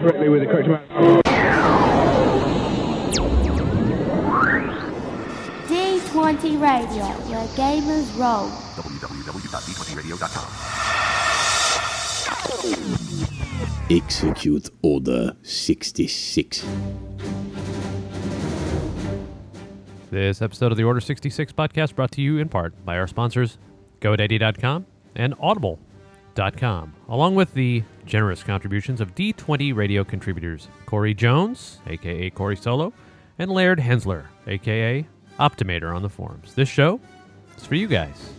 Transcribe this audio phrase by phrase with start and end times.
[0.00, 0.88] correctly with the correct amount.
[5.68, 8.50] D20 Radio, where gamers roll.
[13.90, 16.64] Execute Order 66.
[20.10, 23.58] This episode of the Order 66 podcast brought to you in part by our sponsors,
[24.00, 24.86] GoDaddy.com
[25.16, 25.34] and
[26.38, 32.92] Audible.com, along with the generous contributions of D20 radio contributors Corey Jones, aka Corey Solo,
[33.38, 35.06] and Laird Hensler, aka
[35.38, 36.54] Optimator on the forums.
[36.54, 37.00] This show
[37.56, 38.30] is for you guys.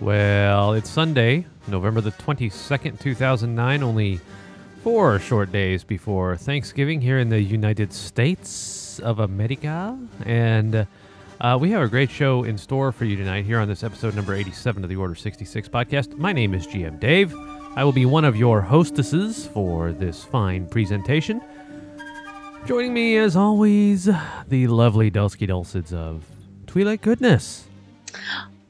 [0.00, 4.20] Well, it's Sunday, November the 22nd, 2009, only
[4.84, 9.98] four short days before Thanksgiving here in the United States of America.
[10.26, 10.86] And
[11.40, 14.14] uh, we have a great show in store for you tonight here on this episode
[14.14, 16.18] number 87 of the Order 66 podcast.
[16.18, 17.34] My name is GM Dave.
[17.76, 21.40] I will be one of your hostesses for this fine presentation.
[22.66, 24.10] Joining me, as always,
[24.48, 26.26] the lovely Dulski Dulcids of
[26.66, 27.64] Twi'lek Goodness.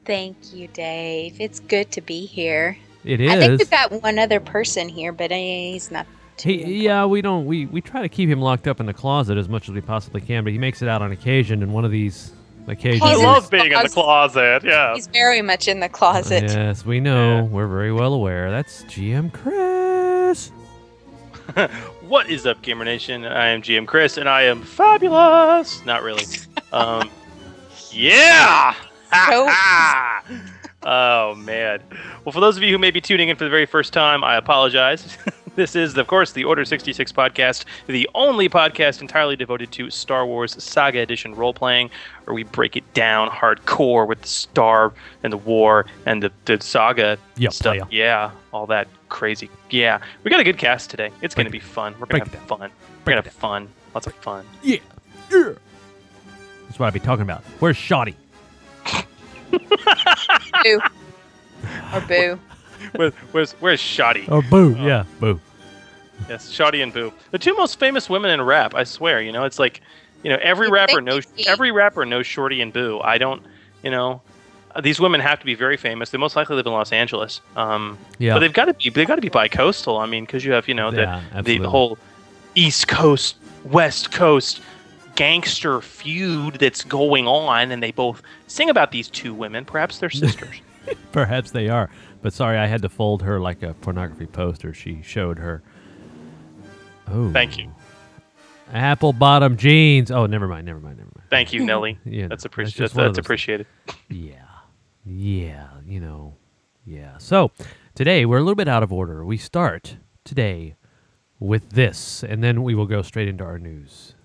[0.05, 1.41] Thank you, Dave.
[1.41, 2.77] It's good to be here.
[3.05, 3.31] It is.
[3.31, 6.07] I think we've got one other person here, but he's not.
[6.37, 7.45] Too He, yeah, we don't.
[7.45, 9.81] We, we try to keep him locked up in the closet as much as we
[9.81, 11.63] possibly can, but he makes it out on occasion.
[11.63, 12.31] And one of these
[12.67, 13.93] occasions, He's I love being in the closet.
[13.93, 14.63] closet.
[14.65, 14.95] Yeah.
[14.95, 16.43] He's very much in the closet.
[16.43, 17.37] yes, we know.
[17.37, 17.41] Yeah.
[17.43, 18.51] We're very well aware.
[18.51, 20.51] That's GM Chris.
[22.07, 23.25] What is up, Gamer Nation?
[23.25, 25.83] I am GM Chris, and I am fabulous.
[25.85, 26.25] Not really.
[26.71, 27.09] Um,
[27.91, 28.73] yeah.
[29.29, 29.49] Nope.
[30.83, 31.81] oh man.
[32.25, 34.23] Well, for those of you who may be tuning in for the very first time,
[34.25, 35.17] I apologize.
[35.55, 40.25] this is, of course, the Order 66 podcast, the only podcast entirely devoted to Star
[40.25, 41.89] Wars Saga Edition role playing,
[42.25, 46.59] where we break it down hardcore with the Star and the War and the, the
[46.61, 47.77] Saga Yeah, stuff.
[47.77, 47.85] playa.
[47.91, 49.49] Yeah, all that crazy.
[49.69, 51.11] Yeah, we got a good cast today.
[51.21, 51.93] It's going to be fun.
[51.99, 52.47] We're going to have down.
[52.47, 52.71] fun.
[53.05, 53.69] We're going to have fun.
[53.93, 54.45] Lots of fun.
[54.61, 54.77] Yeah,
[55.31, 55.53] yeah.
[56.67, 57.43] That's what I'd be talking about.
[57.59, 58.15] Where's Shoddy?
[59.51, 60.79] Boo.
[61.93, 62.39] Or boo.
[62.95, 64.27] Where's, where's, where's Shoddy?
[64.29, 64.75] Or Boo?
[64.79, 65.39] yeah, Boo.
[66.29, 68.73] Yes, Shoddy and Boo, the two most famous women in rap.
[68.73, 69.81] I swear, you know, it's like,
[70.23, 72.99] you know, every rapper knows every rapper knows Shorty and Boo.
[73.03, 73.43] I don't,
[73.83, 74.21] you know,
[74.81, 76.09] these women have to be very famous.
[76.09, 77.41] They most likely live in Los Angeles.
[77.55, 78.33] Um, Yeah.
[78.33, 79.97] but they've got to be they've got to be bi-coastal.
[79.97, 81.97] I mean, because you have you know the, Yeah, the the whole
[82.55, 84.61] East Coast West Coast
[85.15, 89.63] gangster feud that's going on, and they both sing about these two women.
[89.65, 90.55] Perhaps they're sisters.
[91.11, 91.89] Perhaps they are.
[92.25, 94.73] But sorry, I had to fold her like a pornography poster.
[94.73, 95.61] She showed her.
[97.07, 97.31] Oh.
[97.31, 97.71] Thank you.
[98.73, 100.09] Apple bottom jeans.
[100.09, 100.65] Oh, never mind.
[100.65, 100.97] Never mind.
[100.97, 101.29] Never mind.
[101.29, 101.99] Thank you, Nelly.
[102.03, 102.77] Yeah, that's that's appreciated.
[102.79, 103.67] just That's, that's appreciated.
[104.09, 104.41] Yeah.
[105.05, 105.67] Yeah.
[105.85, 106.37] You know.
[106.83, 107.19] Yeah.
[107.19, 107.51] So
[107.93, 109.23] today we're a little bit out of order.
[109.23, 110.77] We start today
[111.39, 114.15] with this, and then we will go straight into our news.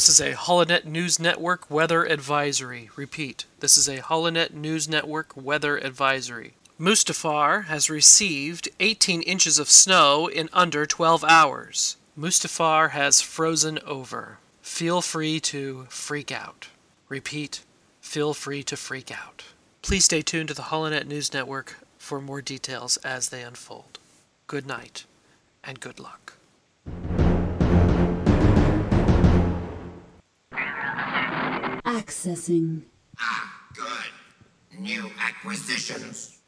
[0.00, 2.88] This is a Holonet News Network weather advisory.
[2.96, 6.54] Repeat, this is a Holonet News Network weather advisory.
[6.80, 11.98] Mustafar has received 18 inches of snow in under 12 hours.
[12.18, 14.38] Mustafar has frozen over.
[14.62, 16.68] Feel free to freak out.
[17.10, 17.62] Repeat,
[18.00, 19.44] feel free to freak out.
[19.82, 23.98] Please stay tuned to the Holonet News Network for more details as they unfold.
[24.46, 25.04] Good night
[25.62, 26.39] and good luck.
[32.00, 32.80] Accessing.
[33.18, 34.80] Ah, good.
[34.80, 36.38] New acquisitions.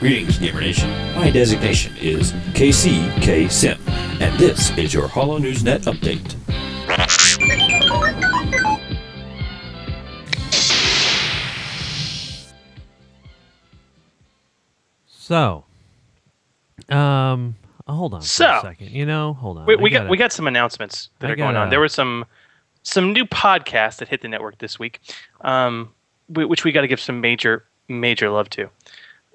[0.00, 0.88] Greetings, Gamer Nation.
[1.14, 3.78] My designation is KCK Sim,
[4.22, 6.41] and this is your Hollow News Net update.
[15.32, 15.64] So,
[16.94, 17.54] um,
[17.86, 18.90] hold on So, a second.
[18.90, 19.64] You know, hold on.
[19.66, 21.70] We, we got gotta- we got some announcements that I are going gotta- on.
[21.70, 22.26] There were some
[22.82, 25.00] some new podcasts that hit the network this week,
[25.40, 25.90] um,
[26.28, 28.68] which we got to give some major major love to.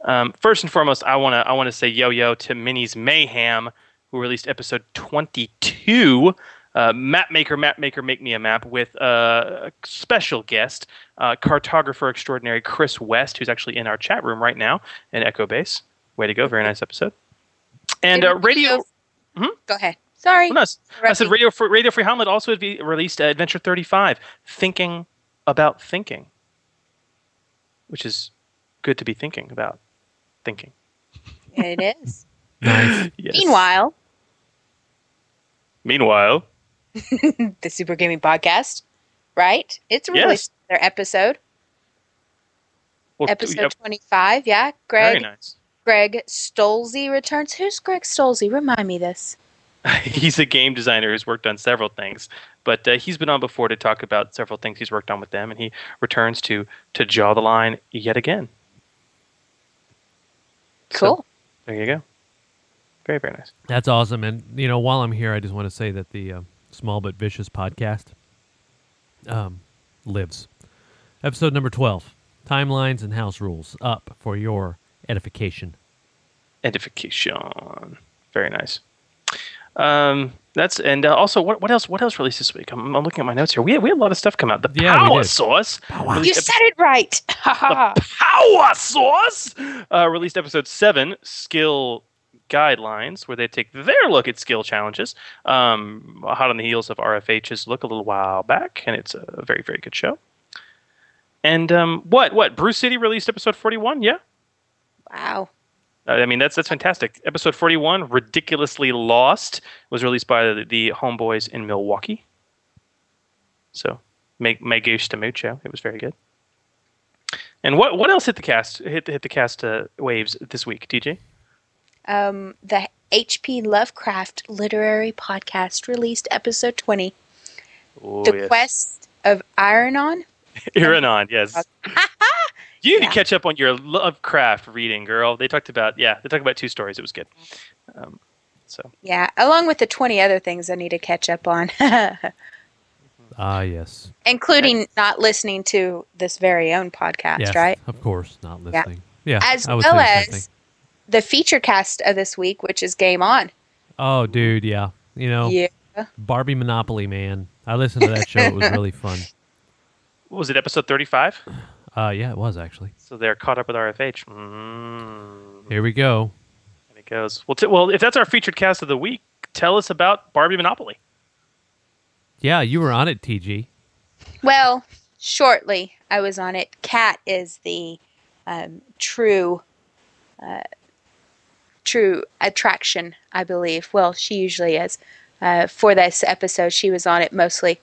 [0.05, 2.95] Um, first and foremost, I want to I want to say yo yo to Minnie's
[2.95, 3.71] Mayhem,
[4.11, 6.35] who released episode twenty two.
[6.75, 10.85] Uh, map maker, map maker, make me a map with uh, a special guest,
[11.17, 14.79] uh, cartographer extraordinary Chris West, who's actually in our chat room right now
[15.11, 15.81] in Echo Base.
[16.17, 16.47] Way to go!
[16.47, 17.13] Very nice episode.
[18.03, 18.83] And uh, radio.
[19.35, 19.97] Go ahead.
[20.15, 20.49] Sorry.
[20.49, 20.65] Oh, no,
[21.03, 25.05] I said Radio Free, Radio Free Hommlet also would be released uh, Adventure 35, Thinking
[25.45, 26.25] About Thinking,
[27.87, 28.31] which is
[28.81, 29.79] good to be thinking about
[30.43, 30.71] thinking.
[31.53, 32.25] It is.
[32.61, 33.11] Nice.
[33.17, 33.35] Yes.
[33.37, 33.93] Meanwhile,
[35.83, 36.43] Meanwhile,
[36.93, 38.81] the Super Gaming Podcast,
[39.35, 39.79] right?
[39.91, 40.23] It's Yes.
[40.25, 41.37] released their episode,
[43.19, 44.47] well, episode yep, 25.
[44.47, 45.03] Yeah, Greg.
[45.03, 45.55] very nice.
[45.87, 47.53] Greg Stolze returns.
[47.53, 48.51] Who's Greg Stolze?
[48.51, 49.37] Remind me this.
[50.03, 52.27] he's a game designer who's worked on several things,
[52.65, 55.29] but uh, he's been on before to talk about several things he's worked on with
[55.29, 58.49] them, and he returns to to jaw the line yet again.
[60.89, 61.25] So, Cool.
[61.65, 62.01] there you go.
[63.05, 63.53] Very very nice.
[63.69, 64.25] That's awesome.
[64.25, 66.99] And you know, while I'm here, I just want to say that the uh, Small
[66.99, 68.07] but Vicious podcast
[69.25, 69.61] um,
[70.05, 70.49] lives.
[71.23, 72.13] Episode number twelve:
[72.45, 74.77] Timelines and House Rules up for your
[75.09, 75.75] edification.
[76.63, 77.97] Edification.
[78.33, 78.79] Very nice.
[79.77, 82.71] Um, that's and uh, also what what else what else released this week?
[82.71, 83.61] I'm, I'm looking at my notes here.
[83.61, 84.63] We had, we had a lot of stuff come out.
[84.63, 85.29] The Yeah, Power did.
[85.29, 85.79] Source.
[86.23, 87.21] You said it right.
[87.45, 89.53] the Power Source
[89.91, 92.03] uh, released episode seven, Skill
[92.49, 95.13] Guidelines, where they take their look at skill challenges.
[95.45, 99.43] Um, hot on the heels of RFH's look a little while back, and it's a
[99.45, 100.17] very very good show.
[101.43, 104.01] And um, what what Brew City released episode forty one?
[104.01, 104.17] Yeah.
[105.11, 105.49] Wow.
[106.07, 107.19] Uh, I mean, that's that's fantastic.
[107.25, 112.23] Episode forty-one, ridiculously lost, was released by the, the Homeboys in Milwaukee.
[113.73, 113.99] So,
[114.39, 115.59] me, me gusta mucho.
[115.63, 116.13] It was very good.
[117.63, 120.87] And what what else hit the cast hit hit the cast uh, waves this week,
[120.87, 121.17] DJ?
[122.07, 123.61] Um, the H.P.
[123.63, 127.13] Lovecraft Literary Podcast released episode 20,
[128.01, 128.47] Oh, The yes.
[128.47, 130.23] Quest of Ironon.
[130.75, 131.65] Iranon, yes.
[132.81, 133.09] You need Yeah.
[133.09, 135.35] to catch up on your Lovecraft reading, girl.
[135.37, 136.97] They talked about yeah, they talked about two stories.
[136.99, 137.27] It was good.
[137.95, 138.19] Um,
[138.67, 141.71] so Yeah, along with the 20 other things I need to catch up on,
[143.39, 147.77] Ah, yes, including not listening to this very own podcast, yes, right?
[147.87, 148.79] Of course, not Yeah.
[148.79, 149.01] listening.
[149.25, 150.49] Yeah, As I well say the as
[151.09, 153.51] the feature cast of this week, which is Game On.
[153.99, 154.89] Oh, dude, yeah.
[155.15, 155.67] You know, Yeah.
[156.17, 157.47] Barbie Monopoly, man.
[157.65, 158.39] I listened to that show.
[158.41, 159.19] It was really fun.
[160.29, 161.41] what was it episode thirty-five?
[161.97, 162.93] Uh, yeah, it was actually.
[162.97, 164.25] So they're caught up with RFH.
[164.25, 165.67] Mm.
[165.67, 166.31] Here we go.
[166.89, 167.43] And it goes.
[167.47, 169.21] Well, t- well, if that's our featured cast of the week,
[169.53, 170.99] tell us about Barbie Monopoly.
[172.39, 173.65] Yeah, you were on it, TG.
[174.43, 174.83] Well,
[175.17, 176.79] shortly I was on it.
[176.83, 177.97] Cat is the
[178.45, 179.63] um, true,
[180.39, 180.61] uh,
[181.83, 183.89] true attraction, I believe.
[183.91, 184.99] Well, she usually is.
[185.41, 187.79] Uh, for this episode, she was on it mostly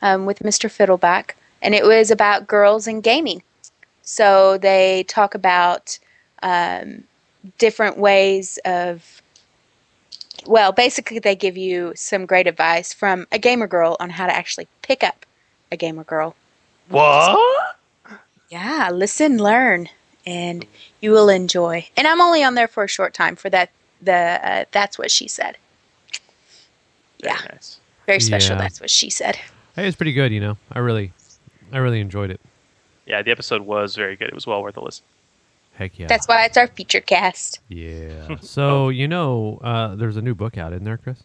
[0.00, 0.70] um, with Mr.
[0.70, 3.42] Fiddleback, and it was about girls and gaming.
[4.10, 5.98] So they talk about
[6.42, 7.04] um,
[7.58, 9.20] different ways of.
[10.46, 14.34] Well, basically, they give you some great advice from a gamer girl on how to
[14.34, 15.26] actually pick up
[15.70, 16.34] a gamer girl.
[16.88, 17.76] What?
[18.48, 19.90] Yeah, listen, learn,
[20.24, 20.64] and
[21.02, 21.86] you will enjoy.
[21.94, 23.70] And I'm only on there for a short time for that.
[24.00, 25.58] The uh, that's what she said.
[27.20, 27.40] Very Yeah.
[27.52, 27.78] nice.
[28.06, 28.56] Very special.
[28.56, 28.62] Yeah.
[28.62, 29.36] That's what she said.
[29.76, 30.32] Hey, it's pretty good.
[30.32, 31.12] You know, I really,
[31.72, 32.40] I really enjoyed it.
[33.08, 34.28] Yeah, the episode was very good.
[34.28, 35.04] It was well worth a listen.
[35.74, 36.06] Heck yeah.
[36.08, 37.60] That's why it's our feature cast.
[37.68, 38.36] yeah.
[38.42, 41.22] So you know, uh, there's a new book out, isn't there, Chris?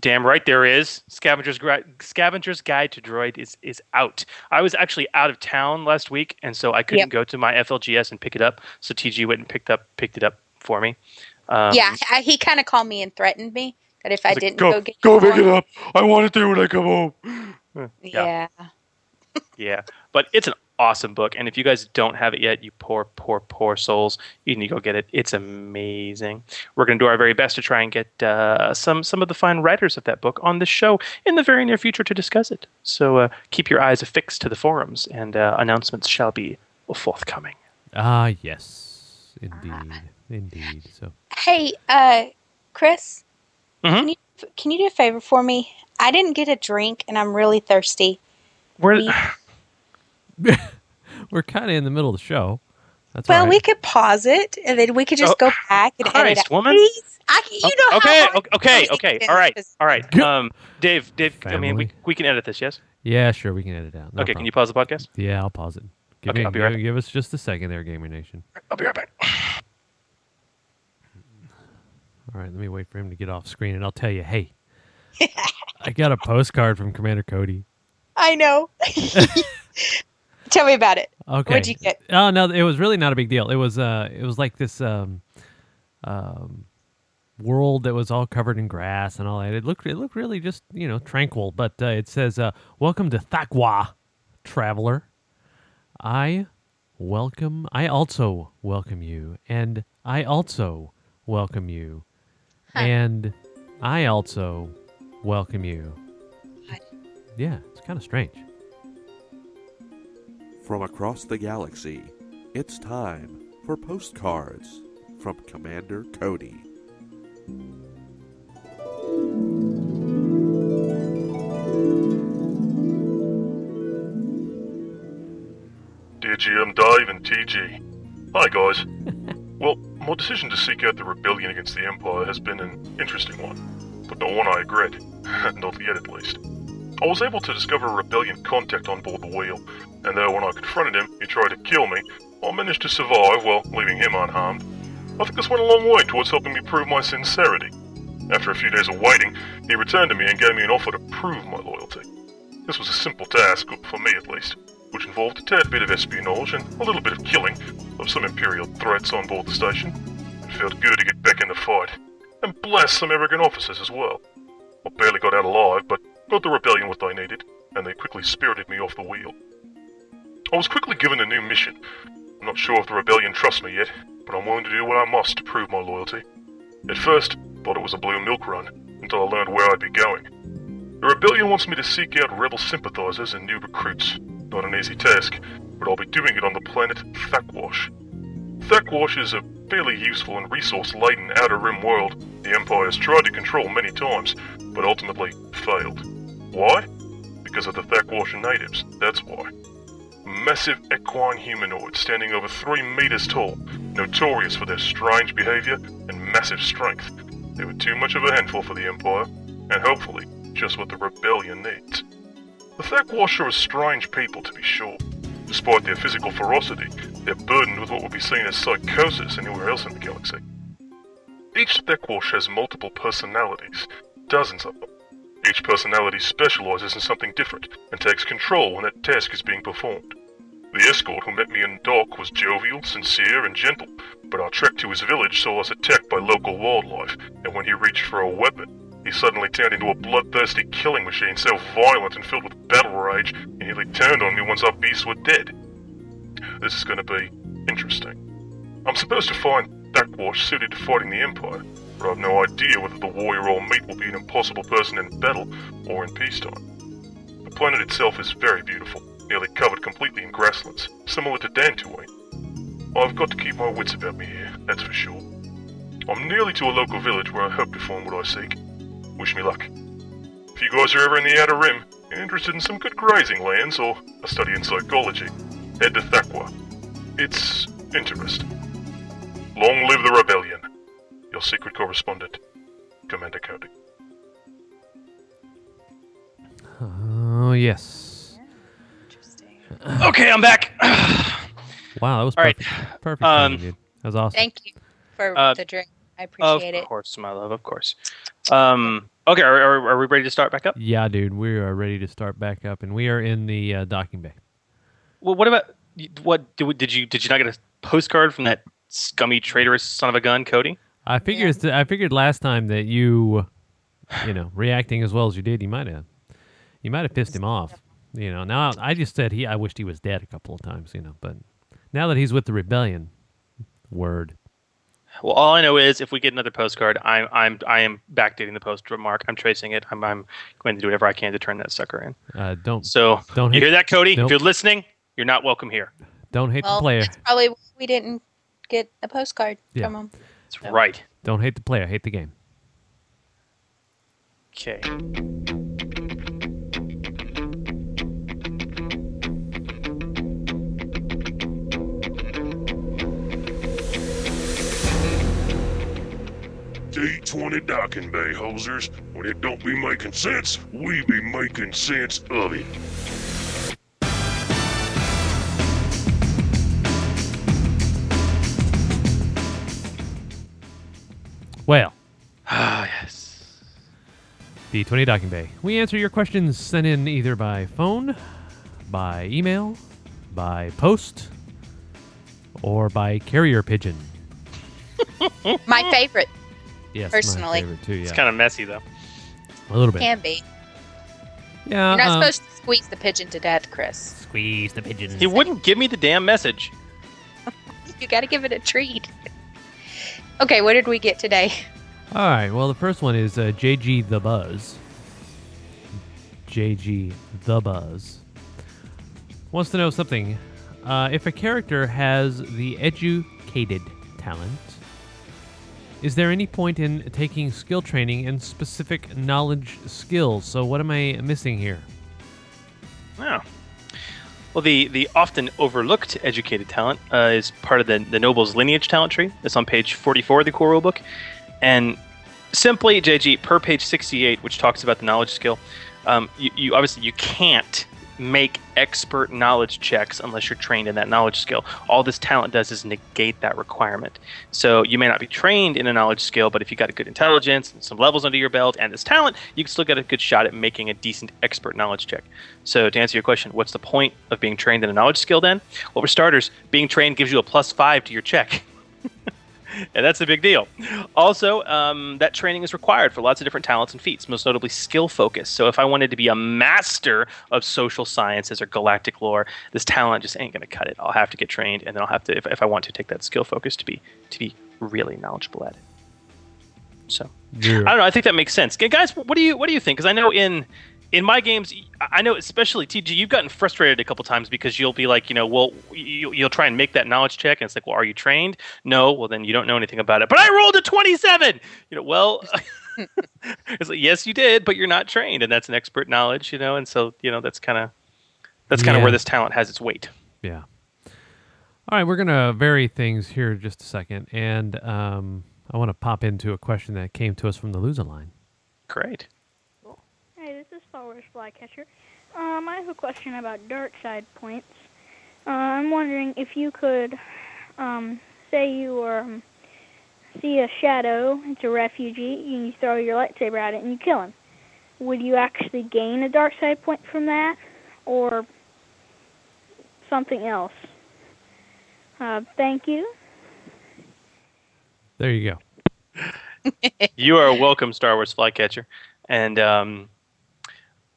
[0.00, 1.02] Damn right there is.
[1.08, 4.24] Scavenger's Gri- Scavenger's Guide to Droid is is out.
[4.50, 7.08] I was actually out of town last week, and so I couldn't Yep.
[7.10, 8.60] go to my FLGS and pick it up.
[8.80, 10.94] So TG went and picked up picked it up for me.
[11.48, 14.36] Um, yeah, I, he kind of called me and threatened me that if I he's
[14.36, 15.64] like, didn't go, go, get go more- pick it up.
[15.94, 17.14] I want it there when I come home.
[18.02, 18.48] Yeah.
[19.56, 22.70] Yeah, but it's an awesome book, and if you guys don't have it yet, you
[22.78, 25.06] poor, poor, poor souls, you need to go get it.
[25.12, 26.42] It's amazing.
[26.76, 29.28] We're going to do our very best to try and get uh, some some of
[29.28, 32.14] the fine writers of that book on the show in the very near future to
[32.14, 32.66] discuss it.
[32.82, 36.58] So uh, keep your eyes affixed to the forums, and uh, announcements shall be
[36.94, 37.54] forthcoming.
[37.94, 40.82] Ah, yes, indeed, indeed.
[40.92, 42.26] So Hey, uh,
[42.74, 43.24] Chris,
[43.84, 43.94] Mhm.
[43.94, 44.16] can you
[44.56, 45.72] can you do a favor for me?
[46.00, 48.20] I didn't get a drink, and I'm really thirsty.
[48.76, 49.00] Where?
[50.38, 50.56] We-
[51.30, 52.60] we're kind of in the middle of the show.
[53.14, 53.50] That's Well, all right.
[53.50, 56.38] we could pause it, and then we could just Oh, go back and edit Christ,
[56.40, 56.50] out.
[56.50, 56.74] woman.
[56.74, 59.26] Please, I, you know okay, how okay, okay, okay.
[59.28, 60.18] All right, all right.
[60.20, 61.36] Um, Dave, Dave.
[61.46, 62.60] I mean, we we can edit this.
[62.60, 62.80] Yes.
[63.02, 64.14] yeah, sure, we can edit it out.
[64.14, 64.34] No okay.
[64.34, 65.08] Can you pause the podcast?
[65.16, 65.84] Yeah, I'll pause it.
[66.20, 68.42] Give, Okay, me, I'll be give, right give us just a second there, Gamer Nation.
[68.70, 69.10] I'll be right back.
[72.34, 74.22] All right, let me wait for him to get off screen, and I'll tell you.
[74.22, 74.52] Hey,
[75.80, 77.64] I got a postcard from Commander Cody.
[78.16, 78.68] I know.
[80.50, 81.10] Tell me about it.
[81.26, 81.54] Okay.
[81.54, 82.00] What'd you get?
[82.10, 83.48] Oh no, it was really not a big deal.
[83.48, 85.20] It was uh, it was like this um,
[86.04, 86.64] um,
[87.40, 89.52] world that was all covered in grass and all that.
[89.52, 91.52] It looked it looked really just you know tranquil.
[91.52, 93.94] But uh, it says, uh, "Welcome to Thakwaa,
[94.44, 95.08] traveler.
[96.00, 96.46] I
[96.98, 97.66] welcome.
[97.72, 100.92] I also welcome you, and I also
[101.26, 102.04] welcome you,
[102.74, 103.32] and
[103.82, 104.70] I also
[105.22, 105.94] welcome you."
[107.36, 108.34] Yeah, it's kind of strange.
[110.68, 112.02] From across the galaxy,
[112.52, 114.82] it's time for postcards
[115.18, 116.58] from Commander Cody.
[126.20, 127.82] Dear GM Dave and TG.
[128.34, 128.84] Hi, guys.
[129.58, 133.40] well, my decision to seek out the rebellion against the Empire has been an interesting
[133.40, 135.02] one, but not one I regret.
[135.54, 136.36] not yet, at least.
[137.00, 139.60] I was able to discover a rebellion contact on board the wheel,
[140.04, 142.02] and though when I confronted him, he tried to kill me,
[142.42, 144.62] I managed to survive while leaving him unharmed.
[145.20, 147.70] I think this went a long way towards helping me prove my sincerity.
[148.30, 149.36] After a few days of waiting,
[149.68, 152.00] he returned to me and gave me an offer to prove my loyalty.
[152.66, 154.56] This was a simple task, for me at least,
[154.90, 157.56] which involved a tad bit of espionage and a little bit of killing
[158.00, 159.92] of some Imperial threats on board the station.
[160.42, 161.90] It felt good to get back in the fight,
[162.42, 164.20] and blast some arrogant officers as well.
[164.84, 167.44] I barely got out alive, but got the rebellion what they needed,
[167.74, 169.32] and they quickly spirited me off the wheel.
[170.52, 171.78] I was quickly given a new mission.
[172.40, 173.90] I'm not sure if the rebellion trusts me yet,
[174.26, 176.22] but I'm willing to do what I must to prove my loyalty.
[176.88, 178.68] At first, thought it was a blue milk run,
[179.02, 180.98] until I learned where I'd be going.
[181.00, 184.18] The rebellion wants me to seek out rebel sympathizers and new recruits.
[184.50, 185.40] Not an easy task,
[185.78, 187.90] but I'll be doing it on the planet Thakwaash.
[188.68, 193.30] Thakwaash is a fairly useful and resource-laden outer rim world the Empire has tried to
[193.30, 196.02] control many times, but ultimately failed.
[196.52, 196.86] Why?
[197.42, 199.50] Because of the Thakwaash natives, that's why.
[200.24, 203.56] Massive equine humanoids standing over three meters tall,
[203.94, 207.10] notorious for their strange behavior and massive strength.
[207.56, 210.96] They were too much of a handful for the Empire, and hopefully, just what the
[210.96, 212.02] rebellion needs.
[212.76, 214.96] The Thakwaash are strange people, to be sure.
[215.46, 216.88] Despite their physical ferocity,
[217.24, 220.38] they're burdened with what would be seen as psychosis anywhere else in the galaxy.
[221.56, 223.88] Each Thakwaash has multiple personalities,
[224.28, 224.90] dozens of them.
[225.46, 230.14] Each personality specializes in something different and takes control when that task is being performed.
[230.72, 233.88] The escort who met me in dock was jovial, sincere, and gentle,
[234.24, 237.72] but our trek to his village saw us attacked by local wildlife, and when he
[237.72, 242.24] reached for a weapon, he suddenly turned into a bloodthirsty killing machine so violent and
[242.26, 245.56] filled with battle rage, he nearly turned on me once our beasts were dead.
[246.60, 247.30] This is going to be
[247.68, 248.82] interesting.
[248.84, 251.62] I'm supposed to find Thakwaash suited to fighting the Empire,
[251.98, 255.20] but I've no idea whether the warrior I'll meet will be an impossible person in
[255.20, 255.48] battle
[255.88, 257.44] or in peacetime.
[257.44, 262.96] The planet itself is very beautiful, nearly covered completely in grasslands, similar to Dantooine.
[262.96, 265.20] I've got to keep my wits about me here, that's for sure.
[266.08, 268.54] I'm nearly to a local village where I hope to find what I seek.
[269.18, 269.64] Wish me luck.
[270.54, 273.42] If you guys are ever in the Outer Rim and interested in some good grazing
[273.44, 275.26] lands or a study in psychology,
[275.80, 276.52] head to Thakwaa.
[277.18, 278.48] It's interesting.
[279.56, 280.60] Long live the rebellion.
[281.32, 282.38] Your secret correspondent,
[283.08, 283.68] Commander Cody.
[286.80, 288.38] Oh yes.
[290.02, 290.72] Okay, I'm back.
[292.00, 292.56] Wow, that was All right.
[292.56, 293.00] perfect.
[293.00, 293.22] Perfect.
[293.24, 293.74] Um, timing, dude.
[294.02, 294.36] That was awesome.
[294.38, 294.72] Thank you
[295.16, 295.88] for Uh, the drink.
[296.16, 296.78] I appreciate it.
[296.78, 296.86] of it.
[296.86, 297.96] course, my love, of course.
[298.52, 300.76] Um, okay, are, are, are we ready to start back up?
[300.78, 303.84] Yeah, dude, we are ready to start back up, and we are in the uh,
[303.86, 304.32] docking bay.
[305.20, 305.74] Well, what about
[306.22, 309.82] what did, we- did you did you not get a postcard from that scummy traitorous
[309.82, 310.78] son of a gun, Cody?
[311.08, 311.64] I figured.
[311.66, 313.46] I figured last time that you,
[314.26, 316.04] you know, reacting as well as you did, you might have,
[316.82, 317.72] you might have pissed him off.
[318.12, 318.44] You know.
[318.44, 319.46] Now I just said he.
[319.46, 320.92] I wished he was dead a couple of times.
[320.94, 321.36] You know, but
[321.92, 323.10] now that he's with the rebellion,
[323.90, 324.34] word.
[325.22, 328.52] Well, all I know is if we get another postcard, I'm I'm I am backdating
[328.54, 329.24] the post mark.
[329.28, 329.84] I'm tracing it.
[329.90, 330.26] I'm I'm
[330.62, 332.40] going to do whatever I can to turn that sucker in.
[332.40, 334.14] Uh, don't So don't you hate, hear that, Cody?
[334.14, 334.26] Nope.
[334.26, 334.84] If you're listening,
[335.16, 335.92] you're not welcome here.
[336.30, 337.00] don't hate Well, the player.
[337.00, 338.22] that's probably why we didn't
[338.68, 339.86] get a postcard Yeah.
[339.86, 340.10] from him.
[340.50, 341.02] That's right.
[341.24, 341.86] Don't hate the player.
[341.86, 342.32] Hate the game.
[344.56, 344.80] Okay.
[356.90, 358.90] D20 docking bay hosers.
[359.12, 362.66] When it don't be making sense, we be making sense of it.
[371.68, 371.92] Well,
[372.50, 373.44] Ah, yes.
[374.72, 375.50] D20 Docking Bay.
[375.62, 378.16] We answer your questions sent in either by phone,
[378.90, 379.76] by email,
[380.34, 381.28] by post,
[382.62, 383.94] or by carrier pigeon.
[385.66, 386.30] My favorite.
[386.94, 387.60] Yes, Personally.
[387.60, 387.94] my favorite too.
[387.96, 388.80] Yeah, It's kind of messy though.
[389.68, 390.00] a little bit.
[390.00, 390.42] Can be.
[391.66, 393.98] Yeah, You're not um, supposed to squeeze the pigeon to death, Chris.
[394.22, 395.20] squeeze the pigeons.
[395.20, 396.72] He wouldn't give me the damn message.
[398.00, 399.08] You got to give it a treat.
[400.40, 401.52] Okay, what did we get today?
[402.14, 402.50] All right.
[402.50, 404.76] Well, the first one is uh, JG the Buzz.
[406.48, 407.12] JG
[407.44, 408.20] the Buzz
[409.52, 410.38] wants to know something.
[410.84, 413.82] Uh, if a character has the educated
[414.16, 414.58] talent,
[416.02, 420.44] is there any point in taking skill training and specific knowledge skills?
[420.44, 421.80] So, what am I missing here?
[423.18, 423.40] Oh.
[424.54, 428.88] Well, the, the often overlooked educated talent uh, is part of the, the Noble's lineage
[428.88, 429.32] talent tree.
[429.42, 431.00] It's on page 44 of the core rulebook.
[431.60, 431.98] And
[432.52, 435.58] simply, JG, per page 68, which talks about the knowledge skill,
[436.06, 437.86] um, you, you obviously you can't
[438.18, 441.64] make expert knowledge checks unless you're trained in that knowledge skill.
[441.88, 444.18] All this talent does is negate that requirement.
[444.50, 446.92] So you may not be trained in a knowledge skill, but if you got a
[446.92, 449.98] good intelligence and some levels under your belt and this talent, you can still get
[449.98, 452.24] a good shot at making a decent expert knowledge check.
[452.64, 455.40] So to answer your question, what's the point of being trained in a knowledge skill
[455.40, 455.60] then?
[455.94, 458.62] Well, for starters, being trained gives you a plus five to your check.
[459.94, 460.68] and that's a big deal.
[461.16, 464.68] Also, um, that training is required for lots of different talents and feats, most notably
[464.68, 465.48] skill focus.
[465.48, 469.84] So, if I wanted to be a master of social sciences or galactic lore, this
[469.84, 470.96] talent just ain't going to cut it.
[470.98, 472.92] I'll have to get trained, and then I'll have to, if, if I want to,
[472.92, 475.82] take that skill focus to be to be really knowledgeable at it.
[477.08, 477.30] So,
[477.86, 478.04] I don't know.
[478.04, 479.14] I think that makes sense, guys.
[479.16, 479.98] What do you what do you think?
[479.98, 480.66] Because I know in
[481.12, 484.92] in my games, I know especially TG, you've gotten frustrated a couple times because you'll
[484.92, 487.74] be like, you know, well, you, you'll try and make that knowledge check, and it's
[487.74, 488.56] like, well, are you trained?
[488.84, 489.12] No.
[489.12, 490.28] Well, then you don't know anything about it.
[490.28, 491.60] But I rolled a twenty-seven.
[491.90, 492.42] You know, well,
[493.68, 496.58] it's like, yes, you did, but you're not trained, and that's an expert knowledge, you
[496.58, 497.90] know, and so you know that's kind of
[498.68, 499.04] that's kind of Yeah.
[499.04, 500.08] where this talent has its weight.
[500.42, 500.64] Yeah.
[501.90, 505.94] All right, we're gonna vary things here just a second, and um, I want to
[505.94, 508.32] pop into a question that came to us from the loser line.
[508.88, 509.26] Great.
[510.92, 511.86] Hey, this is Star Wars Flycatcher.
[512.36, 514.66] Um, I have a question about dark side points.
[515.46, 517.14] Uh, I'm wondering if you could,
[517.78, 518.20] um,
[518.50, 519.42] say you um,
[520.40, 523.98] see a shadow, it's a refugee, and you throw your lightsaber at it and you
[523.98, 524.34] kill him.
[525.00, 527.56] Would you actually gain a dark side point from that,
[528.04, 528.46] or
[530.10, 530.72] something else?
[532.20, 533.10] Uh, thank you.
[535.18, 536.22] There you go.
[537.16, 538.86] you are welcome, Star Wars Flycatcher.
[539.28, 540.08] And um,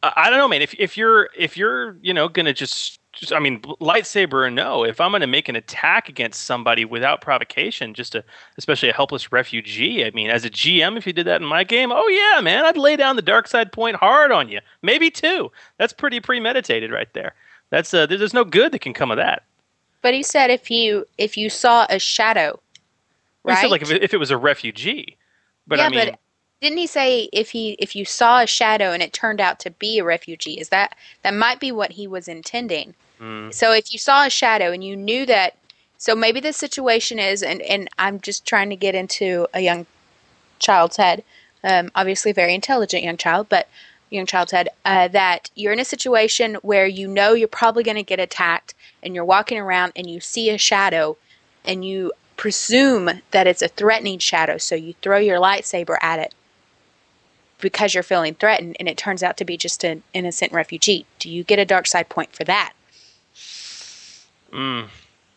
[0.04, 0.62] I, don't know, man.
[0.62, 4.84] If if you're if you're you know gonna just, just I mean lightsaber or no,
[4.84, 8.24] if I'm gonna make an attack against somebody without provocation, just a
[8.58, 10.04] especially a helpless refugee.
[10.04, 12.66] I mean, as a GM, if you did that in my game, oh yeah, man,
[12.66, 15.52] I'd lay down the dark side point hard on you, maybe two.
[15.78, 17.36] That's pretty premeditated right there.
[17.70, 19.44] That's uh, there's no good that can come of that.
[20.02, 22.60] But he said if you if you saw a shadow,
[23.44, 23.62] Well, he right?
[23.62, 25.18] said like if it, if it was a refugee,
[25.68, 26.08] but yeah, I mean.
[26.08, 26.20] but
[26.62, 29.72] didn't he say if he if you saw a shadow and it turned out to
[29.72, 30.60] be a refugee?
[30.60, 32.94] Is that that might be what he was intending?
[33.20, 33.52] mm.
[33.52, 35.56] So if you saw a shadow and you knew that,
[35.98, 39.88] so maybe the situation is, and and I'm just trying to get into a young
[40.60, 41.24] child's head,
[41.64, 43.68] um, obviously a very intelligent young child, but
[44.12, 47.98] young child's head, uh, that you're in a situation where you know you're probably going
[47.98, 51.18] to get attacked, and you're walking around and you see a shadow,
[51.66, 56.36] and you presume that it's a threatening shadow, so you throw your lightsaber at it
[57.62, 61.06] because you're feeling threatened, and it turns out to be just an innocent refugee.
[61.20, 62.74] Do you get a dark side point for that?
[64.52, 64.88] Mm,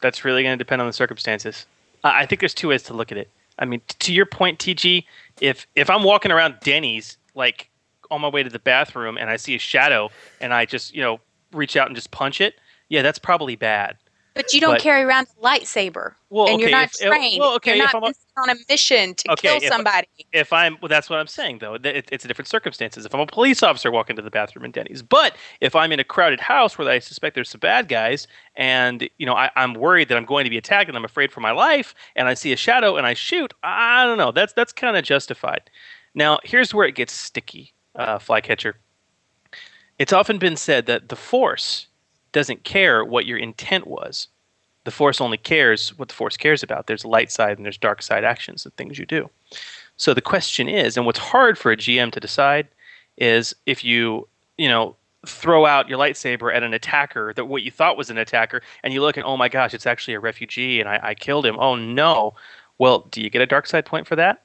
[0.01, 1.67] that's really going to depend on the circumstances.
[2.03, 3.31] I think there's two ways to look at it.
[3.59, 5.05] I mean, to your point, TG,
[5.41, 7.71] if if I'm walking around Denny's like
[8.11, 10.11] on my way to the bathroom and I see a shadow
[10.41, 11.21] and I just you know
[11.53, 12.55] reach out and just punch it,
[12.89, 13.97] yeah, that's probably bad.
[14.35, 17.38] But you don't But- carry around a lightsaber, Well, and you're not if- trained.
[17.38, 20.09] well, okay, you're if not I'm a- on a mission to Okay, kill somebody.
[20.33, 21.75] If I'm well, that's what I'm saying though.
[21.75, 23.07] It, it's a different circumstances.
[23.07, 26.01] If I'm a police officer walking to the bathroom in Denny's, but if I'm in
[26.01, 29.75] a crowded house where I suspect there's some bad guys, and you know I, I'm
[29.75, 32.35] worried that I'm going to be attacked and I'm afraid for my life, and I
[32.35, 34.33] see a shadow and I shoot, I don't know.
[34.33, 35.70] That's that's kind of justified.
[36.12, 38.81] Now here's where it gets sticky, uh, flycatcher.
[40.01, 41.87] It's often been said that the force
[42.35, 44.29] doesn't care what your intent was.
[44.85, 46.87] The force only cares what the force cares about.
[46.87, 49.31] There's light side and there's dark side actions and things you do.
[49.97, 52.68] So the question is, and what's hard for a GM to decide
[53.16, 57.70] is if you, you know, throw out your lightsaber at an attacker that what you
[57.70, 60.81] thought was an attacker, and you look and oh my gosh, it's actually a refugee,
[60.81, 61.57] and I, I killed him.
[61.59, 62.35] Oh no.
[62.77, 64.42] Well, do you get a dark side point for that?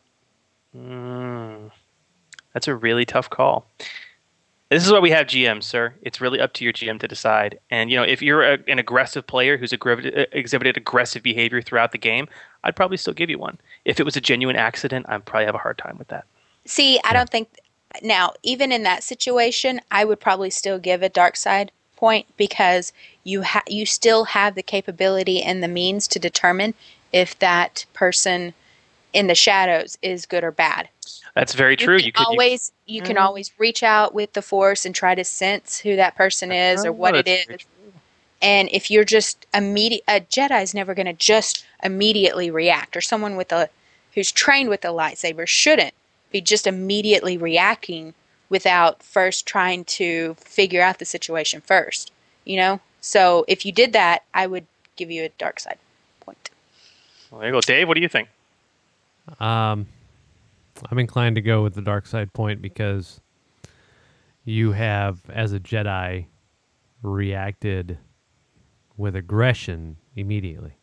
[0.77, 1.71] Mm,
[2.53, 3.67] that's a really tough call.
[4.69, 5.95] This is why we have GMs, sir.
[6.03, 7.59] It's really up to your GM to decide.
[7.71, 11.61] And you know, if you're a, an aggressive player who's aggr- uh, exhibited aggressive behavior
[11.61, 12.27] throughout the game,
[12.63, 13.57] I'd probably still give you one.
[13.85, 16.25] If it was a genuine accident, I'd probably have a hard time with that.
[16.65, 17.49] See, I don't think
[18.03, 22.93] now even in that situation, I would probably still give a dark side point because
[23.23, 26.75] you ha- you still have the capability and the means to determine
[27.11, 28.53] if that person
[29.13, 30.89] in the shadows is good or bad.
[31.35, 31.97] That's very true.
[31.97, 33.21] You You, can could you- always you, can Mhm.
[33.21, 36.91] always reach out with the force and try to sense who that person is or
[36.91, 37.65] what it is.
[38.41, 43.01] And if you're just immediate, a Jedi is never going to just immediately react, or
[43.01, 43.69] someone with a
[44.13, 45.93] who's trained with a lightsaber shouldn't
[46.31, 48.13] be just immediately reacting
[48.49, 52.11] without first trying to figure out the situation first.
[52.45, 55.77] You know, so if you did that, I would give you a dark side
[56.21, 56.49] point.
[57.29, 57.87] Well, there you go, Dave.
[57.87, 58.29] What do you think?
[59.39, 59.87] Um,
[60.89, 63.21] I'm inclined to go with the dark side point because
[64.45, 66.27] you have, as a Jedi,
[67.01, 67.97] reacted
[68.97, 70.79] with aggression immediately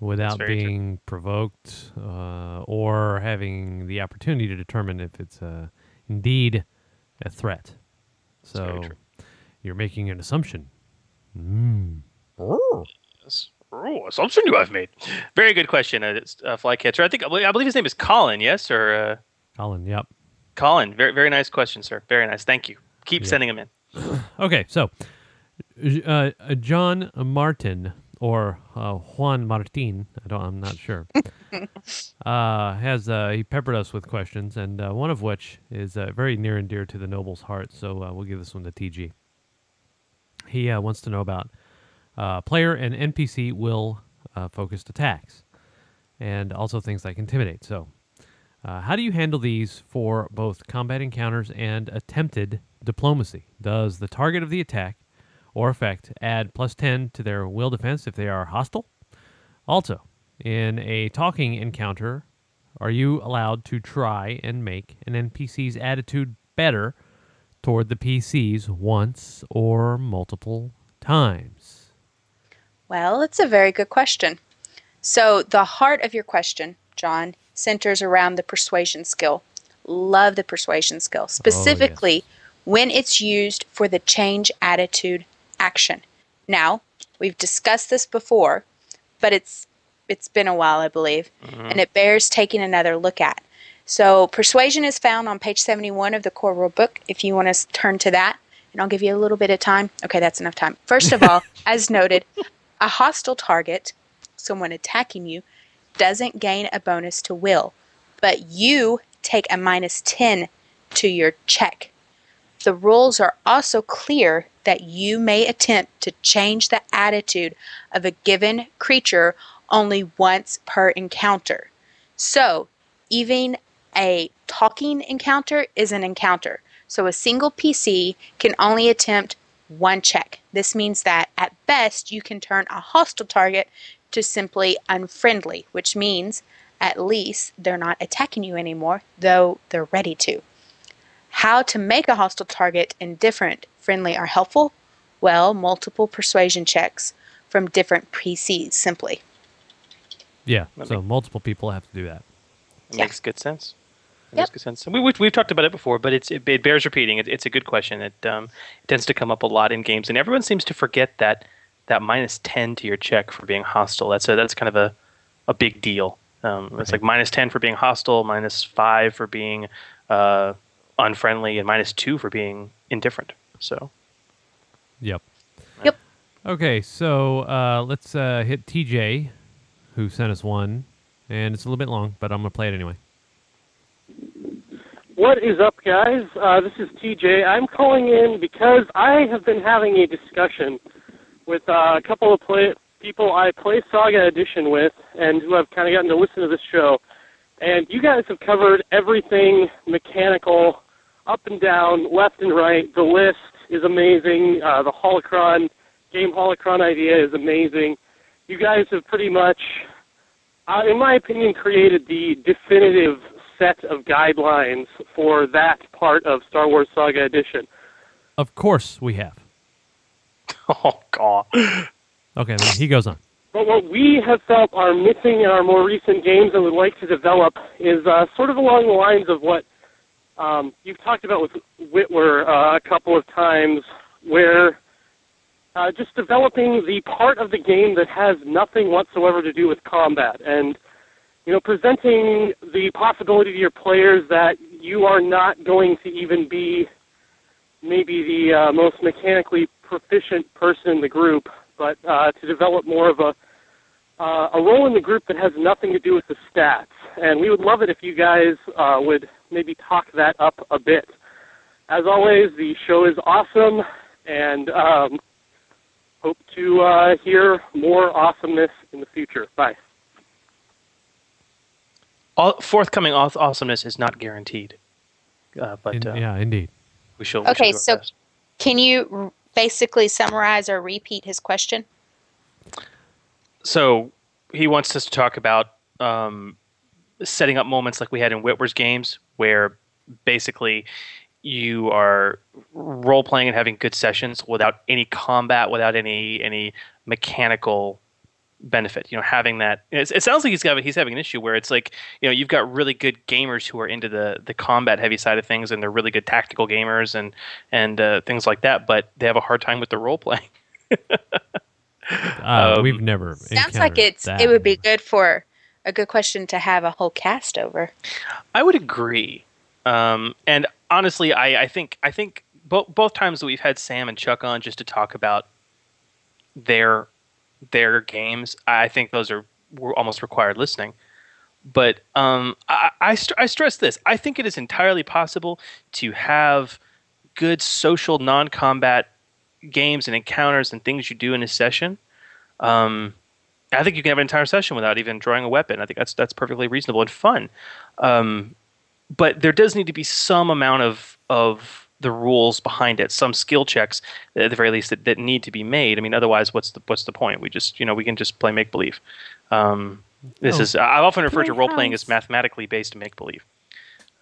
[0.00, 0.68] without very true.
[0.68, 5.68] being provoked uh, or having the opportunity to determine if it's uh,
[6.08, 6.64] indeed
[7.22, 7.72] a threat.
[8.42, 8.82] So
[9.62, 10.68] you're making an assumption.
[11.36, 12.02] Mm.
[13.22, 13.50] Yes.
[13.70, 14.88] Oh, assumption you have made.
[15.36, 17.02] Very good question, uh, it's, uh, Flycatcher.
[17.02, 18.40] I think I believe his name is Colin.
[18.40, 19.16] Yes, or uh,
[19.56, 20.06] Colin, yep.
[20.54, 20.94] Colin.
[20.94, 22.02] Very very nice question, sir.
[22.08, 22.44] Very nice.
[22.44, 22.76] Thank you.
[23.04, 23.28] Keep Yeah.
[23.28, 24.20] sending them in.
[24.40, 24.90] Okay, so
[26.06, 31.06] uh, uh, John Martin or uh, Juan Martin, I don't, I'm not sure,
[32.26, 36.10] uh, has uh, he peppered us with questions, and uh, one of which is uh,
[36.14, 37.72] very near and dear to the noble's heart.
[37.72, 39.12] So uh, we'll give this one to TG.
[40.46, 41.50] He uh, wants to know about
[42.18, 44.02] uh, player and NPC will
[44.36, 45.44] uh, focused attacks,
[46.20, 47.64] and also things like intimidate.
[47.64, 47.88] So.
[48.64, 53.46] Uh, how do you handle these for both combat encounters and attempted diplomacy?
[53.60, 54.98] Does the target of the attack
[55.54, 58.86] or effect add plus 10 to their will defense if they are hostile?
[59.66, 60.02] Also,
[60.44, 62.24] in a talking encounter,
[62.80, 66.94] are you allowed to try and make an NPC's attitude better
[67.62, 71.57] toward the PCs once or multiple times?
[72.88, 74.38] Well, it's a very good question.
[75.00, 79.42] So, the heart of your question, John, centers around the persuasion skill.
[79.86, 82.24] Love the persuasion skill, oh, specifically
[82.64, 85.24] when it's used for the change attitude
[85.58, 86.02] action.
[86.46, 86.82] Now,
[87.18, 88.64] we've discussed this before,
[89.20, 89.66] but it's
[90.08, 91.66] it's been a while, I believe, mm-hmm.
[91.66, 93.42] and it bears taking another look at.
[93.84, 97.54] So, persuasion is found on page 71 of the core rule book if you want
[97.54, 98.38] to turn to that,
[98.72, 99.90] and I'll give you a little bit of time.
[100.04, 100.76] Okay, that's enough time.
[100.86, 102.24] First of all, as noted,
[102.80, 103.92] a hostile target,
[104.36, 105.42] someone attacking you,
[105.96, 107.72] doesn't gain a bonus to will,
[108.20, 110.48] but you take a minus 10
[110.94, 111.90] to your check.
[112.64, 117.54] The rules are also clear that you may attempt to change the attitude
[117.92, 119.34] of a given creature
[119.70, 121.70] only once per encounter.
[122.16, 122.68] So,
[123.10, 123.56] even
[123.96, 126.60] a talking encounter is an encounter.
[126.86, 129.36] So, a single PC can only attempt
[129.68, 130.40] one check.
[130.52, 133.68] This means that at best you can turn a hostile target
[134.10, 136.42] to simply unfriendly, which means
[136.80, 140.42] at least they're not attacking you anymore, though they're ready to.
[141.30, 144.72] How to make a hostile target indifferent, friendly, or helpful?
[145.20, 147.12] Well, multiple persuasion checks
[147.48, 149.22] from different PCs simply.
[150.44, 152.22] Yeah, so multiple people have to do that.
[152.90, 153.74] It makes good sense.
[154.32, 154.86] It makes good sense.
[154.86, 157.18] We, we, we've talked about it before, but it's it, it bears repeating.
[157.18, 158.02] It, it's a good question.
[158.02, 158.44] It, um,
[158.82, 161.46] it tends to come up a lot in games, and everyone seems to forget that
[161.86, 164.10] that minus ten to your check for being hostile.
[164.10, 164.94] That's a that's kind of a
[165.48, 166.18] a big deal.
[166.44, 169.68] Um, It's like minus ten for being hostile, minus five for being
[170.10, 170.52] uh,
[170.98, 173.32] unfriendly, and minus two for being indifferent.
[173.58, 173.90] So
[175.00, 175.22] Yep.
[175.84, 175.96] Yep.
[176.46, 179.30] Okay, so uh, let's uh, hit TJ,
[179.94, 180.84] who sent us one,
[181.28, 182.96] and it's a little bit long, but I'm gonna play it anyway.
[185.14, 186.22] What is up, guys?
[186.40, 187.44] Uh, this is TJ.
[187.44, 190.78] I'm calling in because I have been having a discussion
[191.46, 195.68] with uh, a couple of play- people I play Saga Edition with and who have
[195.70, 196.98] kind of gotten to listen to this show.
[197.60, 200.82] And you guys have covered everything mechanical,
[201.26, 202.84] up and down, left and right.
[202.94, 203.38] The list
[203.70, 204.60] is amazing.
[204.64, 205.68] Uh, the holocron,
[206.12, 207.96] game holocron idea is amazing.
[208.46, 209.60] You guys have pretty much,
[210.68, 213.18] uh, in my opinion, created the definitive
[213.58, 217.66] set of guidelines for that part of Star Wars Saga Edition.
[218.36, 219.38] Of course we have.
[220.84, 221.46] Oh God.
[222.36, 223.16] Okay, then he goes on.
[223.54, 226.98] But what we have felt are missing in our more recent games and would like
[227.00, 229.64] to develop is uh, sort of along the lines of what
[230.36, 231.50] um, you've talked about with
[231.92, 233.80] Witwer uh, a couple of times
[234.26, 234.78] where
[235.74, 239.78] uh, just developing the part of the game that has nothing whatsoever to do with
[239.84, 240.78] combat and
[241.48, 246.46] you know presenting the possibility to your players that you are not going to even
[246.46, 246.84] be
[247.82, 251.44] maybe the uh, most mechanically proficient person in the group,
[251.78, 253.32] but uh, to develop more of a
[254.22, 256.84] uh, a role in the group that has nothing to do with the stats.
[257.16, 260.78] And we would love it if you guys uh, would maybe talk that up a
[260.78, 261.06] bit.
[261.88, 263.80] As always, the show is awesome,
[264.26, 265.18] and um,
[266.20, 269.46] hope to uh, hear more awesomeness in the future.
[269.56, 269.72] Bye.
[272.38, 274.76] All, forthcoming awesomeness is not guaranteed.
[275.60, 276.70] Uh, but In- uh, yeah, indeed.
[277.18, 277.42] we shall.
[277.42, 278.12] we Okay, shall so best.
[278.58, 281.84] can you r- basically summarize or repeat his question?
[283.64, 284.10] so
[284.54, 286.56] he wants us to talk about um,
[287.22, 289.76] setting up moments like we had in Witwer's games, where
[290.24, 290.84] basically
[291.42, 292.38] you are
[292.72, 296.72] role playing and having good sessions without any combat, without any any
[297.04, 298.00] mechanical
[298.60, 299.10] benefit.
[299.10, 299.84] You know, having that.
[299.90, 302.32] It, it sounds like he's got he's having an issue where it's like you know
[302.32, 305.70] you've got really good gamers who are into the the combat heavy side of things,
[305.70, 307.34] and they're really good tactical gamers and
[307.72, 310.42] and uh, things like that, but they have a hard time with the role playing.
[312.10, 313.36] Uh, Um, we've never.
[313.36, 314.40] Sounds like it's that.
[314.40, 315.44] it would be good for
[315.84, 317.90] a good question to have a whole cast over.
[318.54, 319.44] I would agree.
[319.84, 324.08] Um, and honestly, I, I think I think both both times that we've had Sam
[324.08, 325.48] and Chuck on just to talk about
[326.56, 327.08] their
[327.70, 329.44] their games, I think those are
[329.96, 330.94] almost required listening.
[331.64, 335.58] But um, I, I, st- I stress this: I think it is entirely possible
[335.92, 336.78] to have
[337.34, 339.10] good social non-combat
[339.70, 341.98] games and encounters and things you do in a session.
[342.60, 343.14] Um,
[343.72, 345.80] I think you can have an entire session without even drawing a weapon.
[345.80, 347.50] I think that's that's perfectly reasonable and fun.
[347.98, 348.54] Um,
[349.14, 353.34] but there does need to be some amount of of the rules behind it, some
[353.34, 354.00] skill checks
[354.36, 355.98] at the very least that, that need to be made.
[355.98, 357.40] I mean, otherwise, what's the what's the point?
[357.40, 359.00] We just you know we can just play make believe.
[359.50, 360.04] Um,
[360.40, 360.62] this Oh.
[360.62, 363.44] is I often refer to role playing as mathematically based make believe.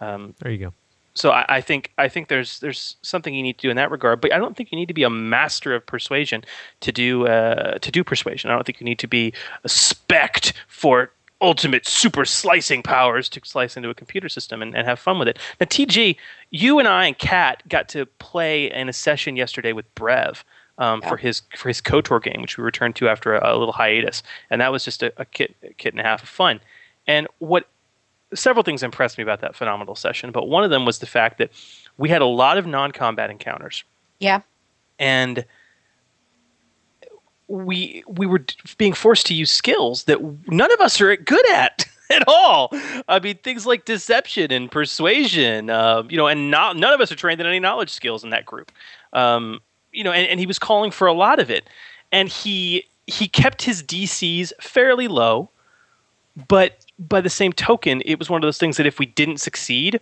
[0.00, 0.72] Um, There you go.
[1.14, 3.90] so I, I think I think there's there's something you need to do in that
[3.90, 6.44] regard, but I don't think you need to be a master of persuasion
[6.80, 8.50] to do uh, to do persuasion.
[8.50, 9.32] I don't think you need to be
[9.64, 11.10] a spect for
[11.40, 15.28] ultimate super slicing powers to slice into a computer system and, and have fun with
[15.28, 15.38] it.
[15.60, 16.16] Now, TG,
[16.50, 20.42] you and I and Kat got to play in a session yesterday with Brev.
[20.78, 23.72] Um, For his for his Kotor game, which we returned to after a, a little
[23.72, 26.60] hiatus, and that was just a, a kit a kit and a half of fun.
[27.06, 27.66] And what
[28.34, 31.38] several things impressed me about that phenomenal session, but one of them was the fact
[31.38, 31.50] that
[31.96, 33.84] we had a lot of non-combat encounters,
[34.18, 34.40] Yeah.
[34.98, 35.46] and
[37.48, 38.44] we we were
[38.78, 42.70] being forced to use skills that none of us are good at at all.
[43.08, 47.10] I mean, things like deception and persuasion, uh, you know, and not, none of us
[47.10, 48.70] are trained in any knowledge skills in that group.
[49.12, 49.60] Um,
[49.92, 51.68] you know, and, and he was calling for a lot of it,
[52.12, 55.48] and he he kept his DCs fairly low,
[56.48, 59.38] but by the same token, it was one of those things that if we didn't
[59.38, 60.00] succeed,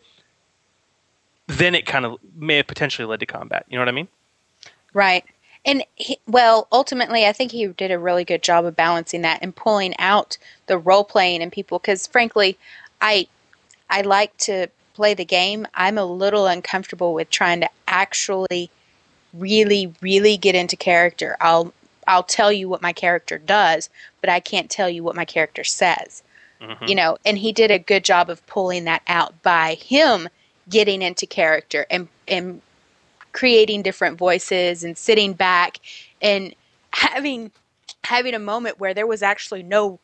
[1.46, 3.66] then it kind of may have potentially led to combat.
[3.68, 4.08] You know what I mean?
[4.94, 5.24] Right.
[5.66, 9.38] And he, well, ultimately, I think he did a really good job of balancing that
[9.42, 11.78] and pulling out the role playing and people.
[11.78, 12.58] Because frankly,
[13.00, 13.26] I
[13.88, 15.66] I like to play the game.
[15.74, 18.70] I'm a little uncomfortable with trying to actually
[19.32, 21.36] really, really get into character.
[21.40, 21.72] I'll
[22.06, 23.88] I'll tell you what my character does,
[24.20, 26.22] but I can't tell you what my character says.
[26.60, 26.84] Mm-hmm.
[26.86, 30.28] You know, and he did a good job of pulling that out by him
[30.68, 32.60] getting into character and and
[33.34, 35.80] creating different voices and sitting back
[36.22, 36.54] and
[36.92, 37.50] having
[38.04, 39.98] having a moment where there was actually no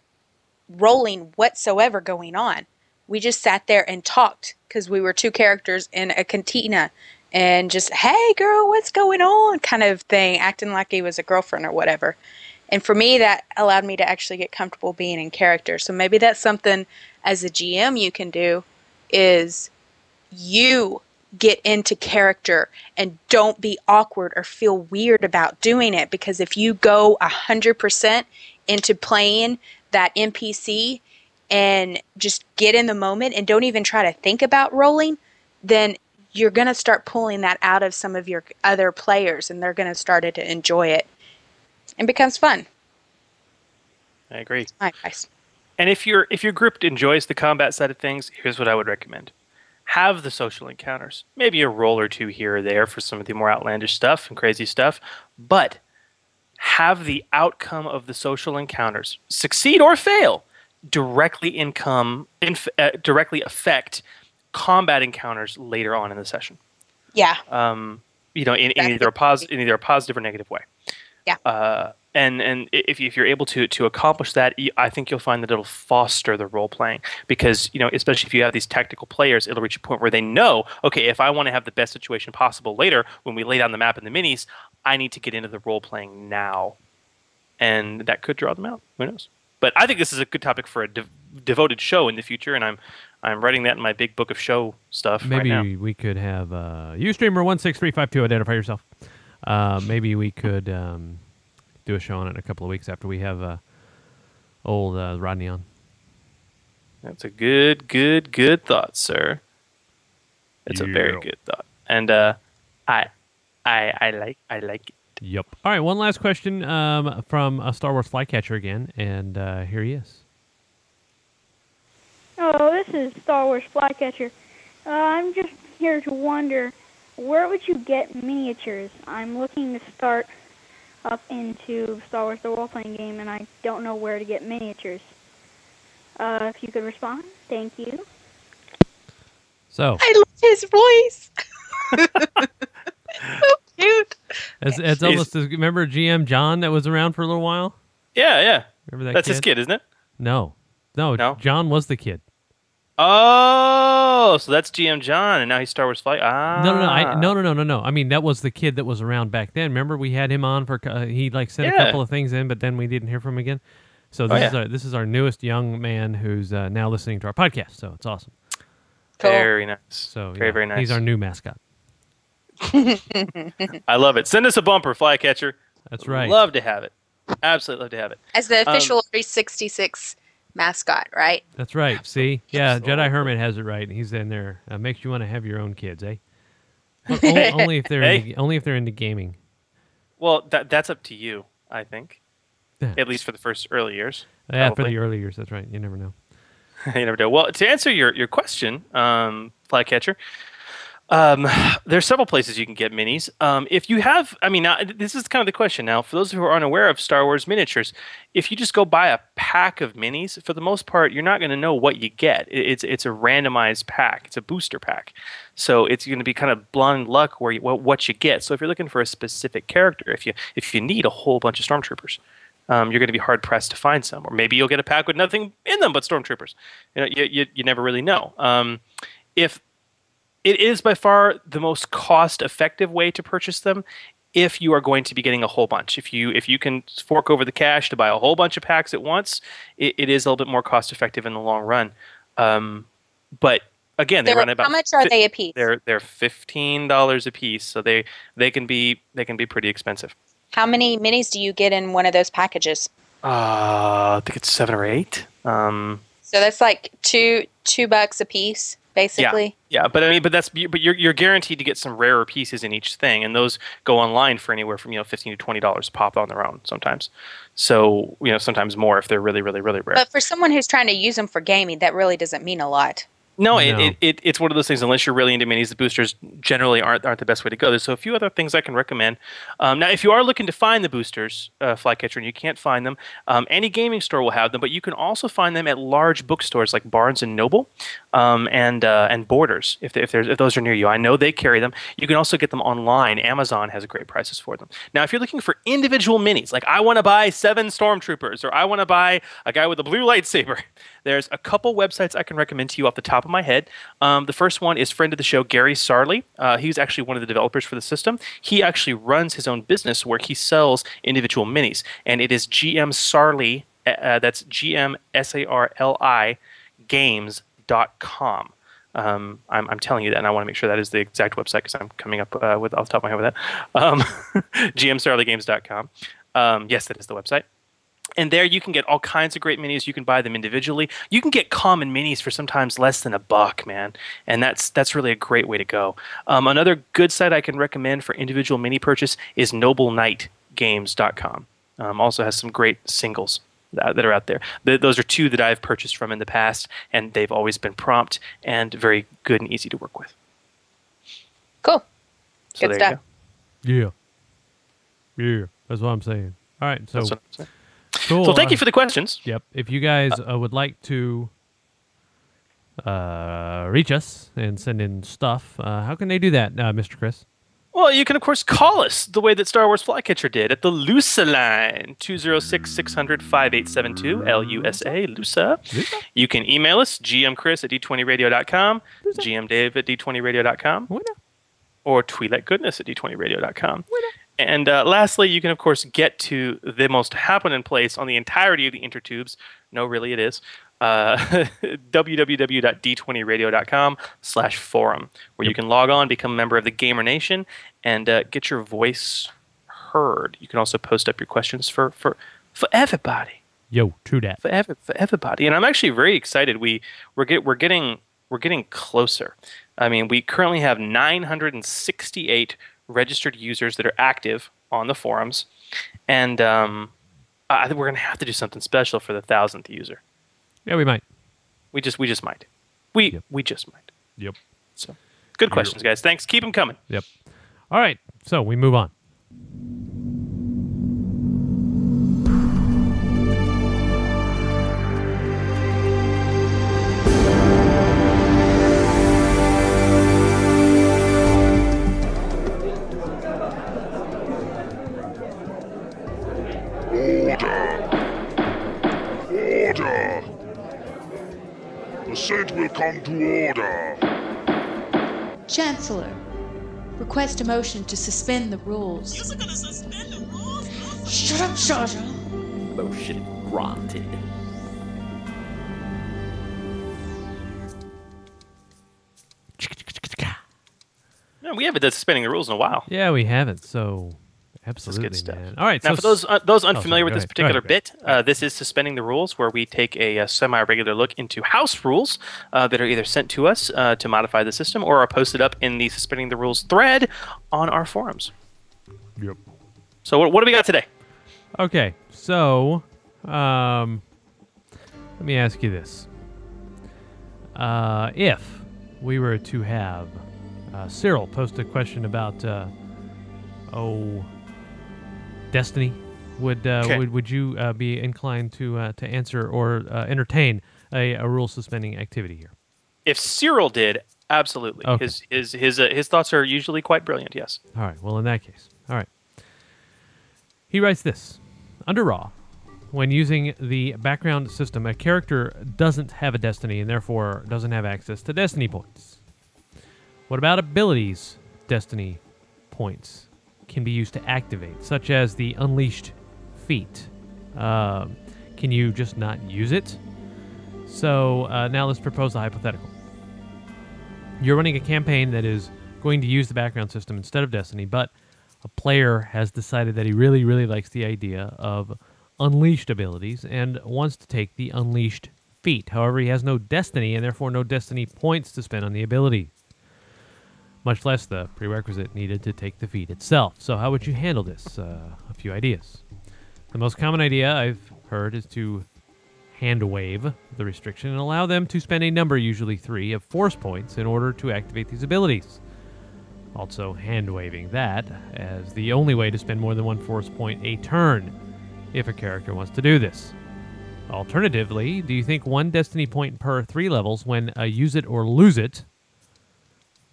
[0.69, 2.67] rolling whatsoever going on.
[3.09, 6.91] We just sat there and talked because we were two characters in a cantina
[7.33, 9.61] and just, hey girl, what's going on?
[9.61, 12.17] kind of thing, acting like he was a girlfriend or whatever.
[12.69, 15.79] And for me, that allowed me to actually get comfortable being in character.
[15.79, 16.87] So maybe that's something
[17.25, 18.65] as a GM you can do
[19.13, 19.71] is
[20.31, 21.03] you
[21.39, 26.57] get into character and don't be awkward or feel weird about doing it because if
[26.57, 28.25] you go 100%
[28.67, 29.59] into playing
[29.93, 31.01] that NPC
[31.51, 35.19] and just get in the moment and don't even try to think about rolling,
[35.63, 35.97] then
[36.33, 39.75] you're going to start pulling that out of some of your other players and they're
[39.75, 41.07] going to start to enjoy it.
[41.99, 42.67] It becomes fun.
[44.31, 44.67] I agree.
[44.81, 45.29] My advice.
[45.77, 48.75] And if your if your group enjoys the combat side of things, here's what I
[48.75, 49.33] would recommend:
[49.91, 51.25] have the social encounters.
[51.35, 54.29] Maybe a roll or two here or there for some of the more outlandish stuff
[54.29, 55.01] and crazy stuff,
[55.37, 55.79] but
[56.59, 60.45] have the outcome of the social encounters succeed or fail
[60.91, 64.03] directly income inf- uh, directly affect
[64.53, 66.57] combat encounters later on in the session.
[67.15, 67.35] Yeah.
[67.49, 68.01] Um,
[68.33, 70.61] you know, in, in either a positive, in either a positive or negative way.
[71.27, 71.37] Yeah.
[71.45, 75.43] Uh, and and if, if you're able to to accomplish that, I think you'll find
[75.43, 79.07] that it'll foster the role playing because you know, especially if you have these tactical
[79.07, 81.73] players, it'll reach a point where they know, okay, if I want to have the
[81.73, 84.47] best situation possible later when we lay down the map and the minis,
[84.85, 86.75] I need to get into the role playing now,
[87.61, 88.81] and that could draw them out.
[88.99, 89.29] Who knows?
[89.61, 91.05] But I think this is a good topic for a de-
[91.45, 92.79] devoted show in the future, and I'm
[93.23, 95.63] I'm writing that in my big book of show stuff right Maybe now.
[95.81, 98.25] we could have uh, Ustreamer one six three five two.
[98.25, 98.85] Identify yourself.
[99.47, 101.19] Uh, maybe we could um,
[101.91, 103.57] do a show on it in a couple of weeks after we have uh,
[104.65, 105.65] old uh, Rodney on.
[107.03, 109.41] That's a good, good, good thought, sir.
[110.67, 112.35] It's a very good thought, and uh,
[112.87, 113.07] I,
[113.65, 114.95] I, I like, I like it.
[115.23, 115.47] Yep.
[115.65, 115.81] All right.
[115.81, 120.21] One last question um, from a Star Wars Flycatcher again, and uh, here he is.
[122.39, 124.31] Oh, this is Star Wars Flycatcher.
[124.87, 126.73] Uh, I'm just here to wonder,
[127.17, 128.91] where would you get miniatures?
[129.07, 130.27] I'm looking to start
[131.05, 135.01] up into Star Wars the role-playing game, and I don't know where to get miniatures.
[136.19, 138.05] Uh, if you could respond, thank you.
[139.71, 141.31] So, I love his voice.
[141.97, 144.17] so cute.
[144.63, 147.75] it's, it's almost as remember GM John that was around for a little while.
[148.15, 148.65] Yeah, yeah.
[148.91, 149.15] Remember that?
[149.15, 149.33] That's kid?
[149.33, 149.83] his kid, isn't it?
[150.19, 150.55] No,
[150.97, 151.37] no, No?
[151.41, 152.21] John was the kid.
[153.03, 156.21] Oh, so that's GM John, and now he's Star Wars Flight.
[156.23, 157.81] Ah, No, no, no, I, no, no, no, no, no.
[157.81, 159.71] I mean, that was the kid that was around back then.
[159.71, 162.47] Remember, we had him on for uh, he like sent a couple of things in,
[162.49, 163.61] but then we didn't hear from him again.
[164.11, 167.21] So Oh, this is our this is our newest young man who's uh, now listening
[167.21, 167.77] to our podcast.
[167.77, 168.33] So it's awesome.
[169.21, 169.79] Very nice.
[169.89, 170.79] So very, yeah, very nice.
[170.81, 171.59] He's our new mascot.
[172.63, 174.27] I love it.
[174.27, 175.57] Send us a bumper, Flycatcher.
[175.91, 176.29] That's right.
[176.29, 176.93] Love to have it.
[177.43, 178.19] Absolutely love to have it.
[178.35, 180.17] As the Um, official 366
[180.55, 181.43] mascot, right?
[181.57, 182.05] That's right.
[182.07, 183.91] See, yeah, Jedi Hermit has it right.
[183.91, 184.61] He's in there.
[184.69, 186.17] Uh, makes you want to have your own kids, eh?
[187.09, 188.17] Only, only if they're Hey.
[188.19, 189.37] into, only if they're into gaming.
[190.19, 192.21] Well, that that's up to you, I think.
[192.81, 192.95] Yeah.
[192.99, 194.27] At least for the first early years.
[194.53, 195.37] Yeah, for the early years.
[195.37, 195.67] That's right.
[195.71, 196.13] You never know.
[196.95, 197.29] you never do.
[197.29, 200.17] Well, to answer your, your question, um, Flycatcher,
[201.11, 201.47] um,
[201.87, 203.29] there's several places you can get minis.
[203.41, 206.03] Um, if you have, I mean, this is kind of the question now.
[206.03, 207.93] For those who are unaware of Star Wars miniatures,
[208.33, 211.41] if you just go buy a pack of minis, for the most part, you're not
[211.41, 212.49] going to know what you get.
[212.51, 214.23] It's it's a randomized pack.
[214.27, 215.13] It's a booster pack,
[215.55, 218.43] so it's going to be kind of blind luck where you, what what you get.
[218.43, 221.41] So if you're looking for a specific character, if you if you need a whole
[221.41, 222.19] bunch of stormtroopers,
[222.69, 224.25] um, you're going to be hard pressed to find some.
[224.27, 226.55] Or maybe you'll get a pack with nothing in them but stormtroopers.
[226.95, 228.33] You know, you, you, you never really know.
[228.39, 228.81] Um,
[229.37, 229.61] if
[230.45, 233.85] it is by far the most cost effective way to purchase them
[234.33, 235.99] if you are going to be getting a whole bunch.
[235.99, 238.63] If you if you can fork over the cash to buy a whole bunch of
[238.63, 239.41] packs at once
[239.77, 241.93] it, it is a little bit more cost effective in the long run.
[242.39, 242.87] Um,
[243.41, 243.63] but
[243.99, 245.53] again they They're- run about how much are they a piece?
[245.55, 248.05] they're they're $15 a piece so they
[248.37, 250.15] they can be they can be pretty expensive.
[250.53, 252.89] How many minis do you get in one of those packages?
[253.23, 255.27] uh, i think it's seven or eight.
[255.45, 259.57] Um, So that's like two two bucks a piece, basically.
[259.69, 262.25] Yeah, yeah, but I mean, but that's but you're you're guaranteed to get some rarer
[262.25, 265.37] pieces in each thing, and those go online for anywhere from you know fifteen to
[265.37, 267.11] twenty dollars a pop on their own sometimes.
[267.55, 269.95] So you know sometimes more if they're really really really rare.
[269.95, 272.69] But for someone who's trying to use them for gaming, that really doesn't mean a
[272.69, 273.07] lot.
[273.39, 273.79] No, it, No.
[273.79, 274.83] It, it, it's one of those things.
[274.83, 277.71] Unless you're really into minis, the boosters generally aren't aren't the best way to go.
[277.71, 279.17] There's so a few other things I can recommend.
[279.61, 282.59] Um, now, if you are looking to find the boosters, uh, Flycatcher, and you can't
[282.59, 284.61] find them, um, any gaming store will have them.
[284.61, 287.69] But you can also find them at large bookstores like Barnes and Noble
[288.13, 289.79] um, and uh, and Borders.
[289.81, 291.73] If they, if there's if those are near you, I know they carry them.
[291.97, 293.19] You can also get them online.
[293.19, 294.69] Amazon has great prices for them.
[294.93, 298.53] Now, if you're looking for individual minis, like I want to buy seven stormtroopers, or
[298.55, 300.61] I want to buy a guy with a blue lightsaber,
[301.05, 303.69] there's a couple websites I can recommend to you off the top of my head.
[304.01, 306.23] Um, the first one is friend of the show Gary Sarli.
[306.39, 308.19] Uh, he's actually one of the developers for the system.
[308.41, 312.93] He actually runs his own business where he sells individual minis, and it is GM
[312.93, 313.65] Sarli.
[313.87, 316.37] Uh, that's G M S A R L I
[316.89, 318.53] Games.com.
[318.95, 320.99] Um, I'm, I'm telling you that, and I want to make sure that is the
[320.99, 323.35] exact website because I'm coming up uh, with off the top of my head with
[323.35, 323.83] that.
[323.83, 324.01] Um,
[324.75, 325.91] GMSarliGames.com.
[326.35, 327.45] Um, yes, that is the website.
[328.21, 329.87] And there you can get all kinds of great minis.
[329.87, 330.91] You can buy them individually.
[331.09, 333.95] You can get common minis for sometimes less than a buck, man.
[334.27, 335.97] And that's that's really a great way to go.
[336.27, 341.47] Um, another good site I can recommend for individual mini purchase is NobleKnightGames.com.
[341.79, 343.41] Um, also has some great singles
[343.73, 344.43] that, that are out there.
[344.67, 347.73] Th- those are two that I've purchased from in the past, and they've always been
[347.73, 350.13] prompt and very good and easy to work with.
[351.63, 351.83] Cool.
[352.53, 353.01] So Good stuff.
[353.63, 353.95] you
[355.17, 355.25] Yeah.
[355.25, 355.47] Yeah.
[355.69, 356.35] That's what I'm saying.
[356.61, 356.91] All right.
[356.91, 357.01] So,
[358.11, 358.25] cool.
[358.25, 359.21] So thank you for the questions.
[359.25, 359.43] Yep.
[359.55, 361.31] If you guys uh, would like to
[362.85, 366.99] uh, reach us and send in stuff, uh, how can they do that, uh, Mr.
[366.99, 367.27] Chris?
[367.73, 370.63] Well, you can, of course, call us the way that Star Wars Flycatcher did at
[370.63, 375.59] the LUSA line, 206 600 5872, L U S A, LUSA.
[376.15, 380.89] You can email us, gmchris at d20radio.com, gmdave at d20radio.com,
[381.85, 383.85] or twilightgoodness at goodness at d20radio.com.
[384.47, 388.17] And uh, lastly, you can, of course, get to the most happening place on the
[388.17, 389.37] entirety of the intertubes.
[389.73, 390.41] No, really, it is.
[390.81, 391.17] Uh,
[391.93, 397.45] www.d20radio.com slash forum, where you can log on, become a member of the Gamer Nation,
[397.85, 399.29] and uh, get your voice
[399.67, 400.37] heard.
[400.41, 402.17] You can also post up your questions for, for,
[402.53, 403.43] for everybody.
[403.69, 404.41] Yo, true that.
[404.41, 405.47] For, every, for everybody.
[405.47, 406.57] And I'm actually very excited.
[406.57, 406.81] We,
[407.15, 409.37] we're, get, we're, getting, we're getting closer.
[409.79, 412.57] I mean, we currently have 968
[412.93, 415.47] registered users that are active on the forums.
[416.09, 416.91] And um,
[417.49, 420.03] I think we're going to have to do something special for the thousandth user.
[420.65, 421.03] Yeah, we might.
[421.73, 422.47] We just we just might.
[422.95, 423.93] We we just might.
[424.19, 424.35] Yep.
[424.75, 424.97] So,
[425.39, 426.01] good questions, guys.
[426.01, 426.27] Thanks.
[426.27, 426.77] Keep them coming.
[426.89, 427.05] Yep.
[427.71, 427.99] All right.
[428.27, 428.91] So we move on.
[453.51, 453.97] Order.
[455.49, 456.13] Chancellor,
[456.99, 459.15] request a motion to suspend the rules.
[461.09, 462.03] Shut up, Jar Jar.
[462.75, 464.07] Motion granted.
[471.43, 472.85] No, we haven't done suspending the rules in a while.
[472.87, 473.65] Yeah, we haven't.
[473.65, 474.13] So
[474.71, 475.55] absolutely, man.
[475.59, 475.83] All right.
[475.83, 478.23] Now, so for those uh, those oh, sorry, unfamiliar with this particular ahead, bit, uh,
[478.23, 482.19] this is suspending the rules, where we take a, uh semi-regular look into house rules
[482.53, 485.41] uh, that are either sent to us uh, to modify the system or are posted
[485.41, 487.09] up in the suspending the rules thread
[487.53, 488.33] on our forums.
[489.21, 489.37] Yep.
[490.03, 490.87] So what, what do we got today?
[491.59, 492.83] Okay, so
[493.25, 494.01] um,
[495.19, 496.07] let me ask you this:
[497.57, 498.61] uh, If
[499.03, 500.09] we were to have
[500.75, 502.67] uh, Cyril post a question about uh,
[503.73, 504.25] oh
[505.53, 505.93] Destiny,
[506.39, 506.99] would uh, Okay.
[506.99, 511.29] would would you uh, be inclined to uh, to answer or uh, entertain a, a
[511.29, 512.53] rule suspending activity here?
[513.05, 513.99] If Cyril did,
[514.29, 514.87] absolutely.
[514.87, 515.05] Okay.
[515.05, 517.35] His his his uh, his thoughts are usually quite brilliant.
[517.35, 517.59] Yes.
[517.77, 518.01] All right.
[518.03, 519.09] Well, in that case, all right.
[520.69, 521.41] He writes this
[521.87, 522.31] under Raw.
[522.93, 527.85] When using the background system, a character doesn't have a destiny and therefore doesn't have
[527.85, 529.21] access to destiny points.
[530.29, 531.37] What about abilities
[531.69, 532.19] destiny
[532.71, 533.27] points
[533.71, 536.13] can be used to activate, such as the Unleashed
[536.67, 537.09] feat?
[537.57, 538.17] Um,
[538.59, 539.97] can you just not use it?
[540.87, 542.91] So uh, now let's propose a hypothetical.
[544.43, 545.71] You're running a campaign that is
[546.03, 548.11] going to use the background system instead of Destiny, but
[548.65, 551.97] a player has decided that he really, really likes the idea of
[552.39, 555.31] unleashed abilities and wants to take the unleashed
[555.63, 555.91] feat.
[555.91, 559.51] However, he has no Destiny and therefore no Destiny points to spend on the ability,
[560.85, 563.55] much less the prerequisite needed to take the feat itself.
[563.59, 564.79] So, how would you handle this?
[564.79, 566.05] Uh, a few ideas.
[566.73, 568.85] The most common idea I've heard is to
[569.59, 573.55] hand wave the restriction and allow them to spend a number, usually three, of force
[573.55, 575.61] points in order to activate these abilities.
[576.57, 580.65] Also, hand waving that as the only way to spend more than one force point
[580.65, 581.39] a turn
[581.93, 583.35] if a character wants to do this.
[584.11, 588.27] Alternatively, do you think one destiny point per three levels when a use it or
[588.27, 588.85] lose it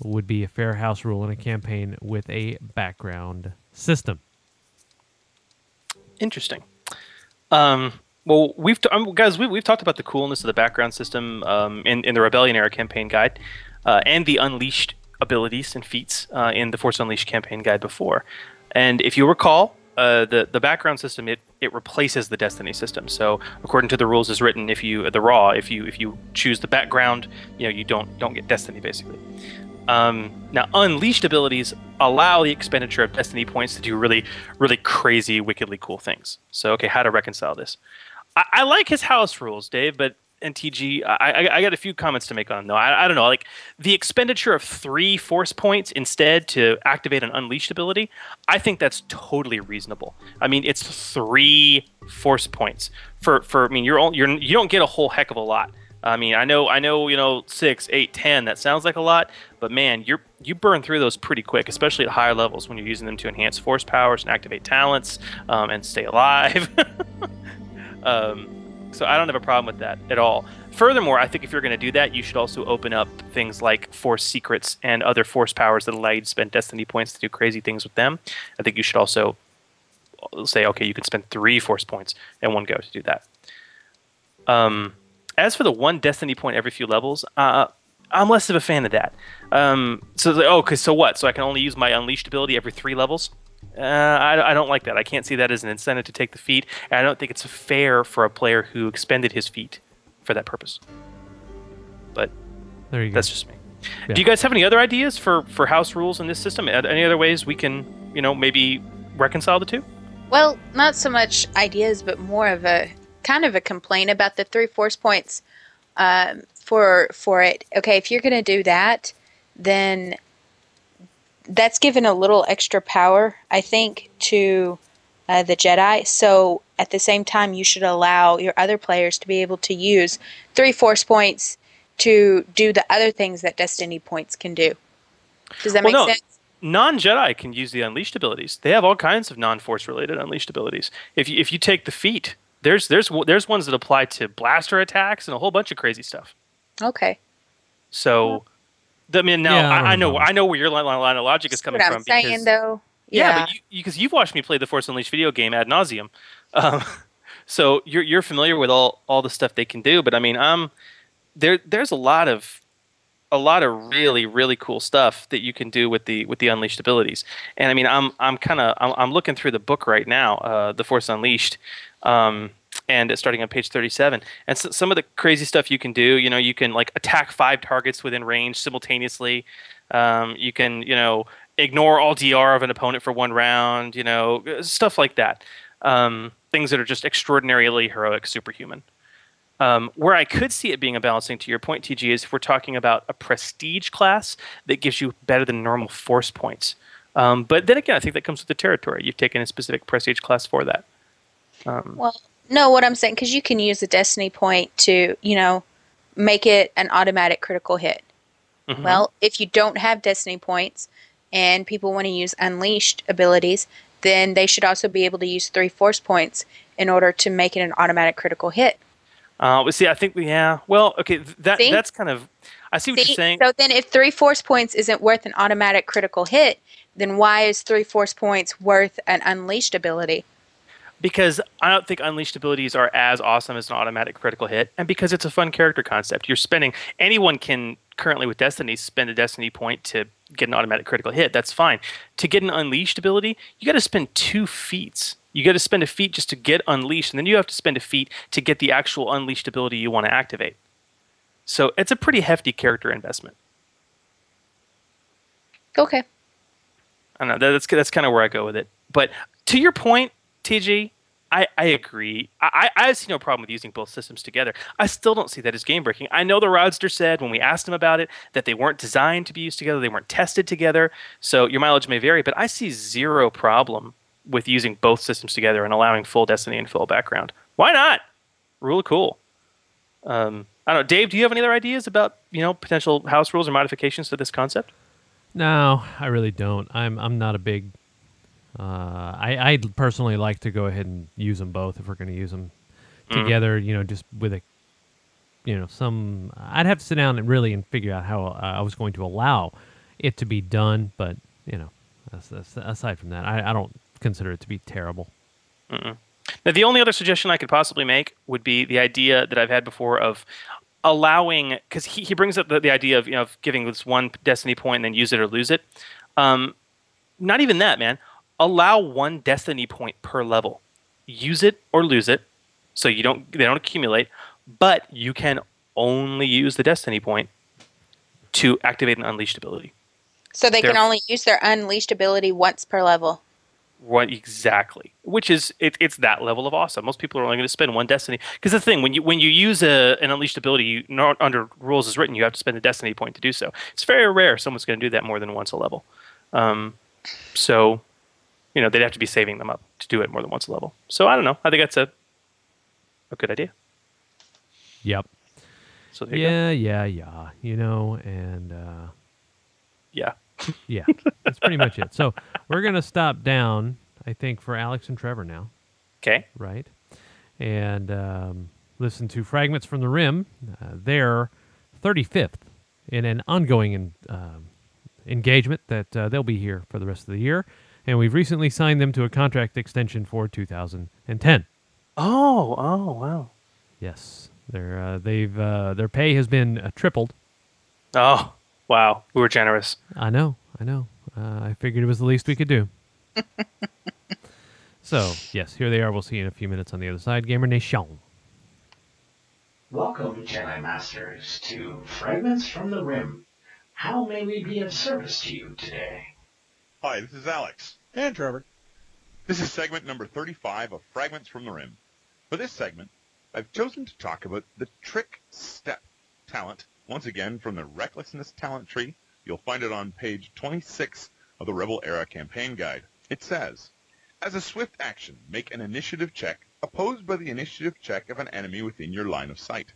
[0.03, 4.19] would be a fair house rule in a campaign with a background system?
[6.19, 6.63] Interesting.
[7.51, 7.93] Um,
[8.25, 11.43] well, we've t- um, guys, we, we've talked about the coolness of the background system
[11.43, 13.39] um, in in the Rebellion era campaign guide,
[13.85, 18.25] uh, and the Unleashed abilities and feats uh, in the Force Unleashed campaign guide before.
[18.71, 23.07] And if you recall, uh, the the background system it it replaces the Destiny system.
[23.07, 26.17] So according to the rules as written, if you the raw, if you if you
[26.33, 27.27] choose the background,
[27.57, 29.19] you know you don't don't get Destiny basically.
[29.87, 34.25] Um, now, unleashed abilities allow the expenditure of destiny points to do really,
[34.59, 36.39] really crazy, wickedly cool things.
[36.51, 37.77] So, okay, how to reconcile this?
[38.35, 41.77] I, I like his house rules, Dave, but and TG, I, I, I got a
[41.77, 42.67] few comments to make on them.
[42.67, 42.75] though.
[42.75, 43.45] I, I don't know, like
[43.79, 48.09] the expenditure of three force points instead to activate an unleashed ability.
[48.47, 50.15] I think that's totally reasonable.
[50.39, 50.83] I mean, it's
[51.13, 53.65] three force points for for.
[53.65, 55.71] I mean, you're all, you're you don't get a whole heck of a lot.
[56.03, 58.45] I mean, I know, I know, you know, six, eight, ten.
[58.45, 59.29] That sounds like a lot,
[59.59, 62.87] but man, you're you burn through those pretty quick, especially at higher levels when you're
[62.87, 65.17] using them to enhance force powers and activate talents
[65.49, 66.69] um, and stay alive.
[68.03, 68.47] um,
[68.91, 70.45] So I don't have a problem with that at all.
[70.71, 73.61] Furthermore, I think if you're going to do that, you should also open up things
[73.61, 77.19] like force secrets and other force powers that allow you to spend destiny points to
[77.19, 78.19] do crazy things with them.
[78.59, 79.35] I think you should also
[80.45, 83.23] say, okay, you can spend three force points in one go to do that.
[84.47, 84.93] Um,
[85.37, 87.67] as for the one destiny point every few levels, uh,
[88.11, 89.13] I'm less of a fan of that.
[89.51, 91.17] Um, so, it's like, oh, cause so what?
[91.17, 93.29] So I can only use my unleashed ability every three levels?
[93.77, 94.97] Uh, I, I don't like that.
[94.97, 97.31] I can't see that as an incentive to take the feat, and I don't think
[97.31, 99.79] it's fair for a player who expended his feat
[100.23, 100.79] for that purpose.
[102.13, 102.31] But
[102.91, 103.15] there you go.
[103.15, 103.55] That's just me.
[104.07, 104.15] Yeah.
[104.15, 106.67] Do you guys have any other ideas for for house rules in this system?
[106.67, 108.83] Any other ways we can, you know, maybe
[109.15, 109.83] reconcile the two?
[110.29, 112.91] Well, not so much ideas, but more of a
[113.27, 115.41] kind of a complaint about the three force points
[115.97, 117.65] um, for for it.
[117.75, 119.11] Okay, if you're going to do that,
[119.55, 120.15] then
[121.49, 124.79] that's given a little extra power, I think, to
[125.29, 126.07] uh, the Jedi.
[126.07, 129.73] So at the same time, you should allow your other players to be able to
[129.73, 130.19] use
[130.55, 131.57] three force points
[131.99, 134.73] to do the other things that Destiny points can do.
[135.63, 136.07] Does that Well, make no.
[136.07, 136.21] sense?
[136.61, 138.59] Non Jedi can use the unleashed abilities.
[138.61, 140.89] They have all kinds of non force related unleashed abilities.
[141.15, 144.79] If you, if you take the feat, there's there's there's ones that apply to blaster
[144.79, 146.35] attacks and a whole bunch of crazy stuff.
[146.81, 147.19] Okay.
[147.89, 148.43] So,
[149.13, 150.17] I mean, now Yeah, I I, I know know.
[150.17, 151.97] I know where your line, line of logic is coming what from.
[151.97, 152.81] I'm saying, because, though.
[153.09, 153.39] Yeah, Yeah.
[153.45, 156.09] but you because you've watched me play the Force Unleashed video game ad nauseum,
[156.53, 156.83] um,
[157.45, 160.01] so you're you're familiar with all all the stuff they can do.
[160.03, 160.71] But I mean, um,
[161.35, 162.61] there there's a lot of
[163.31, 166.47] a lot of really really cool stuff that you can do with the with the
[166.49, 167.23] unleashed abilities.
[167.55, 170.35] And I mean, I'm I'm kind of I'm, I'm looking through the book right now,
[170.39, 171.57] uh, the Force Unleashed.
[172.03, 172.51] Um,
[172.89, 175.91] and it's starting on page 37 and so, some of the crazy stuff you can
[175.93, 179.43] do you know you can like attack five targets within range simultaneously
[179.91, 181.25] um, you can you know
[181.57, 185.43] ignore all dr of an opponent for one round you know stuff like that
[185.81, 188.83] um, things that are just extraordinarily heroic superhuman
[189.59, 192.31] um, where I could see it being a balancing to your point, TG, is if
[192.31, 194.37] we're talking about a prestige class
[194.67, 196.75] that gives you better than normal force points.
[197.15, 199.01] Um, but then again, I think that comes with the territory.
[199.03, 200.85] You've taken a specific prestige class for that.
[201.65, 205.35] Um, Well, no, what I'm saying, because you can use the Destiny point to, you
[205.35, 205.63] know,
[206.15, 208.03] make it an automatic critical hit.
[208.69, 208.83] mhm.
[208.83, 210.87] Well, if you don't have Destiny points
[211.33, 213.67] and people want to use Unleashed abilities,
[214.01, 216.45] then they should also be able to use three Force points
[216.77, 218.79] in order to make it an automatic critical hit.
[219.39, 220.59] uh, well, see, I think we yeah.
[220.67, 221.71] Well, okay, that See?
[221.71, 222.27] that's kind of.
[222.71, 223.03] I see what See?
[223.09, 223.39] you're saying.
[223.43, 226.59] So then, if three Force points isn't worth an automatic critical hit,
[226.95, 230.25] then why is three Force points worth an Unleashed ability?
[231.01, 234.87] Because I don't think unleashed abilities are as awesome as an automatic critical hit, and
[234.87, 236.27] because it's a fun character concept.
[236.27, 240.85] You're spending anyone can currently with Destiny spend a Destiny point to get an automatic
[240.85, 241.33] critical hit.
[241.33, 241.79] That's fine.
[242.17, 245.15] To get an unleashed ability, you got to spend two feats.
[245.33, 247.53] You got to spend a feat just to get unleashed, and then you have to
[247.53, 250.55] spend a feat to get the actual unleashed ability you want to activate.
[251.45, 253.35] So it's a pretty hefty character investment.
[255.77, 256.03] Okay.
[257.19, 257.51] I don't know.
[257.51, 258.67] That's that's kind of where I go with it.
[258.91, 259.11] But
[259.45, 260.11] to your point,
[260.47, 260.91] TG,
[261.31, 262.29] I, I agree.
[262.39, 264.53] I, I see no problem with using both systems together.
[264.79, 266.07] I still don't see that as game breaking.
[266.09, 269.27] I know the Rodster said when we asked him about it that they weren't designed
[269.27, 270.89] to be used together, they weren't tested together.
[271.19, 273.93] So your mileage may vary, but I see zero problem
[274.25, 277.33] with using both systems together and allowing full Destiny and full background.
[277.57, 278.01] Why not?
[278.61, 279.17] Rule of cool.
[280.05, 281.09] Um, I don't know, Dave.
[281.09, 284.17] Do you have any other ideas about you know potential house rules or modifications to
[284.17, 284.71] this concept?
[285.33, 286.67] No, I really don't.
[286.71, 287.71] I'm I'm not a big.
[288.59, 292.09] Uh, I I personally like to go ahead and use them both if we're going
[292.09, 292.51] to use them
[293.09, 293.23] Mhm.
[293.23, 293.57] together.
[293.57, 294.41] You know, just with a,
[295.45, 296.31] you know, some.
[296.35, 298.93] I'd have to sit down and really and figure out how uh, I was going
[298.93, 299.53] to allow
[299.99, 300.91] it to be done.
[300.97, 301.69] But you know,
[302.11, 305.07] that's, that's, aside from that, I, I don't consider it to be terrible.
[305.71, 305.97] Mm-mm.
[306.45, 309.49] Now, the only other suggestion I could possibly make would be the idea that I've
[309.49, 310.25] had before of
[310.83, 313.85] allowing, because he, he brings up the, the idea of, you know, of giving this
[313.85, 315.61] one destiny point and then use it or lose it.
[316.17, 316.53] Um,
[317.19, 317.97] not even that, man.
[318.39, 320.61] Allow one destiny point per level.
[321.05, 322.21] Use it or lose it,
[322.73, 324.07] so you don't they don't accumulate.
[324.59, 325.39] But you can
[325.75, 327.29] only use the destiny point
[328.33, 329.73] to activate an unleashed ability.
[330.33, 333.23] So they can only use their Unleashed ability once per level.
[333.79, 334.91] What exactly?
[335.03, 336.85] Which is it, it's that level of awesome.
[336.85, 339.19] Most people are only going to spend one destiny because the thing when you when
[339.19, 342.39] you use a, an unleashed ability, you, not under rules as written, you have to
[342.39, 343.51] spend a destiny point to do so.
[343.73, 345.83] It's very rare someone's going to do that more than once a level.
[346.33, 346.75] Um,
[347.33, 347.81] so,
[348.57, 350.47] you know, they'd have to be saving them up to do it more than once
[350.47, 350.73] a level.
[350.89, 351.37] So I don't know.
[351.43, 351.91] I think that's a
[353.11, 353.53] a good idea.
[354.81, 355.05] Yep.
[355.91, 356.29] So there you go.
[356.31, 357.29] yeah, yeah, yeah.
[357.43, 358.87] You know, and uh,
[359.91, 360.13] Yeah.
[360.67, 360.85] yeah,
[361.23, 361.93] that's pretty much it.
[361.93, 362.13] So
[362.47, 363.77] we're gonna stop down,
[364.07, 365.49] I think, for Alex and Trevor now.
[366.01, 366.25] Okay.
[366.35, 366.67] Right.
[367.39, 368.49] And um,
[368.79, 370.25] listen to Fragments from the Rim.
[370.61, 371.29] Uh, their
[371.83, 372.41] 35th
[372.87, 374.47] in an ongoing in, um
[375.07, 377.45] engagement that uh, they'll be here for the rest of the year.
[377.87, 381.45] And we've recently signed them to a contract extension for 2010.
[381.95, 383.31] Oh, oh, wow.
[383.79, 387.13] Yes, they're, uh, they've uh, their pay has been uh, tripled.
[387.95, 388.33] Oh,
[388.67, 389.03] wow.
[389.13, 389.77] We were generous.
[389.95, 390.87] I know, I know.
[391.15, 392.67] Uh, I figured it was the least we could do.
[394.81, 395.89] so yes, here they are.
[395.89, 397.25] We'll see you in a few minutes on the other side.
[397.25, 397.99] Gamer Nation.
[399.71, 403.25] Welcome, Jedi Masters, to Fragments from the Rim.
[403.73, 406.03] How may we be of service to you today?
[406.83, 407.76] Hi, this is Alex.
[407.93, 408.45] And Trevor.
[409.27, 411.77] This is segment number 35 of Fragments from the Rim.
[412.29, 412.91] For this segment,
[413.33, 415.81] I've chosen to talk about the trick step
[416.27, 418.95] talent, once again from the Recklessness talent tree.
[419.25, 421.09] You'll find it on page 26
[421.39, 422.83] of the Rebel Era campaign guide.
[423.09, 423.71] It says,
[424.21, 428.27] As a swift action, make an initiative check opposed by the initiative check of an
[428.27, 429.73] enemy within your line of sight.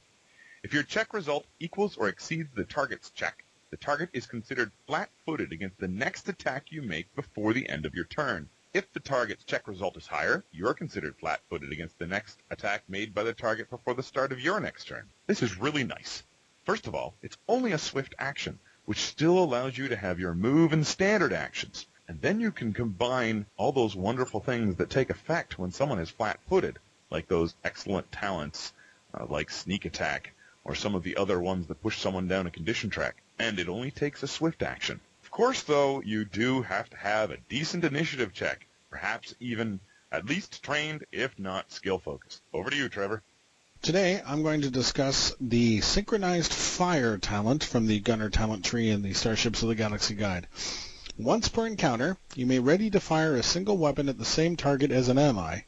[0.64, 5.54] If your check result equals or exceeds the target's check, the target is considered flat-footed
[5.54, 8.50] against the next attack you make before the end of your turn.
[8.74, 13.14] If the target's check result is higher, you're considered flat-footed against the next attack made
[13.14, 15.06] by the target before the start of your next turn.
[15.26, 16.24] This is really nice.
[16.66, 20.36] First of all, it's only a swift action, which still allows you to have your
[20.36, 21.86] move and standard actions.
[22.08, 26.10] And then you can combine all those wonderful things that take effect when someone is
[26.10, 26.78] flat-footed,
[27.10, 28.74] like those excellent talents,
[29.14, 30.34] uh, like sneak attack,
[30.66, 33.21] or some of the other ones that push someone down a condition track.
[33.42, 35.00] And it only takes a swift action.
[35.24, 39.80] Of course, though, you do have to have a decent initiative check, perhaps even
[40.12, 42.44] at least trained, if not skill focused.
[42.54, 43.24] Over to you, Trevor.
[43.82, 49.02] Today, I'm going to discuss the synchronized fire talent from the Gunner talent tree in
[49.02, 50.46] the Starships of the Galaxy guide.
[51.18, 54.92] Once per encounter, you may ready to fire a single weapon at the same target
[54.92, 55.60] as an ally,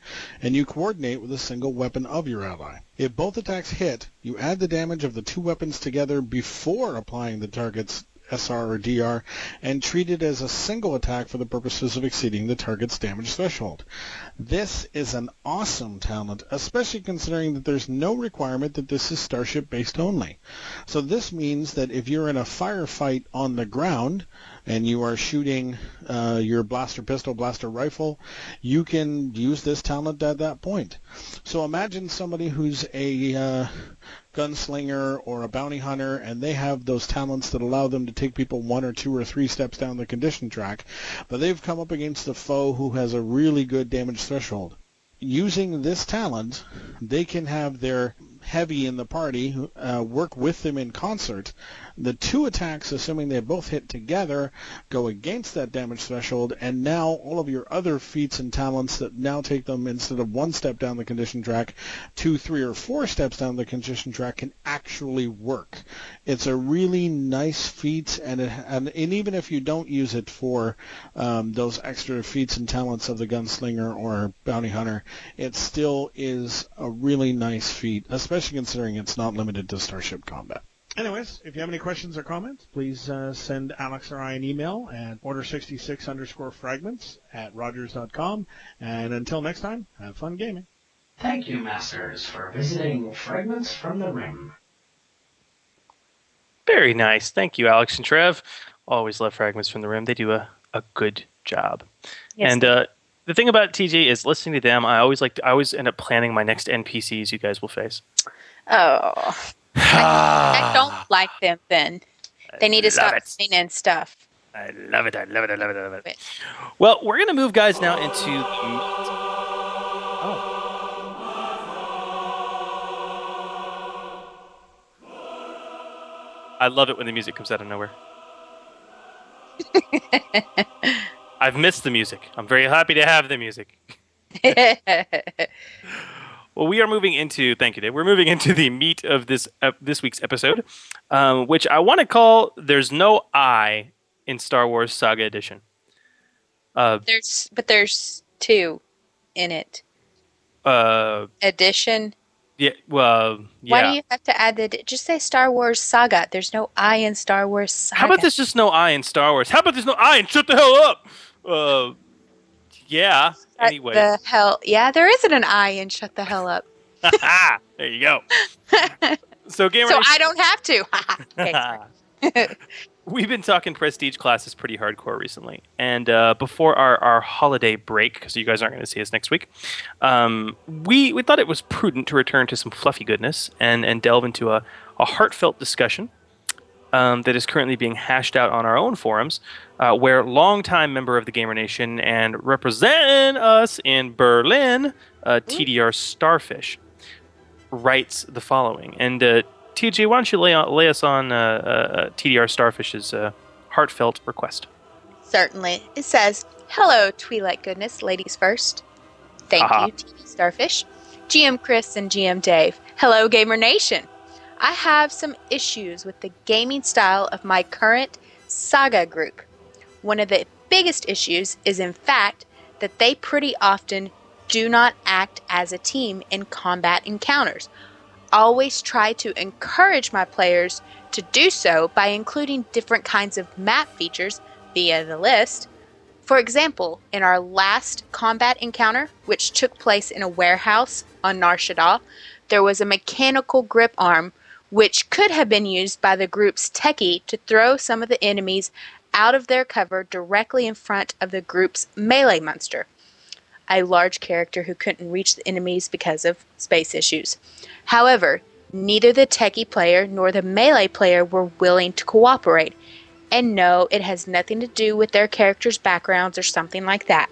[0.41, 2.77] and you coordinate with a single weapon of your ally.
[2.97, 7.41] If both attacks hit, you add the damage of the two weapons together before applying
[7.41, 9.21] the target's SR or DR
[9.61, 13.33] and treat it as a single attack for the purposes of exceeding the target's damage
[13.33, 13.83] threshold.
[14.39, 19.69] This is an awesome talent, especially considering that there's no requirement that this is starship
[19.69, 20.39] based only.
[20.85, 24.25] So this means that if you're in a firefight on the ground
[24.65, 28.19] and you are shooting uh, your blaster pistol, blaster rifle,
[28.61, 30.97] you can use this talent at that point.
[31.43, 33.67] So imagine somebody who's a uh,
[34.33, 38.35] gunslinger or a bounty hunter and they have those talents that allow them to take
[38.35, 40.85] people one or two or three steps down the condition track,
[41.27, 44.77] but they've come up against a foe who has a really good damage threshold.
[45.19, 46.63] Using this talent,
[47.01, 51.53] they can have their heavy in the party uh, work with them in concert.
[51.95, 54.51] The two attacks, assuming they both hit together,
[54.89, 59.15] go against that damage threshold, and now all of your other feats and talents that
[59.15, 61.75] now take them instead of one step down the condition track,
[62.15, 65.83] two, three, or four steps down the condition track can actually work.
[66.25, 70.31] It's a really nice feat, and, it, and, and even if you don't use it
[70.31, 70.75] for
[71.15, 75.03] um, those extra feats and talents of the gunslinger or bounty hunter,
[75.37, 80.63] it still is a really nice feat, especially considering it's not limited to starship combat.
[80.95, 84.43] Anyways, if you have any questions or comments, please uh, send Alex or I an
[84.43, 88.45] email at order66 underscore fragments at rogers.com.
[88.79, 90.67] And until next time, have fun gaming.
[91.17, 94.55] Thank you, Masters, for visiting Fragments from the Rim.
[96.67, 97.31] Very nice.
[97.31, 98.43] Thank you, Alex and Trev.
[98.87, 100.05] Always love Fragments from the Rim.
[100.05, 101.83] They do a, a good job.
[102.35, 102.85] Yes, and uh,
[103.25, 105.87] the thing about TG is listening to them, I always like to, I always end
[105.87, 108.01] up planning my next NPCs you guys will face.
[108.67, 109.51] Oh.
[109.75, 112.01] I, I don't like them then.
[112.59, 113.27] They need to stop it.
[113.27, 114.15] saying and stuff.
[114.55, 115.15] I love it.
[115.15, 115.49] I love it.
[115.49, 115.77] I love it.
[115.77, 116.17] I love it.
[116.77, 118.29] Well, we're going to move guys now into.
[120.25, 120.49] Oh.
[126.59, 127.91] I love it when the music comes out of nowhere.
[131.41, 132.21] I've missed the music.
[132.37, 133.77] I'm very happy to have the music.
[136.55, 137.55] Well, we are moving into.
[137.55, 137.93] Thank you, Dave.
[137.93, 140.63] We're moving into the meat of this uh, this week's episode,
[141.11, 143.91] um, which I want to call "There's No I"
[144.27, 145.61] in Star Wars Saga Edition.
[146.75, 148.81] Uh, There's, but there's two
[149.35, 149.83] in it.
[150.65, 152.15] uh, Edition.
[152.57, 152.71] yeah.
[152.87, 153.71] Well, yeah.
[153.71, 154.69] Why do you have to add the?
[154.85, 156.27] Just say Star Wars Saga.
[156.31, 157.99] There's no I in Star Wars Saga.
[157.99, 159.49] How about there's just no I in Star Wars?
[159.49, 161.07] How about there's no I and shut the hell up?
[161.45, 161.93] Uh,
[162.93, 163.31] yeah.
[163.31, 166.65] Shut Anyway, The hell, yeah, there isn't an I in shut the hell up.
[167.77, 168.21] there you go.
[169.47, 169.89] So, gamer.
[169.89, 171.87] so I don't have to.
[172.25, 172.55] okay,
[173.05, 178.13] we've been talking prestige classes pretty hardcore recently, and uh, before our, our holiday break,
[178.13, 179.49] because you guys aren't going to see us next week,
[180.01, 184.01] um, we we thought it was prudent to return to some fluffy goodness and and
[184.01, 184.63] delve into a,
[184.97, 186.09] a heartfelt discussion
[186.93, 189.41] um, that is currently being hashed out on our own forums,
[189.79, 195.93] uh, where longtime member of the Gamer Nation and representing us in Berlin, uh, TDR
[195.93, 196.79] Starfish,
[197.71, 198.95] writes the following.
[198.99, 199.41] And uh,
[199.73, 203.31] TG, why don't you lay, on, lay us on uh, uh, TDR Starfish's uh,
[203.69, 204.67] heartfelt request?
[205.23, 205.81] Certainly.
[205.95, 208.83] It says, Hello, Twilight Goodness, ladies first.
[209.49, 209.87] Thank Aha.
[209.87, 210.85] you, TV Starfish.
[211.27, 212.79] GM Chris and GM Dave.
[212.97, 214.07] Hello, Gamer Nation.
[214.59, 219.41] I have some issues with the gaming style of my current Saga group.
[220.01, 222.45] One of the biggest issues is, in fact,
[222.79, 224.11] that they pretty often
[224.47, 227.69] do not act as a team in combat encounters.
[228.31, 230.81] Always try to encourage my players
[231.11, 234.41] to do so by including different kinds of map features
[234.73, 235.67] via the list.
[236.21, 241.57] For example, in our last combat encounter, which took place in a warehouse on Nar
[241.57, 241.99] Shaddaa,
[242.49, 244.31] there was a mechanical grip arm
[244.73, 248.71] which could have been used by the group's techie to throw some of the enemies
[249.13, 252.87] out of their cover directly in front of the group's melee monster,
[253.69, 257.37] a large character who couldn't reach the enemies because of space issues.
[257.85, 262.73] However, neither the techie player nor the melee player were willing to cooperate.
[263.31, 267.31] And no, it has nothing to do with their characters' backgrounds or something like that.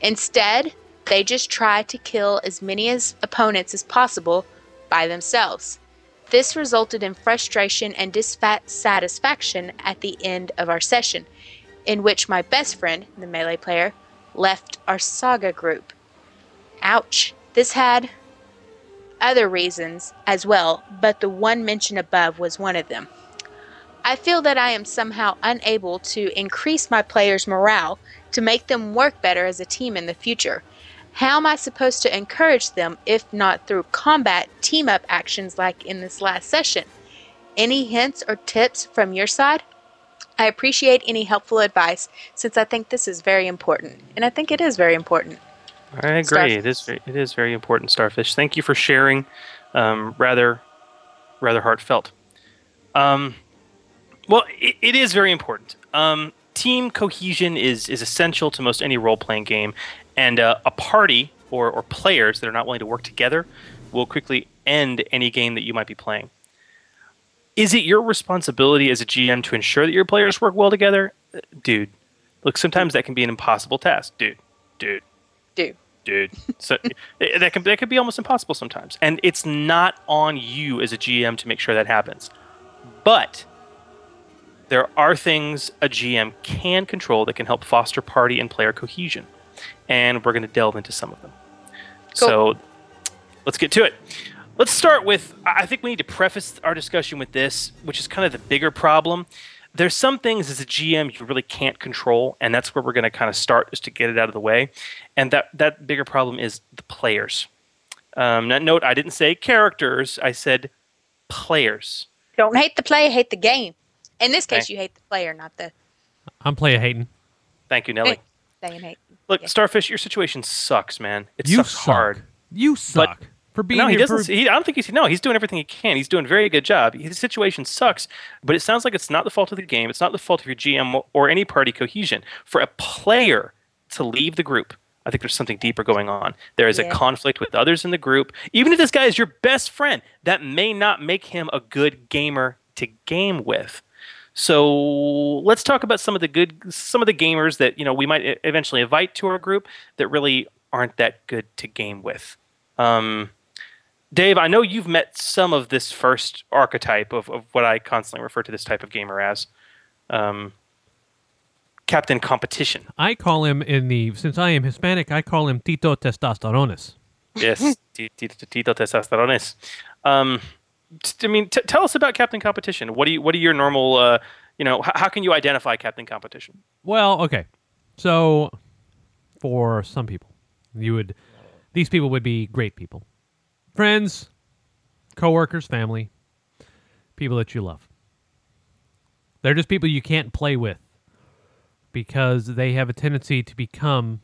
[0.00, 0.72] Instead,
[1.04, 4.44] they just try to kill as many as opponents as possible
[4.90, 5.78] by themselves.
[6.32, 11.26] This resulted in frustration and dissatisfaction at the end of our session,
[11.84, 13.92] in which my best friend, the melee player,
[14.34, 15.92] left our saga group.
[16.80, 17.34] Ouch.
[17.52, 18.08] This had
[19.20, 23.08] other reasons as well, but the one mentioned above was one of them.
[24.02, 27.98] I feel that I am somehow unable to increase my players' morale
[28.30, 30.62] to make them work better as a team in the future.
[31.12, 35.84] How am I supposed to encourage them if not through combat team up actions like
[35.84, 36.84] in this last session?
[37.56, 39.62] Any hints or tips from your side?
[40.38, 44.00] I appreciate any helpful advice since I think this is very important.
[44.16, 45.38] And I think it is very important.
[45.92, 46.24] I agree.
[46.24, 46.56] Starfish.
[46.56, 48.34] It is very, it is very important, Starfish.
[48.34, 49.26] Thank you for sharing.
[49.74, 50.60] Um, rather,
[51.40, 52.12] rather heartfelt.
[52.94, 53.34] Um,
[54.28, 55.76] well, it, it is very important.
[55.92, 59.74] Um, team cohesion is is essential to most any role playing game,
[60.16, 63.46] and uh, a party or or players that are not willing to work together
[63.92, 66.30] will quickly end any game that you might be playing.
[67.56, 71.12] Is it your responsibility as a GM to ensure that your players work well together,
[71.34, 71.90] Uh, dude?
[72.44, 74.38] Look, sometimes that can be an impossible task, dude.
[74.78, 75.02] Dude
[75.54, 75.76] dude.
[76.04, 76.30] dude.
[76.58, 76.76] So
[77.20, 80.92] eh, that can that can be almost impossible sometimes, and it's not on you as
[80.92, 82.30] a GM to make sure that happens.
[83.04, 83.44] But
[84.68, 89.26] there are things a GM can control that can help foster party and player cohesion,
[89.88, 91.32] and we're going to delve into some of them.
[92.14, 92.54] So
[93.46, 93.94] let's get to it.
[94.58, 97.98] Let's start with I I think we need to preface our discussion with this, which
[97.98, 99.26] is kind of the bigger problem.
[99.74, 103.04] There's some things as a GM you really can't control, and that's where we're going
[103.04, 104.70] to kind of start just to get it out of the way.
[105.16, 107.46] And that that bigger problem is the players.
[108.14, 110.68] Um, now, note I didn't say characters; I said
[111.28, 112.08] players.
[112.36, 113.74] Don't hate the play, hate the game.
[114.20, 114.74] In this case, Okay.
[114.74, 115.72] you hate the player, not the
[116.42, 117.08] I'm player hating.
[117.68, 118.20] Thank you, Nelly.
[118.62, 118.98] saying hate.
[119.28, 121.28] Look, Starfish, your situation sucks, man.
[121.38, 121.84] It You sucks suck.
[121.94, 122.22] hard.
[122.50, 124.24] You suck But, for being no, he doesn't.
[124.26, 124.90] for- He, I don't think he's.
[124.92, 125.96] No, he's doing everything he can.
[125.96, 126.94] He's doing a very good job.
[126.94, 128.08] His situation sucks,
[128.44, 129.88] but it sounds like it's not the fault of the game.
[129.90, 132.22] It's not the fault of your GM or any party cohesion.
[132.44, 133.54] For a player
[133.90, 134.74] to leave the group,
[135.06, 136.34] I think there's something deeper going on.
[136.56, 138.32] There is a conflict with others in the group.
[138.52, 142.08] Even if this guy is your best friend, that may not make him a good
[142.08, 143.82] gamer to game with.
[144.34, 147.92] So let's talk about some of the good, some of the gamers that you know
[147.92, 152.36] we might eventually invite to our group that really aren't that good to game with.
[152.78, 153.30] Um,
[154.12, 158.22] Dave, I know you've met some of this first archetype of, of what I constantly
[158.22, 159.46] refer to this type of gamer as,
[160.10, 160.52] um,
[161.86, 162.86] Captain Competition.
[162.98, 166.94] I call him in the since I am Hispanic, I call him Tito Testosterones.
[167.34, 169.54] Yes, Ti- Ti- Tito Testosterones.
[170.04, 170.40] Um,
[171.22, 172.94] I mean, t- tell us about Captain Competition.
[172.94, 173.22] What do you?
[173.22, 173.96] What are your normal?
[173.96, 174.18] Uh,
[174.58, 176.58] you know, h- how can you identify Captain Competition?
[176.82, 177.46] Well, okay.
[177.96, 178.50] So
[179.40, 180.30] for some people,
[180.74, 181.14] you would
[181.72, 183.02] these people would be great people.
[183.74, 184.28] Friends,
[185.16, 186.10] coworkers, family,
[187.16, 187.88] people that you love.
[189.40, 190.78] They're just people you can't play with
[191.92, 194.20] because they have a tendency to become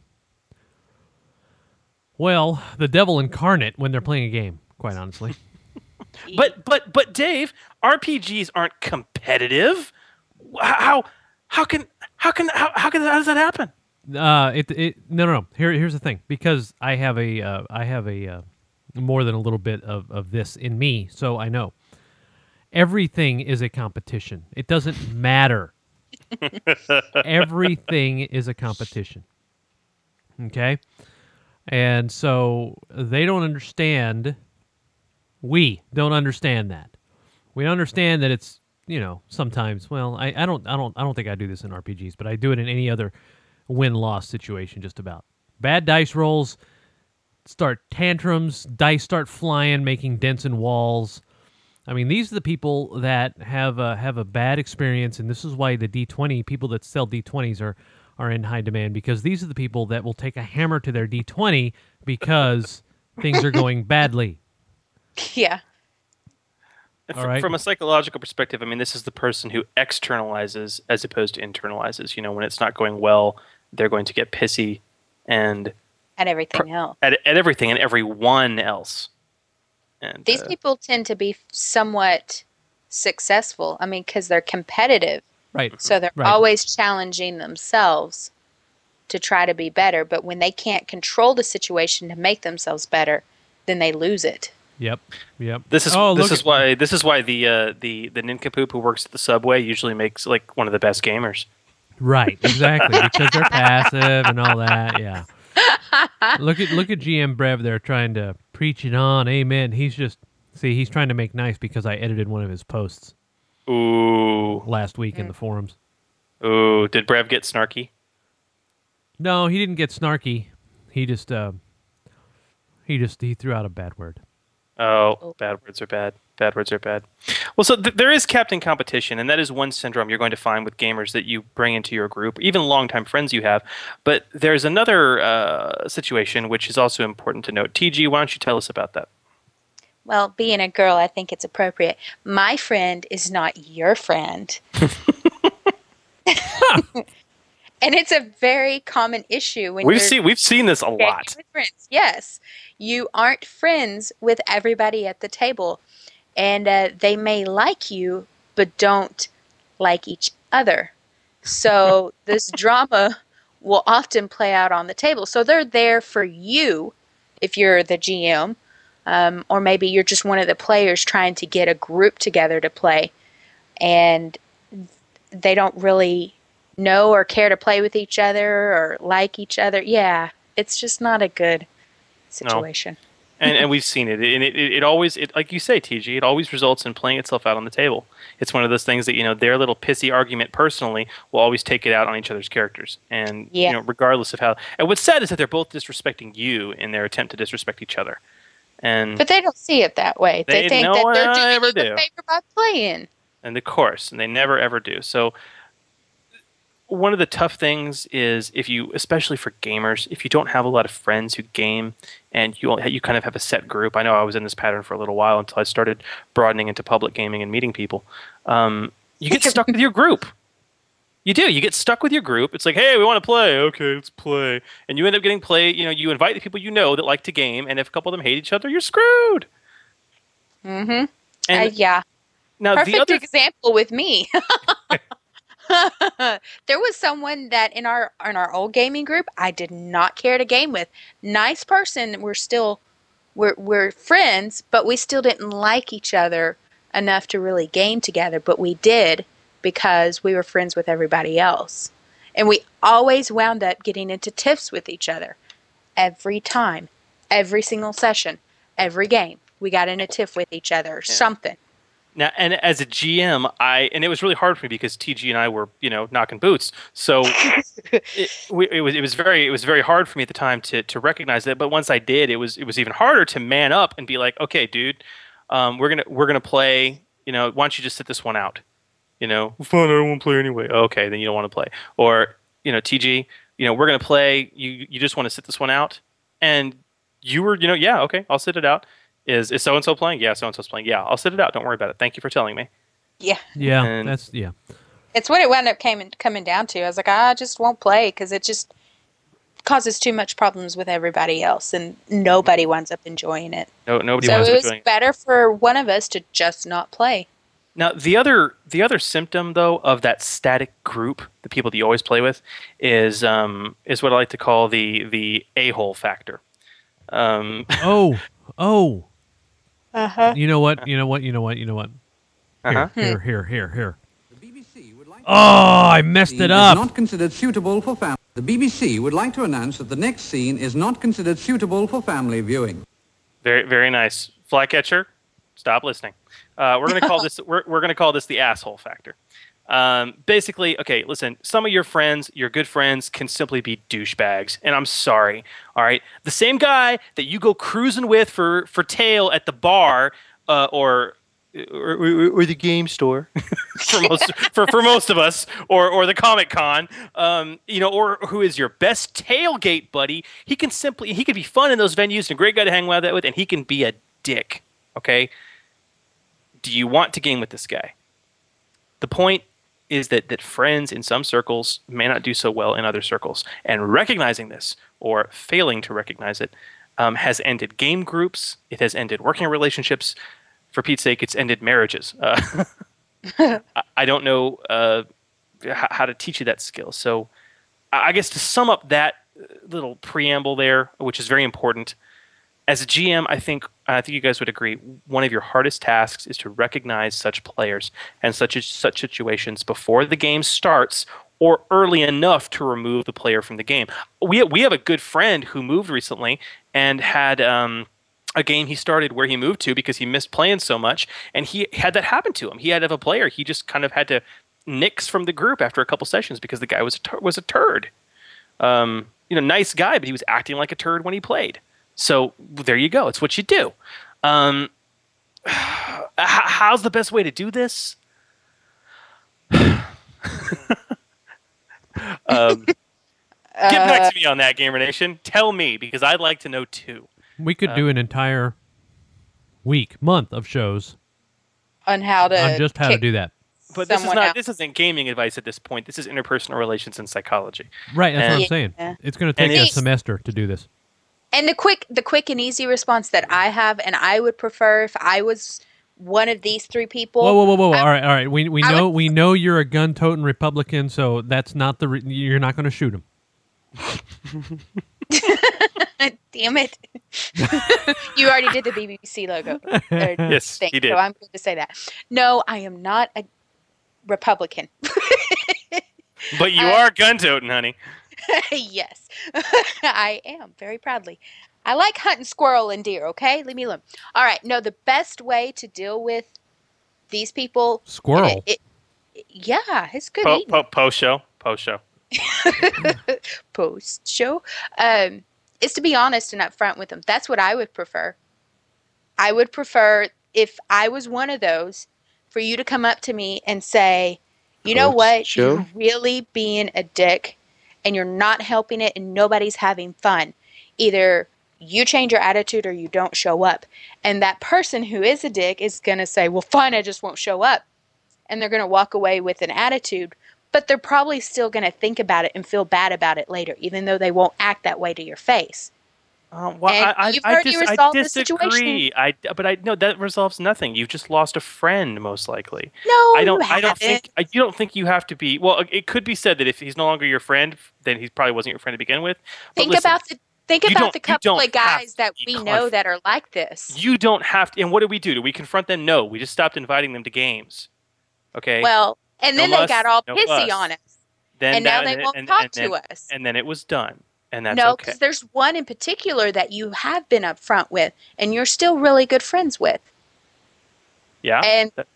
[2.19, 5.35] well, the devil incarnate when they're playing a game, quite honestly.
[6.37, 7.53] But but but Dave,
[7.83, 9.93] RPGs aren't competitive.
[10.61, 11.05] How
[11.49, 13.73] how can how can how, how can how does that happen?
[14.16, 15.47] Uh, it it no no no.
[15.57, 16.21] Here here's the thing.
[16.29, 18.41] Because I have a uh, I have a uh,
[18.95, 21.73] more than a little bit of of this in me, so I know.
[22.73, 24.45] Everything is a competition.
[24.55, 25.73] It doesn't matter.
[27.25, 29.25] Everything is a competition.
[30.41, 30.79] Okay?
[31.66, 34.37] And so they don't understand
[35.43, 36.91] we don't understand that.
[37.55, 41.14] We understand that it's, you know, sometimes, well, I, I don't I don't I don't
[41.14, 43.12] think I do this in RPGs, but I do it in any other
[43.68, 45.24] win loss situation just about.
[45.61, 46.57] Bad dice rolls
[47.49, 51.22] start tantrums, dice start flying, making dents in walls.
[51.86, 55.45] I mean, these are the people that have a, have a bad experience, and this
[55.47, 57.76] is why the D20 people that sell D20s are
[58.18, 60.91] are in high demand because these are the people that will take a hammer to
[60.91, 61.72] their D20
[62.05, 62.82] because
[63.20, 64.41] things are going badly.
[65.35, 65.61] Yeah.
[67.09, 67.41] And All fr- right.
[67.41, 71.41] From a psychological perspective, I mean, this is the person who externalizes as opposed to
[71.41, 72.16] internalizes.
[72.16, 73.37] You know, when it's not going well,
[73.73, 74.81] they're going to get pissy
[75.27, 75.73] and
[76.19, 76.99] And everything else.
[77.01, 79.09] at, at everything and everyone else.
[80.03, 82.45] And These uh, people tend to be somewhat
[82.91, 83.79] successful.
[83.81, 85.23] I mean, because they're competitive.
[85.55, 85.81] Right.
[85.81, 86.29] So they're Right.
[86.29, 88.31] always challenging themselves
[89.09, 90.05] to try to be better.
[90.05, 93.25] But when they can't control the situation to make themselves better,
[93.64, 94.53] then they lose it.
[94.79, 95.01] Yep.
[95.39, 95.62] Yep.
[95.70, 98.72] This is oh, this is at- why this is why the uh, the the nincompoop
[98.72, 101.47] who works at the subway usually makes like one of the best gamers.
[102.01, 105.01] Right, exactly, because they're passive and all that.
[105.01, 105.24] Yeah.
[106.39, 109.26] Look at look at GM Brev there trying to preach it on.
[109.26, 109.72] Amen.
[109.72, 110.18] He's just
[110.55, 113.14] see he's trying to make nice because I edited one of his posts
[113.68, 114.62] Ooh.
[114.66, 115.76] last week in the forums.
[116.45, 117.91] Ooh, did Brev get snarky?
[119.18, 120.47] No, he didn't get snarky.
[120.91, 121.53] He just uh,
[122.85, 124.20] he just he threw out a bad word.
[124.79, 126.14] Oh, bad words are bad.
[126.37, 127.03] Bad words are bad.
[127.57, 130.37] Well, so th- there is captain competition, and that is one syndrome you're going to
[130.37, 133.64] find with gamers that you bring into your group, even longtime friends you have.
[134.05, 137.74] But there's another uh, situation which is also important to note.
[137.74, 139.09] TG, why don't you tell us about that?
[140.05, 141.99] Well, being a girl, I think it's appropriate.
[142.24, 144.59] My friend is not your friend.
[147.83, 151.37] and it's a very common issue when We've seen we've seen this a lot.
[151.53, 151.89] friends.
[151.91, 152.41] Yes,
[152.79, 155.81] you aren't friends with everybody at the table,
[156.37, 159.29] and uh, they may like you, but don't
[159.79, 160.93] like each other.
[161.43, 163.18] So this drama
[163.61, 165.26] will often play out on the table.
[165.26, 166.93] So they're there for you
[167.41, 168.57] if you're the GM,
[169.07, 172.61] um, or maybe you're just one of the players trying to get a group together
[172.61, 173.12] to play,
[173.81, 174.37] and
[175.31, 176.35] they don't really
[176.79, 179.83] know or care to play with each other or like each other.
[179.83, 181.66] Yeah, it's just not a good
[182.31, 182.97] situation.
[183.41, 186.16] and and we've seen it, and it, it, it always, it, like you say, TG,
[186.16, 188.07] it always results in playing itself out on the table.
[188.41, 191.62] It's one of those things that you know their little pissy argument personally will always
[191.62, 193.68] take it out on each other's characters, and Yeah.
[193.68, 194.57] you know regardless of how.
[194.79, 197.97] And what's sad is that they're both disrespecting you in their attempt to disrespect each
[197.99, 198.20] other,
[198.81, 200.45] and But they don't see it that way.
[200.49, 201.95] They, They- think no that they're doing you do.
[201.95, 203.09] a favor by playing.
[203.45, 205.01] and of course, and they never ever do.
[205.01, 205.33] So
[206.89, 210.64] one of the tough things is if you, especially for gamers, if you don't have
[210.64, 211.95] a lot of friends who game
[212.32, 213.95] and you you kind of have a set group.
[213.95, 216.68] I know I was in this pattern for a little while until I started broadening
[216.68, 218.05] into public gaming and meeting people.
[218.47, 220.24] Um, you get stuck with your group.
[221.24, 221.53] You do.
[221.53, 222.55] You get stuck with your group.
[222.55, 223.59] It's like, hey, we want to play.
[223.59, 224.62] Okay, let's play.
[224.89, 225.70] And you end up getting play.
[225.70, 227.91] You know, you invite the people you know that like to game, and if a
[227.91, 229.45] couple of them hate each other, you're screwed.
[230.64, 231.05] Mm-hmm.
[231.51, 232.03] And uh, yeah.
[232.59, 234.26] now the Perfect other example with me.
[236.66, 240.39] there was someone that in our in our old gaming group I did not care
[240.39, 240.89] to game with.
[241.23, 242.21] Nice person.
[242.21, 242.81] We're still
[243.35, 246.57] we're we're friends, but we still didn't like each other
[246.95, 248.41] enough to really game together.
[248.41, 249.25] But we did
[249.62, 251.91] because we were friends with everybody else,
[252.35, 255.37] and we always wound up getting into tiffs with each other
[255.97, 256.89] every time,
[257.31, 258.39] every single session,
[258.77, 259.39] every game.
[259.61, 261.57] We got in a tiff with each other or something.
[262.19, 265.29] Now, and as a GM, I and it was really hard for me because TG
[265.29, 266.73] and I were, you know, knocking boots.
[266.93, 267.23] So
[267.93, 270.35] it, we, it was it was very it was very hard for me at the
[270.35, 271.59] time to to recognize that.
[271.59, 274.19] But once I did, it was it was even harder to man up and be
[274.19, 275.05] like, okay, dude,
[275.51, 277.01] um, we're gonna we're gonna play.
[277.25, 278.62] You know, why don't you just sit this one out?
[279.21, 279.89] You know, fine.
[279.89, 280.69] I don't want to play anyway.
[280.69, 281.66] Okay, then you don't want to play.
[281.99, 283.27] Or you know, TG,
[283.59, 284.51] you know, we're gonna play.
[284.57, 286.01] You you just want to sit this one out,
[286.41, 286.75] and
[287.21, 288.87] you were, you know, yeah, okay, I'll sit it out.
[289.29, 290.20] Is is so and so playing?
[290.20, 290.87] Yeah, so and so's playing.
[290.87, 291.53] Yeah, I'll sit it out.
[291.53, 291.97] Don't worry about it.
[291.99, 292.68] Thank you for telling me.
[293.20, 293.39] Yeah.
[293.55, 294.51] Yeah, And- that's yeah.
[295.14, 296.83] It's what it wound up came, coming down to.
[296.83, 298.72] I was like, I just won't play because it just
[299.64, 303.68] causes too much problems with everybody else, and nobody winds up enjoying it.
[303.87, 304.83] No, nobody so wants it was join.
[304.85, 307.26] better for one of us to just not play.
[307.74, 311.85] Now the other the other symptom though of that static group, the people that you
[311.85, 312.41] always play with,
[312.79, 316.41] is um, is what I like to call the the a hole factor.
[317.11, 318.20] Um, Oh,
[318.59, 319.05] oh.
[319.95, 320.34] Uh-huh.
[320.36, 320.86] You know what?
[320.86, 321.22] You know what?
[321.22, 321.57] You know what?
[321.57, 321.91] You know what?
[322.64, 322.89] Here, Uh-huh.
[322.95, 323.97] here, here, here, here.
[325.26, 326.76] Oh, I messed it up.
[326.76, 328.16] Not considered suitable for family.
[328.34, 332.01] The BBC would like to announce that the next scene is not considered suitable for
[332.01, 332.84] family viewing.
[333.43, 334.30] Very very nice.
[334.47, 335.07] Flycatcher,
[335.57, 336.14] stop listening.
[336.57, 339.16] Uh, we're gonna call this we're, we're gonna call this the asshole factor.
[339.69, 341.37] Um, basically, okay, listen.
[341.43, 345.45] Some of your friends, your good friends, can simply be douchebags, and I'm sorry.
[345.77, 349.53] All right, the same guy that you go cruising with for for tail at the
[349.53, 350.12] bar,
[350.49, 351.16] uh, or,
[351.71, 353.29] or or or the game store
[353.79, 357.91] for most for, for most of us, or or the Comic Con, um, you know,
[357.91, 360.25] or who is your best tailgate buddy?
[360.47, 362.71] He can simply he can be fun in those venues and a great guy to
[362.71, 363.93] hang out with, and he can be a
[364.23, 364.62] dick.
[364.97, 365.29] Okay,
[366.62, 367.93] do you want to game with this guy?
[369.01, 369.43] The point
[369.91, 373.45] is that that friends in some circles may not do so well in other circles,
[373.64, 376.55] and recognizing this or failing to recognize it
[376.99, 378.57] um, has ended game groups.
[378.70, 380.14] It has ended working relationships.
[380.72, 382.14] For Pete's sake, it's ended marriages.
[382.20, 382.64] Uh,
[383.39, 383.61] I-
[383.97, 385.03] I don't know uh,
[385.64, 386.93] h- how to teach you that skill.
[386.93, 387.28] So,
[387.93, 391.95] I guess to sum up that uh, little preamble there, which is very important,
[392.69, 394.75] as a GM, I think I think you guys would agree.
[395.07, 397.91] One of your hardest tasks is to recognize such players
[398.23, 401.07] and such such situations before the game starts,
[401.39, 403.87] or early enough to remove the player from the game.
[404.21, 406.39] We we have a good friend who moved recently
[406.73, 407.41] and had.
[407.41, 407.87] Um,
[408.37, 411.47] a game he started where he moved to because he missed playing so much, and
[411.47, 412.59] he had that happen to him.
[412.59, 413.29] He had have a player.
[413.29, 414.21] He just kind of had to
[414.66, 417.39] nix from the group after a couple sessions because the guy was a tur- was
[417.39, 417.89] a turd.
[418.61, 421.59] Um, you know, nice guy, but he was acting like a turd when he played.
[422.01, 423.09] So there you go.
[423.09, 423.73] It's what you do.
[424.23, 424.71] Um,
[425.47, 425.55] h-
[426.17, 427.97] how's the best way to do this?
[429.51, 429.83] um,
[432.65, 432.77] get
[433.57, 435.19] Uh, back to me on that, Gamer Nation.
[435.25, 437.09] Tell me because I'd like to know too.
[437.39, 438.55] We could Uh, do an entire
[439.65, 440.97] week, month of shows
[441.87, 443.33] on how to on just how to do that.
[443.75, 444.19] But this is not.
[444.19, 444.35] out.
[444.35, 445.87] This isn't gaming advice at this point.
[445.87, 447.69] This is interpersonal relations and psychology.
[447.95, 448.75] Right, that's what I'm saying.
[448.79, 448.95] Yeah.
[449.03, 450.69] It's going to And take a semester to do this.
[451.33, 454.85] And the quick, the quick and easy response that I have, and I would prefer
[454.85, 455.61] if I was
[455.97, 457.22] one of these three people.
[457.22, 457.79] Whoa, whoa, whoa, whoa!
[457.79, 458.31] all right, all right.
[458.31, 462.03] We we I know we know you're a gun-toting Republican, so that's not the re-
[462.05, 463.03] you're not going to shoot him.
[466.33, 466.79] Damn it!
[468.16, 469.61] you already did the BBC logo.
[469.91, 470.91] Yes, thing, he did.
[470.91, 471.70] So I'm going to say that.
[472.11, 473.24] No, I am not a
[474.07, 474.68] Republican.
[476.39, 477.76] But you Uh, are gun toting, honey.
[478.53, 479.09] yes,
[479.83, 481.19] I am very proudly.
[481.64, 483.07] I like hunting squirrel and deer.
[483.09, 483.83] Okay, leave me alone.
[484.14, 484.43] All right.
[484.45, 486.25] No, the best way to deal with
[487.11, 487.83] these people.
[487.85, 488.43] Squirrel.
[488.47, 488.61] It,
[489.14, 490.25] it- yeah, it's good.
[490.25, 490.49] Po, eating.
[490.49, 491.23] po, post show.
[491.41, 491.81] Post show.
[493.53, 494.43] post show
[494.79, 495.25] um,
[495.61, 497.01] is to be honest and upfront with them.
[497.07, 498.14] That's what I would prefer.
[499.19, 501.89] I would prefer if I was one of those
[502.31, 504.21] for you to come up to me and say,
[504.62, 505.27] "You know what?
[505.27, 505.55] show?
[505.55, 507.38] You're really being a dick
[507.85, 510.35] and you're not helping it and nobody's having fun.
[510.79, 513.66] Either you change your attitude or you don't show up."
[514.05, 517.03] And that person who is a dick is going to say, "Well, fine, I just
[517.03, 517.64] won't show up."
[518.26, 520.14] And they're going to walk away with an attitude
[520.53, 523.55] but they're probably still going to think about it and feel bad about it later,
[523.59, 525.70] even though they won't act that way to your face.
[526.31, 528.51] Uh, well, And I, I, you've I, already dis- I resolved the situation.
[528.51, 528.93] disagree.
[528.95, 530.74] I, but I no, that resolves nothing.
[530.74, 532.70] You've just lost a friend, most likely.
[532.87, 533.43] No, I don't.
[533.51, 534.11] I don't think.
[534.18, 535.39] I, you don't think you have to be.
[535.39, 538.33] Well, it could be said that if he's no longer your friend, then he probably
[538.33, 539.16] wasn't your friend to begin with.
[539.55, 542.68] But Think listen, about the think you about the couple of guys that we know
[542.68, 543.83] that are like this.
[543.83, 544.61] You don't have to.
[544.61, 545.14] And what do we do?
[545.14, 545.87] Do we confront them?
[545.87, 546.05] No.
[546.05, 547.68] We just stopped inviting them to games.
[548.37, 548.62] Okay.
[548.62, 550.51] Well, and No then they got all no pissy fuss.
[550.53, 550.79] on us.
[551.39, 553.09] then and now that- they won't and- talk and to us.
[553.11, 554.03] And then it was done.
[554.33, 554.83] And that's no, okay.
[554.85, 559.07] because there's one in particular that you have been upfront with, and you're still really
[559.07, 559.81] good friends with.
[561.22, 561.41] Yeah.
[561.45, 561.87] and That-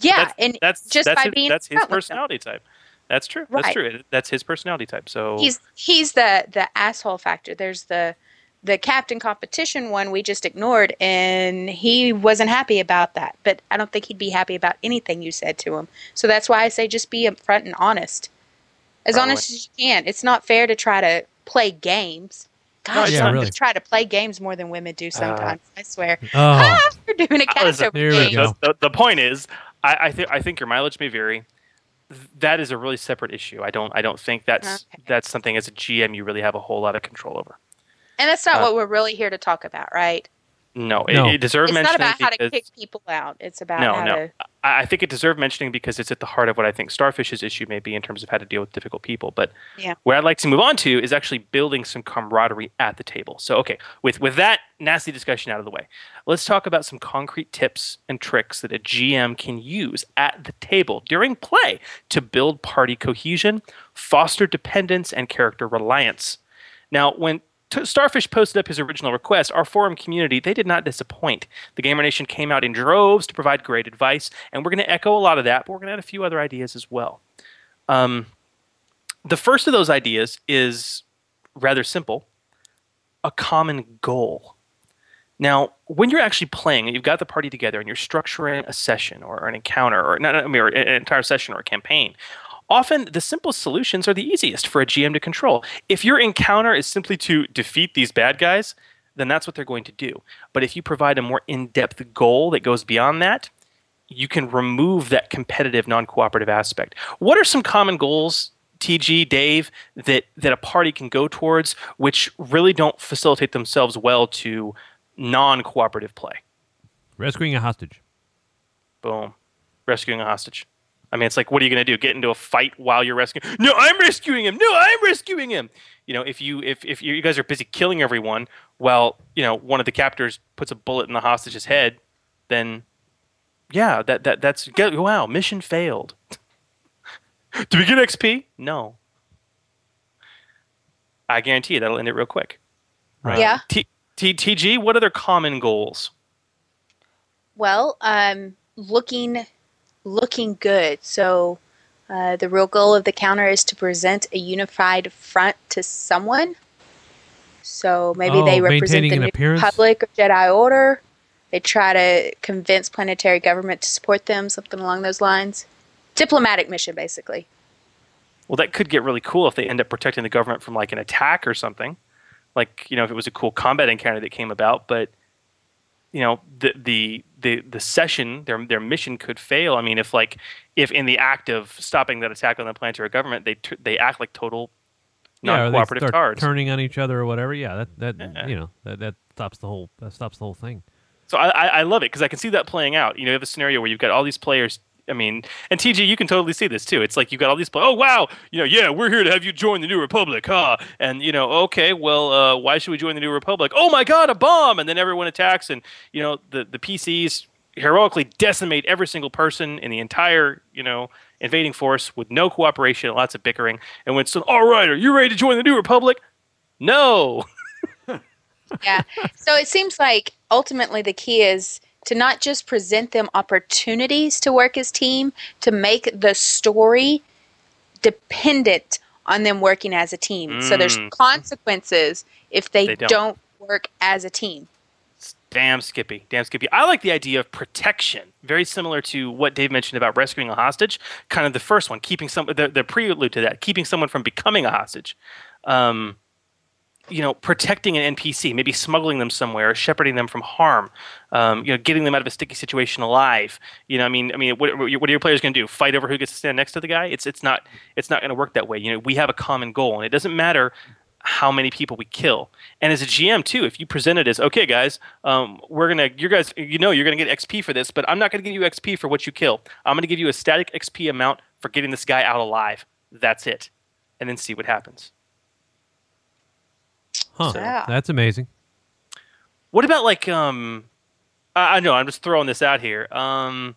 [0.00, 1.96] Yeah, that's, and that's just that's by his, being that's his upfront with them.
[1.96, 2.62] personality type.
[3.08, 3.46] That's true.
[3.50, 4.00] That's true.
[4.10, 5.08] That's his personality type.
[5.08, 7.54] So he's he's the the asshole factor.
[7.54, 8.14] There's the
[8.62, 13.36] the captain competition one we just ignored, and he wasn't happy about that.
[13.42, 15.88] But I don't think he'd be happy about anything you said to him.
[16.14, 18.30] So that's why I say just be upfront and honest,
[19.06, 19.32] as Probably.
[19.32, 20.06] honest as you can.
[20.06, 22.48] It's not fair to try to play games.
[22.88, 23.52] No, Gosh, it's some not.
[23.54, 25.60] try to play games more than women do sometimes.
[25.76, 26.18] I swear.
[26.22, 26.28] Oh.
[26.34, 28.34] Ah, we're doing a Uh, listen, catch game.
[28.34, 29.46] The, the, the point is,
[29.84, 31.44] I, I think I think your mileage may vary.
[32.38, 33.62] That is a really separate issue.
[33.62, 36.60] I don't I don't think that's that's something as a GM you really have a
[36.60, 37.58] whole lot of control over.
[38.18, 40.28] And that's not Uh, what we're really here to talk about, right?
[40.74, 41.28] No, it, No.
[41.28, 43.36] it deserved It's not mentioning about how to kick people out.
[43.40, 44.14] It's about no, how no.
[44.14, 44.32] to.
[44.62, 46.90] I, I think it deserved mentioning because it's at the heart of what I think
[46.90, 49.32] Starfish's issue may be in terms of how to deal with difficult people.
[49.32, 49.94] But Yeah.
[50.04, 53.38] where I'd like to move on to is actually building some camaraderie at the table.
[53.40, 55.88] So, okay, with with that nasty discussion out of the way,
[56.26, 60.52] let's talk about some concrete tips and tricks that a GM can use at the
[60.60, 63.60] table during play to build party cohesion,
[63.92, 66.38] foster dependence, and character reliance.
[66.92, 67.40] Now, when
[67.70, 71.46] T- Starfish posted up his original request, our forum community, they did not disappoint.
[71.76, 74.90] The Gamer Nation came out in droves to provide great advice, and we're going to
[74.90, 76.90] echo a lot of that, but we're going to add a few other ideas as
[76.90, 77.20] well.
[77.88, 78.26] Um,
[79.24, 81.02] the first of those ideas is
[81.54, 82.26] rather simple
[83.22, 84.56] a common goal.
[85.38, 88.72] Now, when you're actually playing and you've got the party together and you're structuring a
[88.72, 92.14] session or an encounter or not, I mean, or an entire session or a campaign,
[92.70, 95.64] often the simplest solutions are the easiest for a GM to control.
[95.88, 98.74] If your encounter is simply to defeat these bad guys,
[99.16, 100.22] then that's what they're going to do.
[100.52, 103.50] But if you provide a more in depth goal that goes beyond that,
[104.08, 106.94] you can remove that competitive non cooperative aspect.
[107.18, 108.52] What are some common goals?
[108.80, 114.26] TG, Dave, that, that a party can go towards, which really don't facilitate themselves well
[114.26, 114.74] to
[115.18, 116.32] non cooperative play.
[117.18, 118.02] Rescuing a hostage.
[119.02, 119.34] Boom.
[119.86, 120.66] Rescuing a hostage.
[121.12, 121.98] I mean, it's like, what are you going to do?
[121.98, 123.56] Get into a fight while you're rescuing?
[123.58, 124.56] No, I'm rescuing him.
[124.56, 125.70] No, I'm rescuing him.
[126.06, 128.48] You know, if you if if you guys are busy killing everyone,
[128.78, 131.98] well, you know one of the captors puts a bullet in the hostage's head,
[132.48, 132.84] then
[133.72, 136.14] yeah, that that that's wow, mission failed.
[137.70, 138.44] do we get XP?
[138.58, 138.96] No.
[141.28, 142.58] I guarantee you that'll end it real quick.
[143.24, 143.58] Yeah.
[143.68, 143.86] T-
[144.16, 146.10] T- TG, what other common goals?
[147.56, 149.46] Well, um, looking
[150.04, 150.98] looking good.
[151.02, 151.58] So
[152.08, 156.56] uh, the real goal of the counter is to present a unified front to someone.
[157.62, 159.62] So maybe Oh, they represent the an New appearance?
[159.62, 161.00] Republic or Jedi Order.
[161.50, 165.66] They try to convince planetary government to support them, something along those lines.
[166.14, 167.46] Diplomatic mission, basically.
[168.48, 170.92] Well, that could get really cool if they end up protecting the government from like
[170.92, 171.96] an attack or something.
[172.56, 175.10] Like you know, if it was a cool combat encounter that came about, but
[176.12, 179.74] you know, the the the the session, their their mission could fail.
[179.76, 180.36] I mean, if like
[180.76, 183.96] if in the act of stopping that attack on the planetary government, they t- they
[183.98, 184.70] act like total
[185.42, 186.40] Yeah, or they non-cooperative start tards.
[186.40, 187.54] turning on each other or whatever.
[187.54, 188.46] Yeah, that that eh, eh.
[188.48, 190.82] you know that that stops the whole that stops the whole thing.
[191.28, 193.16] So I, I, I love it because I can see that playing out.
[193.16, 194.80] You know, you have a scenario where you've got all these players.
[195.10, 197.02] I mean, and TG, you can totally see this too.
[197.02, 197.70] It's like you've got all these.
[197.74, 200.76] Oh wow, you know, yeah, we're here to have you join the New Republic, huh?
[200.98, 203.72] And you know, okay, well, uh, why should we join the New Republic?
[203.74, 204.78] Oh my God, a bomb!
[204.78, 205.82] And then everyone attacks, and
[206.12, 207.46] you know, the the PCs
[207.76, 213.10] heroically decimate every single person in the entire you know invading force with no cooperation,
[213.10, 213.80] and lots of bickering.
[214.06, 216.20] And when it's all right, are you ready to join the New Republic?
[216.78, 217.44] No.
[218.82, 219.02] yeah.
[219.36, 224.52] So it seems like ultimately the key is to not just present them opportunities to
[224.52, 227.22] work as team, to make the story
[228.02, 230.60] dependent on them working as a team.
[230.62, 231.10] So there's Mm.
[231.10, 233.08] consequences if they, They don't.
[233.10, 234.68] don't work as a team.
[235.50, 236.24] Damn Skippy.
[236.30, 236.70] Damn Skippy.
[236.70, 238.32] I like the idea of protection.
[238.42, 240.98] Very similar to what Dave mentioned about rescuing a hostage.
[241.28, 244.22] Kind of the first one, keeping some the, the prelude to that, keeping someone from
[244.22, 245.16] becoming a hostage.
[245.64, 246.16] Um,
[247.10, 250.90] you know, protecting an NPC, maybe smuggling them somewhere, shepherding them from harm.
[251.32, 253.60] Um, you know, getting them out of a sticky situation alive.
[253.86, 255.66] You know, I mean, I mean, what, what are your players going to do?
[255.66, 257.06] Fight over who gets to stand next to the guy?
[257.06, 258.78] It's it's not it's not going to work that way.
[258.78, 260.72] You know, we have a common goal, and it doesn't matter
[261.22, 262.50] how many people we kill.
[262.80, 266.10] And as a GM too, if you present it as, okay, guys, um, we're gonna,
[266.16, 268.54] you guys, you know, you're gonna get XP for this, but I'm not gonna give
[268.54, 269.60] you XP for what you kill.
[269.84, 272.86] I'm gonna give you a static XP amount for getting this guy out alive.
[273.12, 273.70] That's it,
[274.18, 275.12] and then see what happens.
[277.40, 277.52] Huh?
[277.54, 277.84] Yeah.
[277.88, 278.46] That's amazing.
[279.70, 280.84] What about like, um,
[281.56, 283.08] I, I know I'm just throwing this out here.
[283.12, 283.76] Um,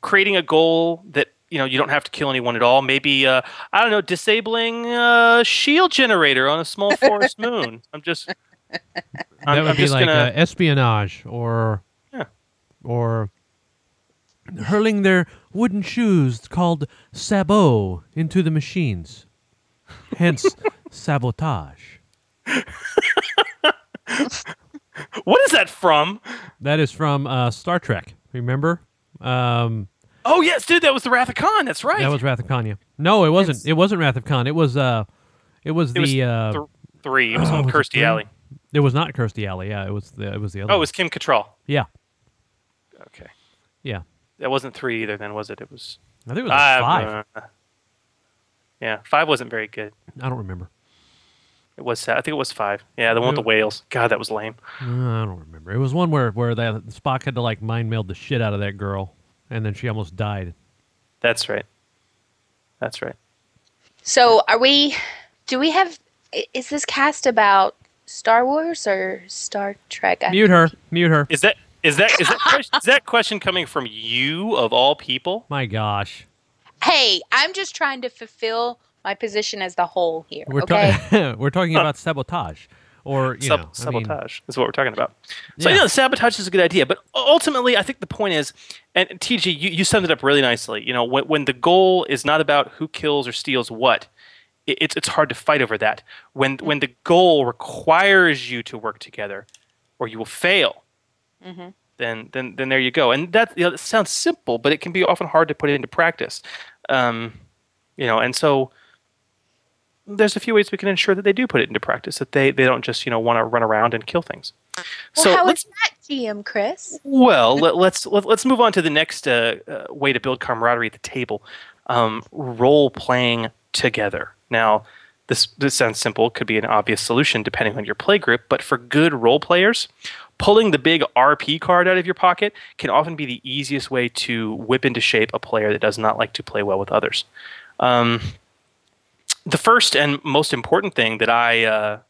[0.00, 2.82] creating a goal that you know you don't have to kill anyone at all.
[2.82, 3.42] Maybe uh,
[3.72, 7.82] I don't know, disabling a shield generator on a small forest moon.
[7.92, 8.28] I'm just.
[8.72, 8.78] I'm,
[9.56, 10.28] that would I'm be just like gonna.
[10.28, 11.82] uh, espionage or
[12.12, 12.24] Yeah.
[12.82, 13.30] or
[14.64, 19.26] hurling their wooden shoes called sabot into the machines.
[20.16, 20.46] Hence
[20.90, 21.91] sabotage.
[25.24, 26.20] what is that from?
[26.60, 28.14] That is from uh, Star Trek.
[28.32, 28.80] Remember?
[29.20, 29.88] Um,
[30.24, 31.64] Oh yes, dude, that was the Wrath of Khan.
[31.64, 32.00] That's right.
[32.00, 32.66] That was Wrath of Khan.
[32.66, 32.74] Yeah.
[32.98, 33.66] No, it wasn't.
[33.66, 34.46] It wasn't Wrath of Khan.
[34.46, 34.76] It was.
[34.76, 35.04] Uh,
[35.64, 36.00] it was It the.
[36.00, 37.34] was uh, th- three.
[37.34, 38.02] It was oh, one with it Kirstie?
[38.02, 38.26] Alley.
[38.72, 39.68] It was not Kirstie Alley.
[39.68, 40.32] Yeah, it was the.
[40.32, 40.72] It was the other.
[40.72, 41.46] Oh, it was Kim Cattrall.
[41.66, 41.84] Yeah.
[43.08, 43.26] Okay.
[43.82, 44.02] Yeah.
[44.38, 45.16] That wasn't three either.
[45.16, 45.60] Then was it?
[45.60, 45.98] It was.
[46.28, 47.24] I think it was five.
[47.34, 47.40] uh,
[48.80, 49.92] yeah, five wasn't very good.
[50.20, 50.70] I don't remember.
[51.78, 52.06] It was.
[52.06, 52.84] I think it was five.
[52.98, 53.82] Yeah, the one with the whales.
[53.90, 54.54] God, that was lame.
[54.80, 55.72] Uh, I don't remember.
[55.72, 58.52] It was one where where that Spock had to like mind meld the shit out
[58.52, 59.14] of that girl,
[59.50, 60.54] and then she almost died.
[61.20, 61.64] That's right.
[62.78, 63.16] That's right.
[64.02, 64.94] So, are we?
[65.46, 65.98] Do we have?
[66.52, 67.74] Is this cast about
[68.06, 70.22] Star Wars or Star Trek?
[70.26, 70.68] I- Mute her.
[70.90, 71.26] Mute her.
[71.30, 74.94] Is that is that is that question, is that question coming from you of all
[74.94, 75.46] people?
[75.48, 76.26] My gosh.
[76.84, 80.44] Hey, I'm just trying to fulfill my position as the whole here.
[80.48, 80.92] We're okay.
[81.10, 81.38] talking.
[81.38, 82.66] we're talking about sabotage,
[83.04, 85.12] or you Sab- know, I mean- sabotage is what we're talking about.
[85.58, 85.74] So Yeah.
[85.76, 88.52] you know, sabotage is a good idea, but ultimately, I think the point is,
[88.94, 90.86] and TG, you, you summed it up really nicely.
[90.86, 94.06] You know, when, when the goal is not about who kills or steals what,
[94.66, 96.02] it, it's it's hard to fight over that.
[96.34, 99.46] When when the goal requires you to work together,
[99.98, 100.84] or you will fail,
[101.44, 101.70] Mm-hmm.
[101.96, 103.10] then then then there you go.
[103.10, 105.70] And that you know, it sounds simple, but it can be often hard to put
[105.70, 106.40] it into practice.
[106.88, 107.32] Um,
[107.96, 108.70] you know, and so
[110.06, 112.18] there's a few ways we can ensure that they do put it into practice.
[112.18, 114.52] That they they don't just you know want to run around and kill things.
[114.76, 116.98] Well, so how is that, GM Chris?
[117.04, 120.40] well let, let's let, let's move on to the next uh, uh, way to build
[120.40, 121.42] camaraderie at the table.
[121.86, 124.30] Um, role playing together.
[124.50, 124.84] Now.
[125.28, 128.60] This, this sounds simple, could be an obvious solution depending on your play group, but
[128.60, 129.88] for good role players,
[130.36, 134.08] pulling the big RP card out of your pocket can often be the easiest way
[134.08, 137.24] to whip into shape a player that does not like to play well with others.
[137.80, 138.20] Um,
[139.44, 142.00] the first and most important thing that I uh,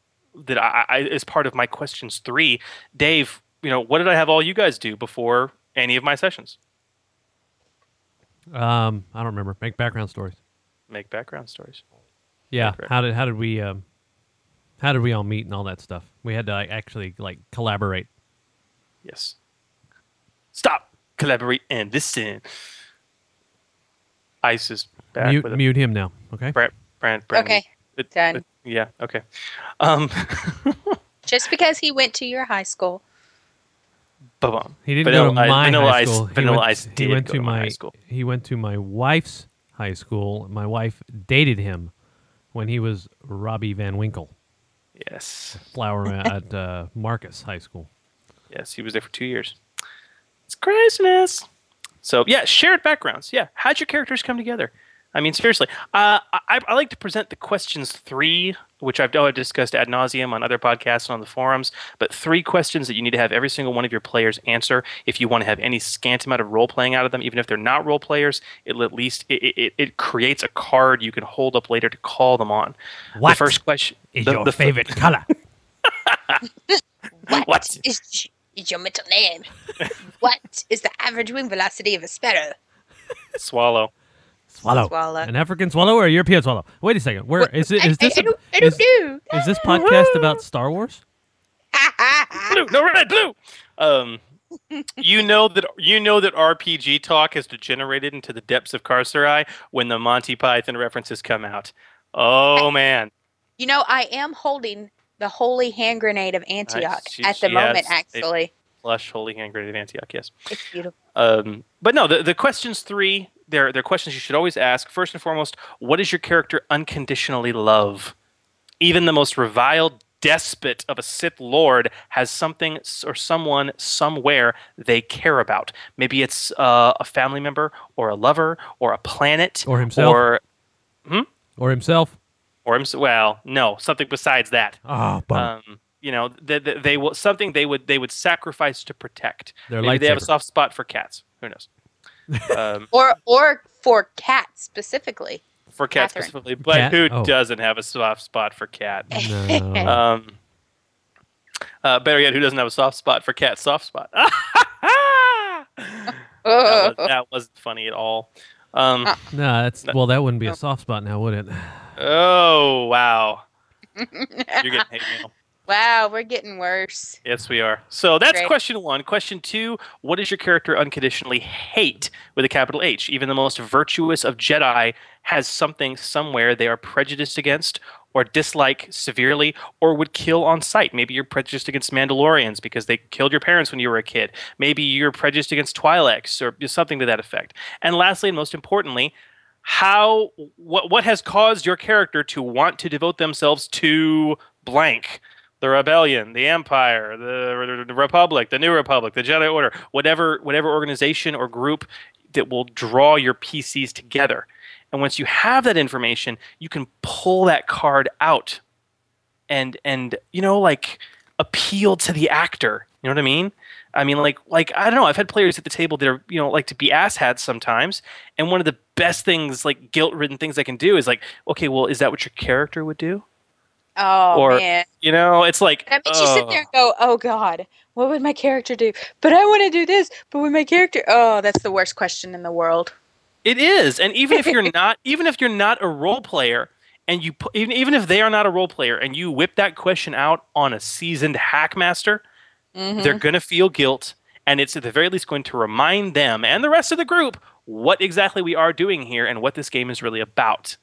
[0.46, 2.60] that I, I is part of my questions three,
[2.96, 3.42] Dave.
[3.62, 6.58] You know, what did I have all you guys do before any of my sessions?
[8.52, 9.56] Um, I don't remember.
[9.60, 10.34] Make background stories.
[10.88, 11.84] Make background stories.
[12.50, 12.72] Yeah.
[12.88, 13.84] How did how did we um,
[14.78, 16.04] how did we all meet and all that stuff?
[16.22, 18.08] We had to like, actually like collaborate.
[19.04, 19.36] Yes.
[20.50, 22.42] Stop, collaborate, and listen.
[24.42, 25.30] Ice is back.
[25.30, 26.12] Mute mute him now.
[26.34, 26.50] Okay.
[26.50, 26.72] Brand,
[27.02, 27.46] brand, brand.
[27.46, 27.64] Okay,
[27.98, 28.36] It- done.
[28.36, 28.86] it- yeah.
[29.00, 29.20] Okay.
[29.80, 30.08] Um.
[31.26, 33.02] Just because he went to your high school.
[34.40, 34.74] Ba-bum.
[34.84, 36.26] He didn't Vanilla go to my Vanilla high Ice- school.
[36.26, 37.94] Vanilla he went, Ice did went go to to my my high school.
[38.06, 40.46] He went to my wife's high school.
[40.48, 41.90] My wife dated him
[42.52, 44.30] when he was Robbie Van Winkle.
[45.10, 45.58] Yes.
[45.74, 47.88] Flower at uh, Marcus High School.
[48.50, 49.56] Yes, he was there for two years.
[50.44, 51.44] It's craziness.
[52.00, 53.32] So yeah, shared backgrounds.
[53.32, 54.72] Yeah, how'd your characters come together?
[55.14, 59.26] I mean, seriously, uh, I, I like to present the questions three, which I've, oh,
[59.26, 61.70] I've discussed ad nauseum on other podcasts and on the forums.
[61.98, 64.82] But three questions that you need to have every single one of your players answer
[65.04, 67.38] if you want to have any scant amount of role playing out of them, even
[67.38, 68.40] if they're not role players.
[68.64, 71.96] It'll at least it, it, it creates a card you can hold up later to
[71.98, 72.74] call them on.
[73.18, 75.24] What the first question is the- your the- favorite color?
[77.44, 79.42] What is, is your middle name?
[80.20, 82.52] what is the average wing velocity of a sparrow?
[83.36, 83.92] Swallow.
[84.54, 84.88] Swallow.
[84.88, 85.20] Swallow.
[85.20, 86.64] An African swallow or a European swallow?
[86.80, 87.26] Wait a second.
[87.26, 87.84] Where is it?
[87.84, 88.18] Is I- this?
[88.18, 88.80] I a- don't- I don't is,
[89.34, 91.02] is this podcast about Star Wars?
[92.52, 93.34] blue, no red, blue.
[93.78, 94.18] Um,
[94.96, 99.46] you know that you know that RPG talk has degenerated into the depths of Carceri
[99.70, 101.72] when the Monty Python references come out.
[102.14, 103.10] Oh man,
[103.56, 107.54] You know, I am holding the holy hand grenade of Antioch she- at the she
[107.54, 108.52] moment, has a- actually.
[108.84, 110.12] lush holy hand grenade of Antioch.
[110.12, 110.30] Yes.
[110.50, 110.98] It's beautiful.
[111.16, 114.88] Um, but no, the, the questions three, they're, they're questions you should always ask.
[114.88, 118.14] First and foremost, what does your character unconditionally love?
[118.80, 125.00] Even the most reviled despot of a Sith Lord has something or someone somewhere they
[125.00, 125.72] care about.
[125.96, 130.14] Maybe it's uh, a family member or a lover or a planet Or himself.
[130.14, 130.40] or
[131.06, 131.22] hmm?
[131.58, 132.16] Or himself?
[132.64, 132.84] or him.
[132.94, 134.78] Well, no, something besides that.
[134.84, 135.62] Oh, bummer.
[135.66, 139.52] Um, you know, they, they, they will something they would they would sacrifice to protect.
[139.70, 141.22] Their Maybe they have a soft spot for cats.
[141.40, 141.68] Who knows?
[142.56, 145.42] Um, Or or for cats specifically.
[145.70, 146.28] for cats Catherine.
[146.30, 146.92] specifically, but Cat?
[146.92, 147.24] who Oh.
[147.24, 149.06] doesn't have a soft spot for cat?
[149.10, 149.74] No.
[149.88, 150.26] Um,
[151.84, 153.58] uh, better yet, who doesn't have a soft spot for cat?
[153.58, 154.10] Soft spot.
[154.14, 155.66] that,
[156.44, 158.32] was, that wasn't funny at all.
[158.74, 160.06] Um, no, that's well.
[160.06, 161.46] That wouldn't be a soft spot now, would it?
[161.98, 163.42] oh wow,
[163.96, 165.30] you're getting hate mail.
[165.68, 167.20] Wow, we're getting worse.
[167.24, 167.80] Yes, we are.
[167.88, 168.46] So that's Great.
[168.48, 169.02] question one.
[169.04, 173.08] Question two What does your character unconditionally hate with a capital H?
[173.08, 177.78] Even the most virtuous of Jedi has something somewhere they are prejudiced against
[178.12, 180.92] or dislike severely or would kill on sight.
[180.92, 184.32] Maybe you're prejudiced against Mandalorians because they killed your parents when you were a kid.
[184.58, 187.54] Maybe you're prejudiced against Twi'leks or something to that effect.
[187.80, 189.14] And lastly, and most importantly,
[189.62, 195.20] how what what has caused your character to want to devote themselves to blank
[195.62, 200.68] the rebellion the empire the, the republic the new republic the jedi order whatever whatever
[200.68, 201.86] organization or group
[202.32, 204.46] that will draw your pcs together
[204.92, 208.60] and once you have that information you can pull that card out
[209.48, 210.98] and and you know like
[211.42, 212.86] appeal to the actor.
[213.02, 213.52] You know what I mean?
[213.94, 215.06] I mean, like, like I don't know.
[215.06, 218.00] I've had players at the table that are, you know, like to be asshats sometimes,
[218.38, 221.68] and one of the best things, like guilt-ridden things I can do, is like, okay,
[221.68, 223.24] well, is that what your character would do?
[223.96, 224.84] Oh or man.
[225.00, 228.22] you know, it's like That makes you sit there and go, "Oh God, what would
[228.22, 230.10] my character do?" But I want to do this.
[230.30, 231.04] But would my character?
[231.08, 232.92] Oh, that's the worst question in the world.
[233.44, 236.70] It is, and even if you're not, even if you're not a role player,
[237.06, 239.74] and you even even if they are not a role player, and you whip that
[239.76, 242.20] question out on a seasoned hackmaster,
[242.74, 243.02] Mhm.
[243.02, 244.14] they're going to feel guilt,
[244.46, 247.04] and it's at the very least going to remind them and the rest of the
[247.04, 247.36] group
[247.66, 250.76] what exactly we are doing here and what this game is really about.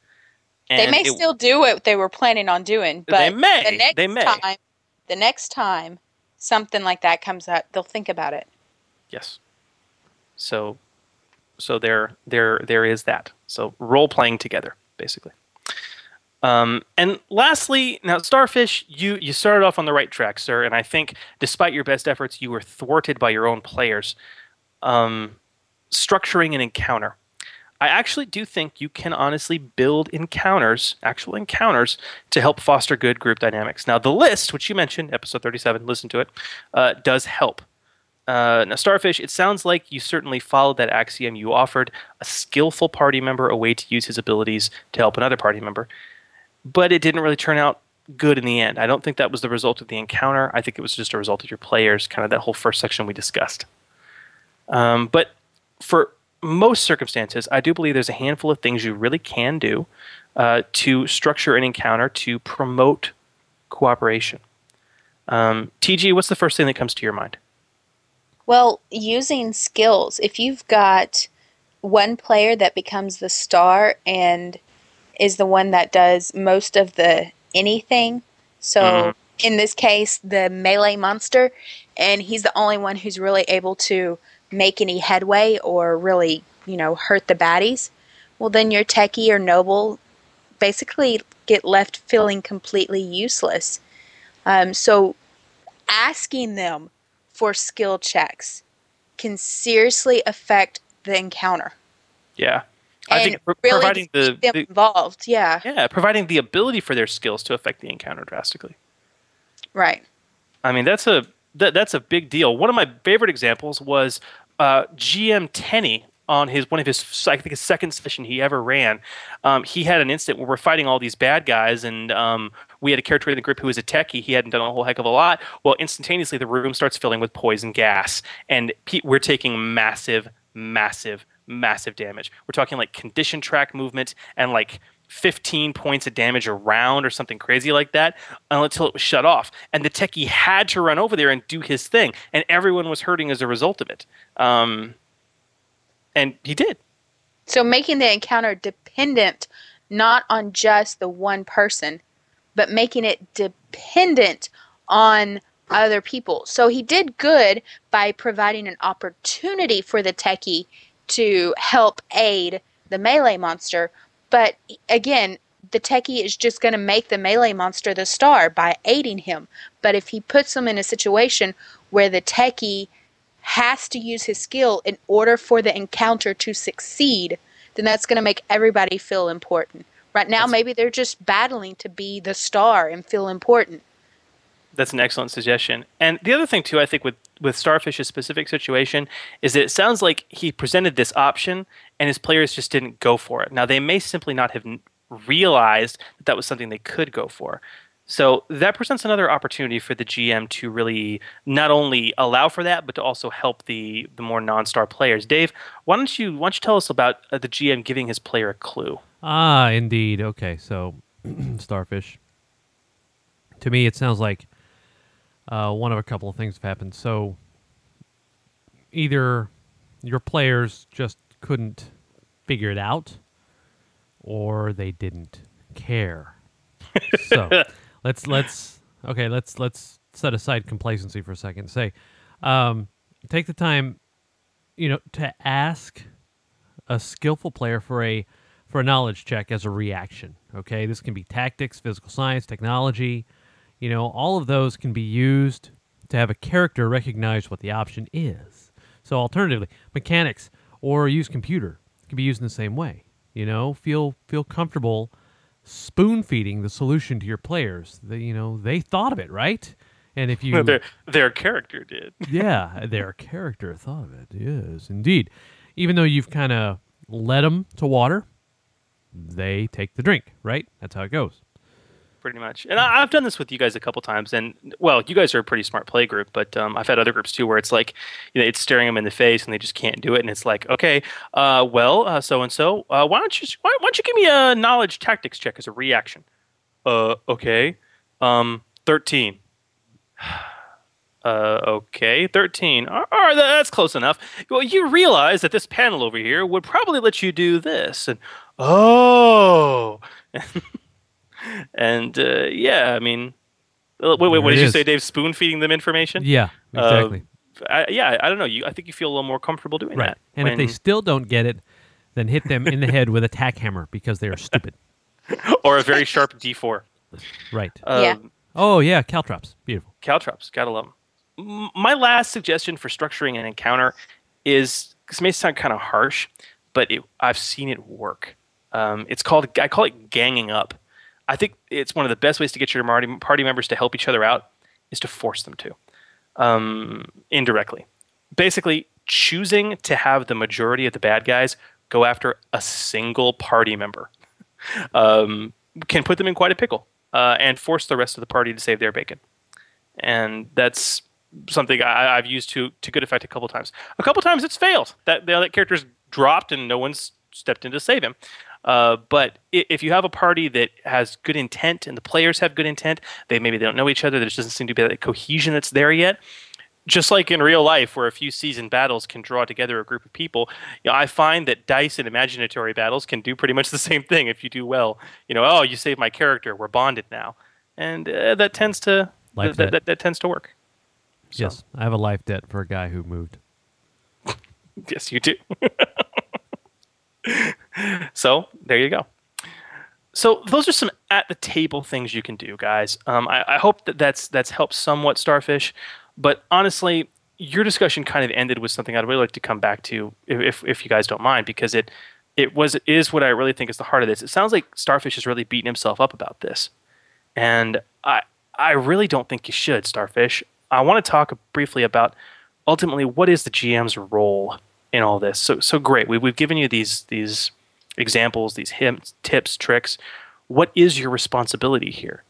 [0.70, 3.64] They may it- still do what they were planning on doing, but They may.
[3.64, 4.24] the next They may.
[4.24, 4.58] time,
[5.08, 6.00] the next time
[6.38, 8.48] something like that comes up, they'll think about it.
[9.10, 9.40] Yes.
[10.36, 10.78] So,
[11.58, 13.32] so there, there, there is that.
[13.48, 15.32] So role playing together, basically.
[16.42, 20.64] Um, and lastly, now Starfish, you you started off on the right track, sir.
[20.64, 24.16] And I think, despite your best efforts, you were thwarted by your own players.
[24.82, 25.36] Um,
[25.92, 27.18] structuring an encounter.
[27.82, 31.98] I actually do think you can honestly build encounters, actual encounters,
[32.32, 33.88] to help foster good group dynamics.
[33.88, 36.30] Now, the list, which you mentioned, episode 37, listen to it,
[36.74, 37.62] uh, does help.
[38.28, 41.36] Uh, now, Starfish, it sounds like you certainly followed that axiom.
[41.36, 41.90] You offered
[42.22, 45.88] a skillful party member a way to use his abilities to help another party member,
[46.64, 47.80] but it didn't really turn out
[48.18, 48.78] good in the end.
[48.78, 50.52] I don't think that was the result of the encounter.
[50.54, 52.80] I think it was just a result of your players, kind of that whole first
[52.80, 53.66] section we discussed.
[54.68, 55.32] Um, but
[55.82, 59.86] for most circumstances, I do believe there's a handful of things you really can do
[60.36, 63.12] uh, to structure an encounter to promote
[63.70, 64.40] cooperation.
[65.28, 67.38] Um, TG, what's the first thing that comes to your mind?
[68.46, 70.20] Well, using skills.
[70.24, 71.28] If you've got
[71.82, 74.58] one player that becomes the star and
[75.20, 78.24] is the one that does most of the anything,
[78.60, 79.16] so Mhm.
[79.40, 81.52] in this case, the melee monster,
[81.96, 84.18] and he's the only one who's really able to
[84.52, 87.90] make any headway or really, you know, hurt the baddies,
[88.38, 90.00] well, then your techie or noble
[90.60, 93.80] basically get left feeling completely useless.
[94.46, 95.16] Um, so
[95.90, 96.90] asking them
[97.34, 98.64] for skill checks
[99.18, 101.74] can seriously affect the encounter
[102.36, 102.64] Yeah.
[103.10, 105.28] I and think pro- really providing the, the involved.
[105.28, 108.76] Yeah, yeah, providing the ability for their skills to affect the encounter drastically.
[109.74, 110.04] right.
[110.64, 112.58] I mean, that's a that, that's a big deal.
[112.58, 114.20] One of my favorite examples was
[114.60, 118.62] uh, GM Tenny on his one of his I think his second session he ever
[118.62, 119.02] ran.
[119.44, 122.52] Um, he had an instant where we're fighting all these bad guys, and um,
[122.82, 124.22] we had a character in the group who was a techie.
[124.22, 125.42] He hadn't done a whole heck of a lot.
[125.64, 131.26] Well, instantaneously the room starts filling with poison gas, and pe- we're taking massive, massive,
[131.48, 132.32] massive damage.
[132.48, 137.38] We're talking like condition track movement and like 15 points of damage around or something
[137.38, 138.18] crazy like that
[138.50, 139.52] until it was shut off.
[139.74, 143.02] And the techie had to run over there and do his thing, and everyone was
[143.02, 144.06] hurting as a result of it.
[144.38, 144.96] Um,
[146.16, 146.78] and he did.
[147.46, 149.48] So making the encounter dependent
[149.90, 152.00] not on just the one person,
[152.56, 154.50] but making it dependent
[154.88, 156.46] on other people.
[156.46, 160.66] So he did good by providing an opportunity for the techie
[161.08, 163.92] to help aid the melee monster.
[164.30, 164.56] But
[164.88, 165.38] again,
[165.72, 169.48] the techie is just going to make the melee monster the star by aiding him.
[169.82, 171.54] But if he puts them in a situation
[171.90, 172.88] where the techie
[173.42, 177.38] has to use his skill in order for the encounter to succeed,
[177.76, 179.86] then that's going to make everybody feel important.
[180.14, 183.84] Right now, maybe they're just battling to be the star and feel important.
[184.74, 185.86] That's an excellent suggestion.
[186.00, 189.08] And the other thing too, I think with with Starfish's specific situation
[189.42, 191.66] is that it sounds like he presented this option
[192.00, 193.52] and his players just didn't go for it.
[193.52, 194.66] Now they may simply not have
[195.28, 197.62] realized that that was something they could go for.
[198.06, 202.88] So that presents another opportunity for the GM to really not only allow for that,
[202.88, 205.28] but to also help the the more non-star players.
[205.28, 205.54] Dave,
[205.86, 208.50] why don't you why don't you tell us about uh, the GM giving his player
[208.50, 208.98] a clue?
[209.22, 210.22] Ah, indeed.
[210.22, 210.96] Okay, so
[211.60, 212.18] starfish.
[213.60, 214.48] To me, it sounds like
[215.50, 216.96] uh, one of a couple of things have happened.
[216.96, 217.38] So
[218.92, 219.50] either
[220.02, 221.92] your players just couldn't
[222.46, 223.18] figure it out,
[224.20, 225.42] or they didn't
[225.76, 226.36] care.
[227.28, 227.50] so
[228.04, 231.70] let's let's okay let's let's set aside complacency for a second.
[231.70, 231.94] Say,
[232.42, 232.88] um,
[233.30, 234.00] take the time,
[234.78, 236.04] you know, to ask
[236.88, 238.26] a skillful player for a
[238.68, 240.36] for a knowledge check as a reaction.
[240.56, 243.26] Okay, this can be tactics, physical science, technology.
[243.80, 245.72] You know, all of those can be used
[246.10, 248.72] to have a character recognize what the option is.
[249.04, 250.50] So, alternatively, mechanics
[250.82, 253.04] or use computer It can be used in the same way.
[253.34, 255.12] You know, feel feel comfortable
[255.64, 258.00] spoon feeding the solution to your players.
[258.04, 259.74] They, you know, they thought of it, right?
[260.16, 262.14] And if you their their character did.
[262.30, 264.28] yeah, their character thought of it.
[264.34, 265.30] Yes, indeed.
[265.76, 268.26] Even though you've kind of led them to water,
[269.14, 270.68] they take the drink, right?
[270.82, 271.42] That's how it goes.
[272.30, 272.68] Pretty much.
[272.70, 275.34] And I, I've done this with you guys a couple times, and well, you guys
[275.34, 277.72] are a pretty smart play group, but um, I've had other groups too where it's
[277.72, 277.96] like,
[278.34, 280.30] you know, it's staring them in the face and they just can't do it, and
[280.30, 281.02] it's like, okay,
[281.34, 284.54] uh, well, so and so, why don't you why, why don't you give me a
[284.54, 286.24] knowledge tactics check as a reaction?
[286.86, 287.78] Uh, okay,
[288.22, 289.40] um, thirteen.
[291.26, 292.88] Uh, okay, 13.
[292.88, 294.18] All right, that's close enough.
[294.50, 298.08] Well, you realize that this panel over here would probably let you do this.
[298.08, 298.18] And,
[298.58, 300.00] oh.
[301.74, 303.34] and, uh, yeah, I mean,
[304.02, 304.74] uh, wait, wait, what it did you is.
[304.74, 305.04] say, Dave?
[305.04, 306.24] Spoon feeding them information?
[306.26, 307.24] Yeah, Uh, exactly.
[307.70, 308.46] I, yeah, I don't know.
[308.46, 310.10] You, I think you feel a little more comfortable doing right.
[310.10, 310.18] that.
[310.36, 311.60] And if they still don't get it,
[312.16, 314.76] then hit them in the head with a tack hammer because they are stupid.
[315.64, 316.82] or a very sharp D4.
[317.52, 317.72] Right.
[317.86, 318.18] Yeah.
[318.56, 319.56] Oh yeah, caltrops.
[319.66, 319.94] Beautiful.
[320.02, 320.88] Caltrops, gotta love
[321.38, 321.70] them.
[321.76, 323.94] My last suggestion for structuring an encounter
[324.46, 326.28] is this may sound kind of harsh,
[326.74, 328.36] but it, I've seen it work.
[328.72, 330.74] Um, it's called I call it ganging up.
[331.30, 332.84] I think it's one of the best ways to get your
[333.20, 334.50] party, members to help each other out
[334.90, 335.76] is to force them to
[336.36, 337.86] um, indirectly.
[338.36, 341.56] Basically, choosing to have the majority of the bad guys
[341.90, 344.10] go after a single party member
[344.96, 345.54] um,
[345.88, 348.52] can put them in quite a pickle uh, and force the rest of the party
[348.52, 349.20] to save their bacon.
[350.00, 351.04] And that's
[351.48, 353.72] something I, I've used to to good effect a couple times.
[354.00, 354.96] A couple times it's failed.
[355.06, 358.16] That other character's dropped and no one's stepped in to save him.
[358.66, 362.56] Uh, but if you have a party that has good intent and the players have
[362.56, 363.00] good intent,
[363.30, 364.20] they maybe they don't know each other.
[364.20, 366.20] There just doesn't seem to be that cohesion that's there yet.
[366.88, 370.06] Just like in real life, where a few seasoned battles can draw together a group
[370.06, 370.50] of people,
[370.84, 374.02] you know, I find that dice and imaginatory battles can do pretty much the same
[374.02, 374.98] thing if you do well.
[375.28, 377.36] You know, oh, you saved my character, we're bonded now,
[377.78, 380.56] and uh, that tends to that, that, that tends to work.
[381.34, 383.38] Yes, I have a life debt for a guy who moved.
[384.90, 385.36] Yes, you do.
[388.14, 389.06] so there you go.
[390.14, 392.98] So those are some at the table things you can do, guys.
[393.08, 395.74] Um, I, I hope that that's that's helped somewhat, Starfish.
[396.18, 399.84] But honestly, your discussion kind of ended with something I'd really like to come back
[399.84, 401.92] to, if if, you guys don't mind, because it
[402.36, 404.22] it was is what I really think is the heart of this.
[404.22, 406.70] It sounds like Starfish is really beating himself up about this,
[407.36, 408.22] and I
[408.58, 410.44] I really don't think you should, Starfish.
[410.72, 412.16] I want to talk briefly about
[412.68, 414.58] ultimately what is the GM's role
[414.92, 415.40] in all this.
[415.40, 416.08] So so great.
[416.08, 417.52] We, we've given you these these
[417.98, 419.98] examples, these hints, tips, tricks.
[420.48, 422.24] What is your responsibility here?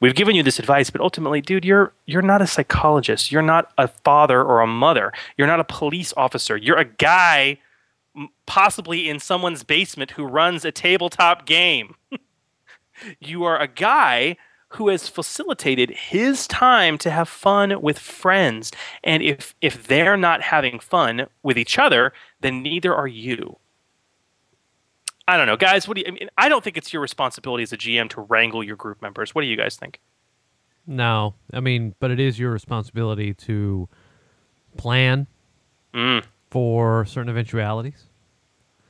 [0.00, 3.32] We've given you this advice, but ultimately, dude, you're you're not a psychologist.
[3.32, 5.12] You're not a father or a mother.
[5.36, 6.56] You're not a police officer.
[6.56, 7.58] You're a guy
[8.46, 11.94] possibly in someone's basement who runs a tabletop game.
[13.20, 14.36] you are a guy
[14.70, 18.70] who has facilitated his time to have fun with friends.
[19.02, 23.58] And if if they're not having fun with each other, then neither are you.
[25.26, 25.86] I don't know, guys.
[25.86, 26.06] What do you?
[26.08, 29.02] I mean, I don't think it's your responsibility as a GM to wrangle your group
[29.02, 29.34] members.
[29.34, 30.00] What do you guys think?
[30.86, 33.88] No, I mean, but it is your responsibility to
[34.78, 35.26] plan
[35.94, 36.22] Mm.
[36.50, 38.04] for certain eventualities.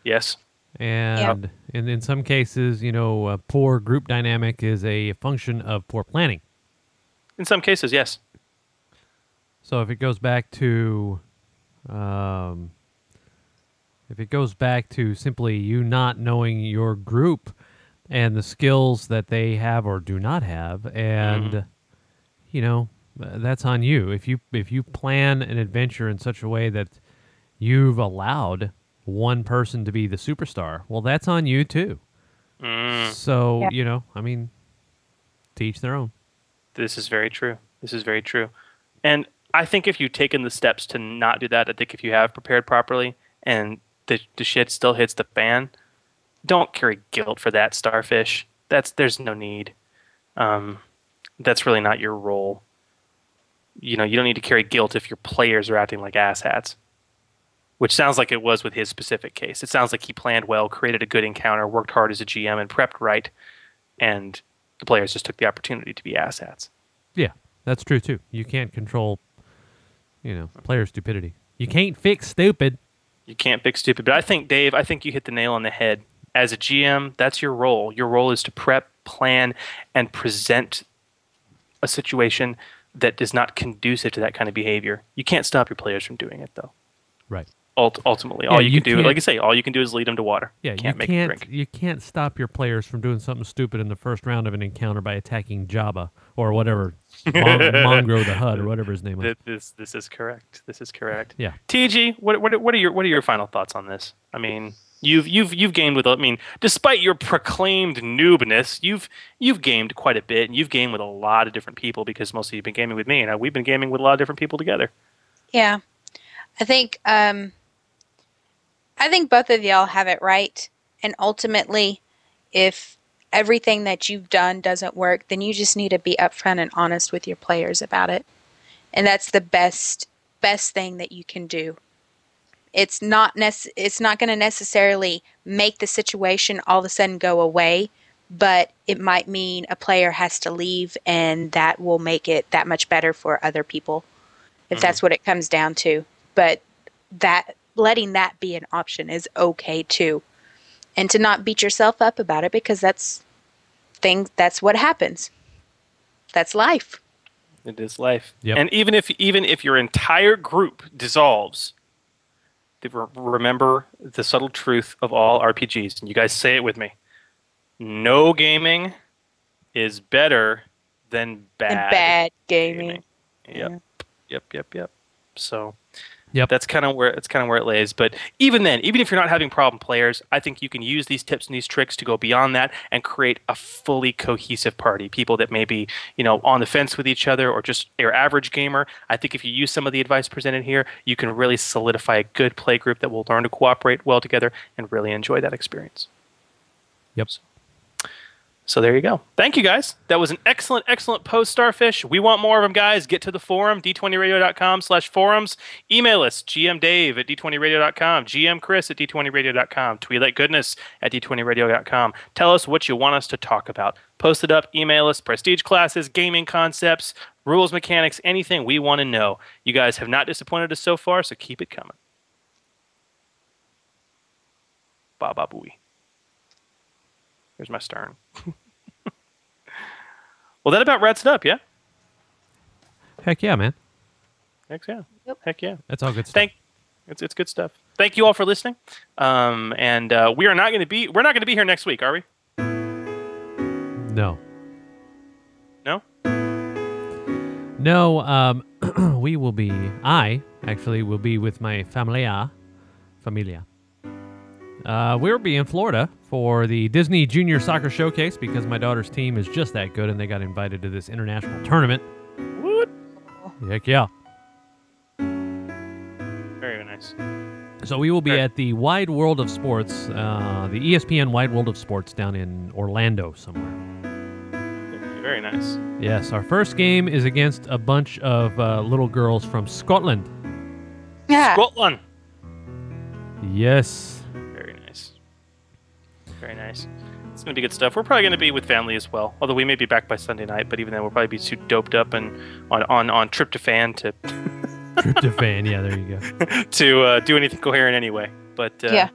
[0.04, 0.36] Yes.
[0.78, 5.86] And in, in some cases, you know, a poor group dynamic is a function of
[5.88, 6.40] poor planning.
[7.36, 8.18] In some cases, yes.
[9.62, 11.20] So if it goes back to,
[11.88, 12.70] um,
[14.08, 17.54] if it goes back to simply you not knowing your group
[18.08, 21.66] and the skills that they have or do not have, and Mhm.
[22.50, 24.10] you know that's on you.
[24.10, 27.00] If you if you plan an adventure in such a way that
[27.58, 28.70] you've allowed
[29.08, 31.98] one person to be the superstar, well, that's on you too.
[32.60, 33.10] Mm.
[33.12, 33.68] So Yeah.
[33.72, 34.50] you know, I mean,
[35.54, 36.12] teach their own.
[36.74, 37.58] This is very true.
[37.80, 38.50] This is very true.
[39.02, 42.04] And I think if you've taken the steps to not do that, I think if
[42.04, 45.70] you have prepared properly and the, the shit still hits the fan,
[46.44, 48.46] don't carry guilt for that, Starfish.
[48.68, 49.72] That's there's no need.
[50.36, 50.78] Um,
[51.40, 52.62] that's really not your role.
[53.80, 56.74] You know, you don't need to carry guilt if your players are acting like asshats.
[57.78, 59.62] Which sounds like it was with his specific case.
[59.62, 62.60] It sounds like he planned well, created a good encounter, worked hard as a GM,
[62.60, 63.30] and prepped right,
[63.98, 64.40] and
[64.80, 66.70] the players just took the opportunity to be asshats.
[67.14, 67.32] Yeah,
[67.64, 68.18] that's true too.
[68.30, 69.20] You can't control,
[70.22, 71.34] you know, player stupidity.
[71.56, 72.78] You can't fix stupid.
[73.26, 74.04] You can't fix stupid.
[74.04, 76.02] But I think, Dave, I think you hit the nail on the head.
[76.34, 77.92] As a GM, that's your role.
[77.92, 79.54] Your role is to prep, plan,
[79.94, 80.84] and present
[81.82, 82.56] a situation
[82.94, 85.02] that is not conducive to that kind of behavior.
[85.14, 86.72] You can't stop your players from doing it, though.
[87.28, 87.48] Right.
[87.78, 89.80] Ult- ultimately, Yeah, all you, you can do, like I say, all you can do
[89.80, 90.52] is lead them to water.
[90.62, 91.46] Yeah, can't you make them can't drink.
[91.48, 94.62] you can't stop your players from doing something stupid in the first round of an
[94.62, 96.94] encounter by attacking Jabba or whatever
[97.26, 99.36] Mon- Mongro the Hutt or whatever his name is.
[99.44, 100.62] This this is correct.
[100.66, 101.36] This is correct.
[101.38, 101.52] Yeah.
[101.68, 104.12] TG, what what what are your what are your final thoughts on this?
[104.34, 106.06] I mean, you've you've you've gamed with.
[106.08, 110.90] I mean, despite your proclaimed noobness, you've you've gamed quite a bit, and you've gamed
[110.90, 113.38] with a lot of different people because mostly you've been gaming with me, and uh,
[113.38, 114.90] we've been gaming with a lot of different people together.
[115.52, 115.78] Yeah.
[116.60, 117.52] I think um
[118.98, 120.68] I think both of y'all have it right.
[121.02, 122.00] And ultimately,
[122.52, 122.96] if
[123.32, 127.12] everything that you've done doesn't work, then you just need to be upfront and honest
[127.12, 128.24] with your players about it.
[128.92, 130.08] And that's the best
[130.40, 131.76] best thing that you can do.
[132.72, 137.18] It's not nec- it's not going to necessarily make the situation all of a sudden
[137.18, 137.90] go away,
[138.30, 142.66] but it might mean a player has to leave and that will make it that
[142.66, 144.04] much better for other people
[144.70, 144.82] if mm-hmm.
[144.82, 146.04] that's what it comes down to.
[146.34, 146.62] But
[147.18, 150.22] that letting that be an option is okay too.
[150.96, 153.22] And to not beat yourself up about it because that's
[153.94, 155.30] thing that's what happens.
[156.32, 157.00] That's life.
[157.64, 158.34] It is life.
[158.42, 158.58] Yep.
[158.58, 161.74] And even if even if your entire group dissolves,
[163.16, 166.94] remember the subtle truth of all RPGs, and you guys say it with me:
[167.78, 168.94] no gaming
[169.74, 170.62] is better
[171.10, 171.90] than And bad.
[171.90, 173.04] bad gaming.
[173.48, 173.82] Yep.
[174.28, 174.44] Yep.
[174.54, 174.74] Yep.
[174.74, 174.90] Yep.
[175.36, 175.74] So.
[176.32, 176.48] Yep.
[176.48, 177.92] That's kind of where it's kind of where it lays.
[177.92, 181.06] But even then, even if you're not having problem players, I think you can use
[181.06, 185.08] these tips and these tricks to go beyond that and create a fully cohesive party.
[185.08, 188.12] People that may be, you know, on the fence with each other or just your
[188.12, 188.86] average gamer.
[189.08, 192.16] I think if you use some of the advice presented here, you can really solidify
[192.18, 195.52] a good play group that will learn to cooperate well together and really enjoy that
[195.52, 196.08] experience.
[197.14, 197.30] Yep.
[197.30, 197.40] So
[198.82, 199.22] there you go.
[199.34, 199.94] Thank you guys.
[200.08, 202.04] That was an excellent, excellent post, Starfish.
[202.04, 203.06] We want more of them, guys.
[203.06, 205.56] Get to the forum, d20radio.com slash forums.
[205.90, 212.12] Email us, gmdave at d20radio.com, gmchris at d20radio.com, twilightgoodness at d20radio.com.
[212.34, 213.96] Tell us what you want us to talk about.
[214.18, 217.14] Post it up, email us, prestige classes, gaming concepts,
[217.46, 219.38] rules, mechanics, anything we want to know.
[219.64, 221.96] You guys have not disappointed us so far, so keep it coming.
[225.18, 225.72] Baba booey.
[227.56, 228.16] Here's my stern.
[230.64, 231.58] well, that about wraps it up, yeah?
[233.22, 233.74] Heck yeah, man.
[234.68, 235.02] Heck yeah.
[235.26, 235.38] Yep.
[235.44, 235.76] Heck yeah.
[235.88, 236.34] That's all good stuff.
[236.34, 236.52] Thank
[237.08, 237.72] it's it's good stuff.
[237.96, 238.76] Thank you all for listening.
[239.16, 241.64] Um, and uh, we are not going to be we're not going to be here
[241.64, 242.22] next week, are we?
[242.58, 244.38] No.
[245.84, 246.02] No.
[247.78, 248.64] No, um,
[249.20, 249.70] we will be.
[250.02, 252.50] I actually will be with my familia,
[253.22, 253.67] familia.
[254.84, 259.36] Uh, we'll be in Florida for the Disney Junior Soccer Showcase because my daughter's team
[259.36, 262.02] is just that good, and they got invited to this international tournament.
[262.60, 262.88] What?
[263.68, 264.06] Heck yeah!
[265.18, 267.14] Very nice.
[267.84, 271.68] So we will be at the Wide World of Sports, uh, the ESPN Wide World
[271.68, 273.74] of Sports down in Orlando somewhere.
[275.22, 275.78] Very nice.
[276.00, 280.28] Yes, our first game is against a bunch of uh, little girls from Scotland.
[281.28, 281.54] Yeah.
[281.54, 281.98] Scotland.
[283.52, 284.17] Yes.
[286.48, 286.88] Very nice.
[287.34, 287.94] It's gonna be good stuff.
[287.94, 289.34] We're probably gonna be with family as well.
[289.42, 291.56] Although we may be back by Sunday night, but even then we'll probably be too
[291.56, 292.34] doped up and
[292.72, 294.12] on on on tryptophan to
[295.02, 296.62] Tryptophan, yeah, there you go.
[296.70, 298.30] to uh, do anything coherent anyway.
[298.56, 299.08] But uh, Yeah.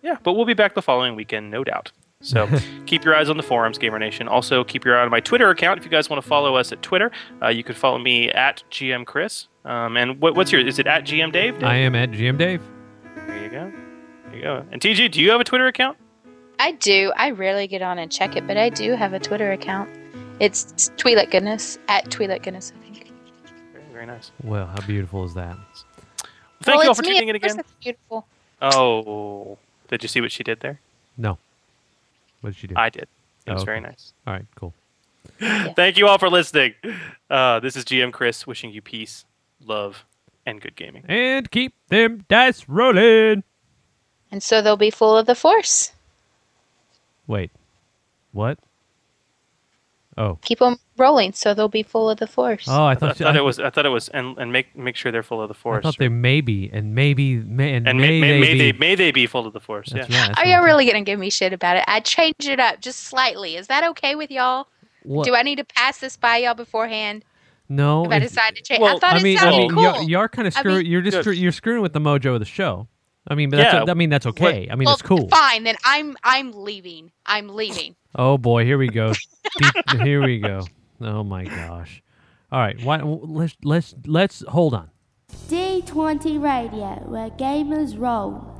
[0.00, 0.16] yeah.
[0.22, 1.92] But we'll be back the following weekend, no doubt.
[2.22, 2.48] So
[2.86, 4.26] keep your eyes on the forums, Gamer Nation.
[4.26, 6.72] Also keep your eye on my Twitter account if you guys want to follow us
[6.72, 7.10] at Twitter.
[7.42, 9.48] Uh, you can follow me at GM Chris.
[9.66, 10.66] Um, and what, what's your?
[10.66, 11.62] Is it at GM Dave?
[11.62, 12.62] I am at GM Dave.
[13.26, 13.70] There you go.
[14.28, 14.64] There you go.
[14.72, 15.98] And TG, do you have a Twitter account?
[16.60, 17.10] I do.
[17.16, 19.88] I rarely get on and check it, but I do have a Twitter account.
[20.40, 22.72] It's Twilight Goodness at Twilight Goodness.
[22.76, 23.10] I think.
[23.72, 24.30] Very, very nice.
[24.44, 25.56] Well, how beautiful is that?
[26.62, 27.14] Thank well, you all it's for me.
[27.14, 27.60] tuning in Of course again.
[27.64, 28.26] it's beautiful.
[28.60, 29.56] Oh,
[29.88, 30.78] did you see what she did there?
[31.16, 31.38] No.
[32.42, 32.74] What did she do?
[32.76, 33.02] I did.
[33.04, 33.08] It
[33.48, 33.66] Oh, was okay.
[33.66, 34.12] very nice.
[34.26, 34.74] All right, cool.
[35.74, 36.74] Thank you all for listening.
[37.30, 39.24] Uh, this is GM Chris wishing you peace,
[39.64, 40.04] love,
[40.44, 41.04] and good gaming.
[41.08, 43.44] And keep them dice rolling.
[44.30, 45.92] And so they'll be full of the Force.
[47.30, 47.50] Wait.
[48.32, 48.58] What?
[50.18, 50.38] Oh.
[50.42, 52.66] Keep them rolling, so they'll be full of the Force.
[52.68, 53.60] Oh, I I thought, thought I, it was.
[53.60, 55.78] I thought it was, and and make make sure they're full of the force.
[55.78, 55.94] I force.
[55.94, 58.58] thought they may be, and maybe, may, and, and may, may, may, they may be.
[58.58, 59.90] they may they be full of the force.
[59.90, 60.18] That's yeah.
[60.20, 60.26] right.
[60.28, 61.84] that's Are you I'm really gonna give me shit about it?
[61.86, 63.56] I changed it up just slightly.
[63.56, 64.66] Is that okay with y'all?
[65.04, 67.24] What- Do I need to pass this by y'all beforehand?
[67.68, 69.50] No, if I it's- decide to change, well, I thought I it mean, oh, I
[69.50, 69.82] mean, cool.
[69.84, 70.78] you're, you're kind of I screwing.
[70.78, 71.36] mean- you're just Good.
[71.38, 72.88] you're screwing with the mojo of the show.
[73.28, 73.90] I mean, but that's Yeah.
[73.90, 74.68] I mean that's okay.
[74.70, 75.28] I mean, well, it's cool.
[75.28, 77.12] Fine, then I'm I'm leaving.
[77.26, 77.96] I'm leaving.
[78.16, 79.12] Oh boy, here we go.
[79.58, 80.62] Deep- here we go.
[81.00, 82.02] Oh my gosh.
[82.50, 84.90] All right, why, let's let's let's hold on.
[85.48, 88.59] D20 Radio, where gamers roll.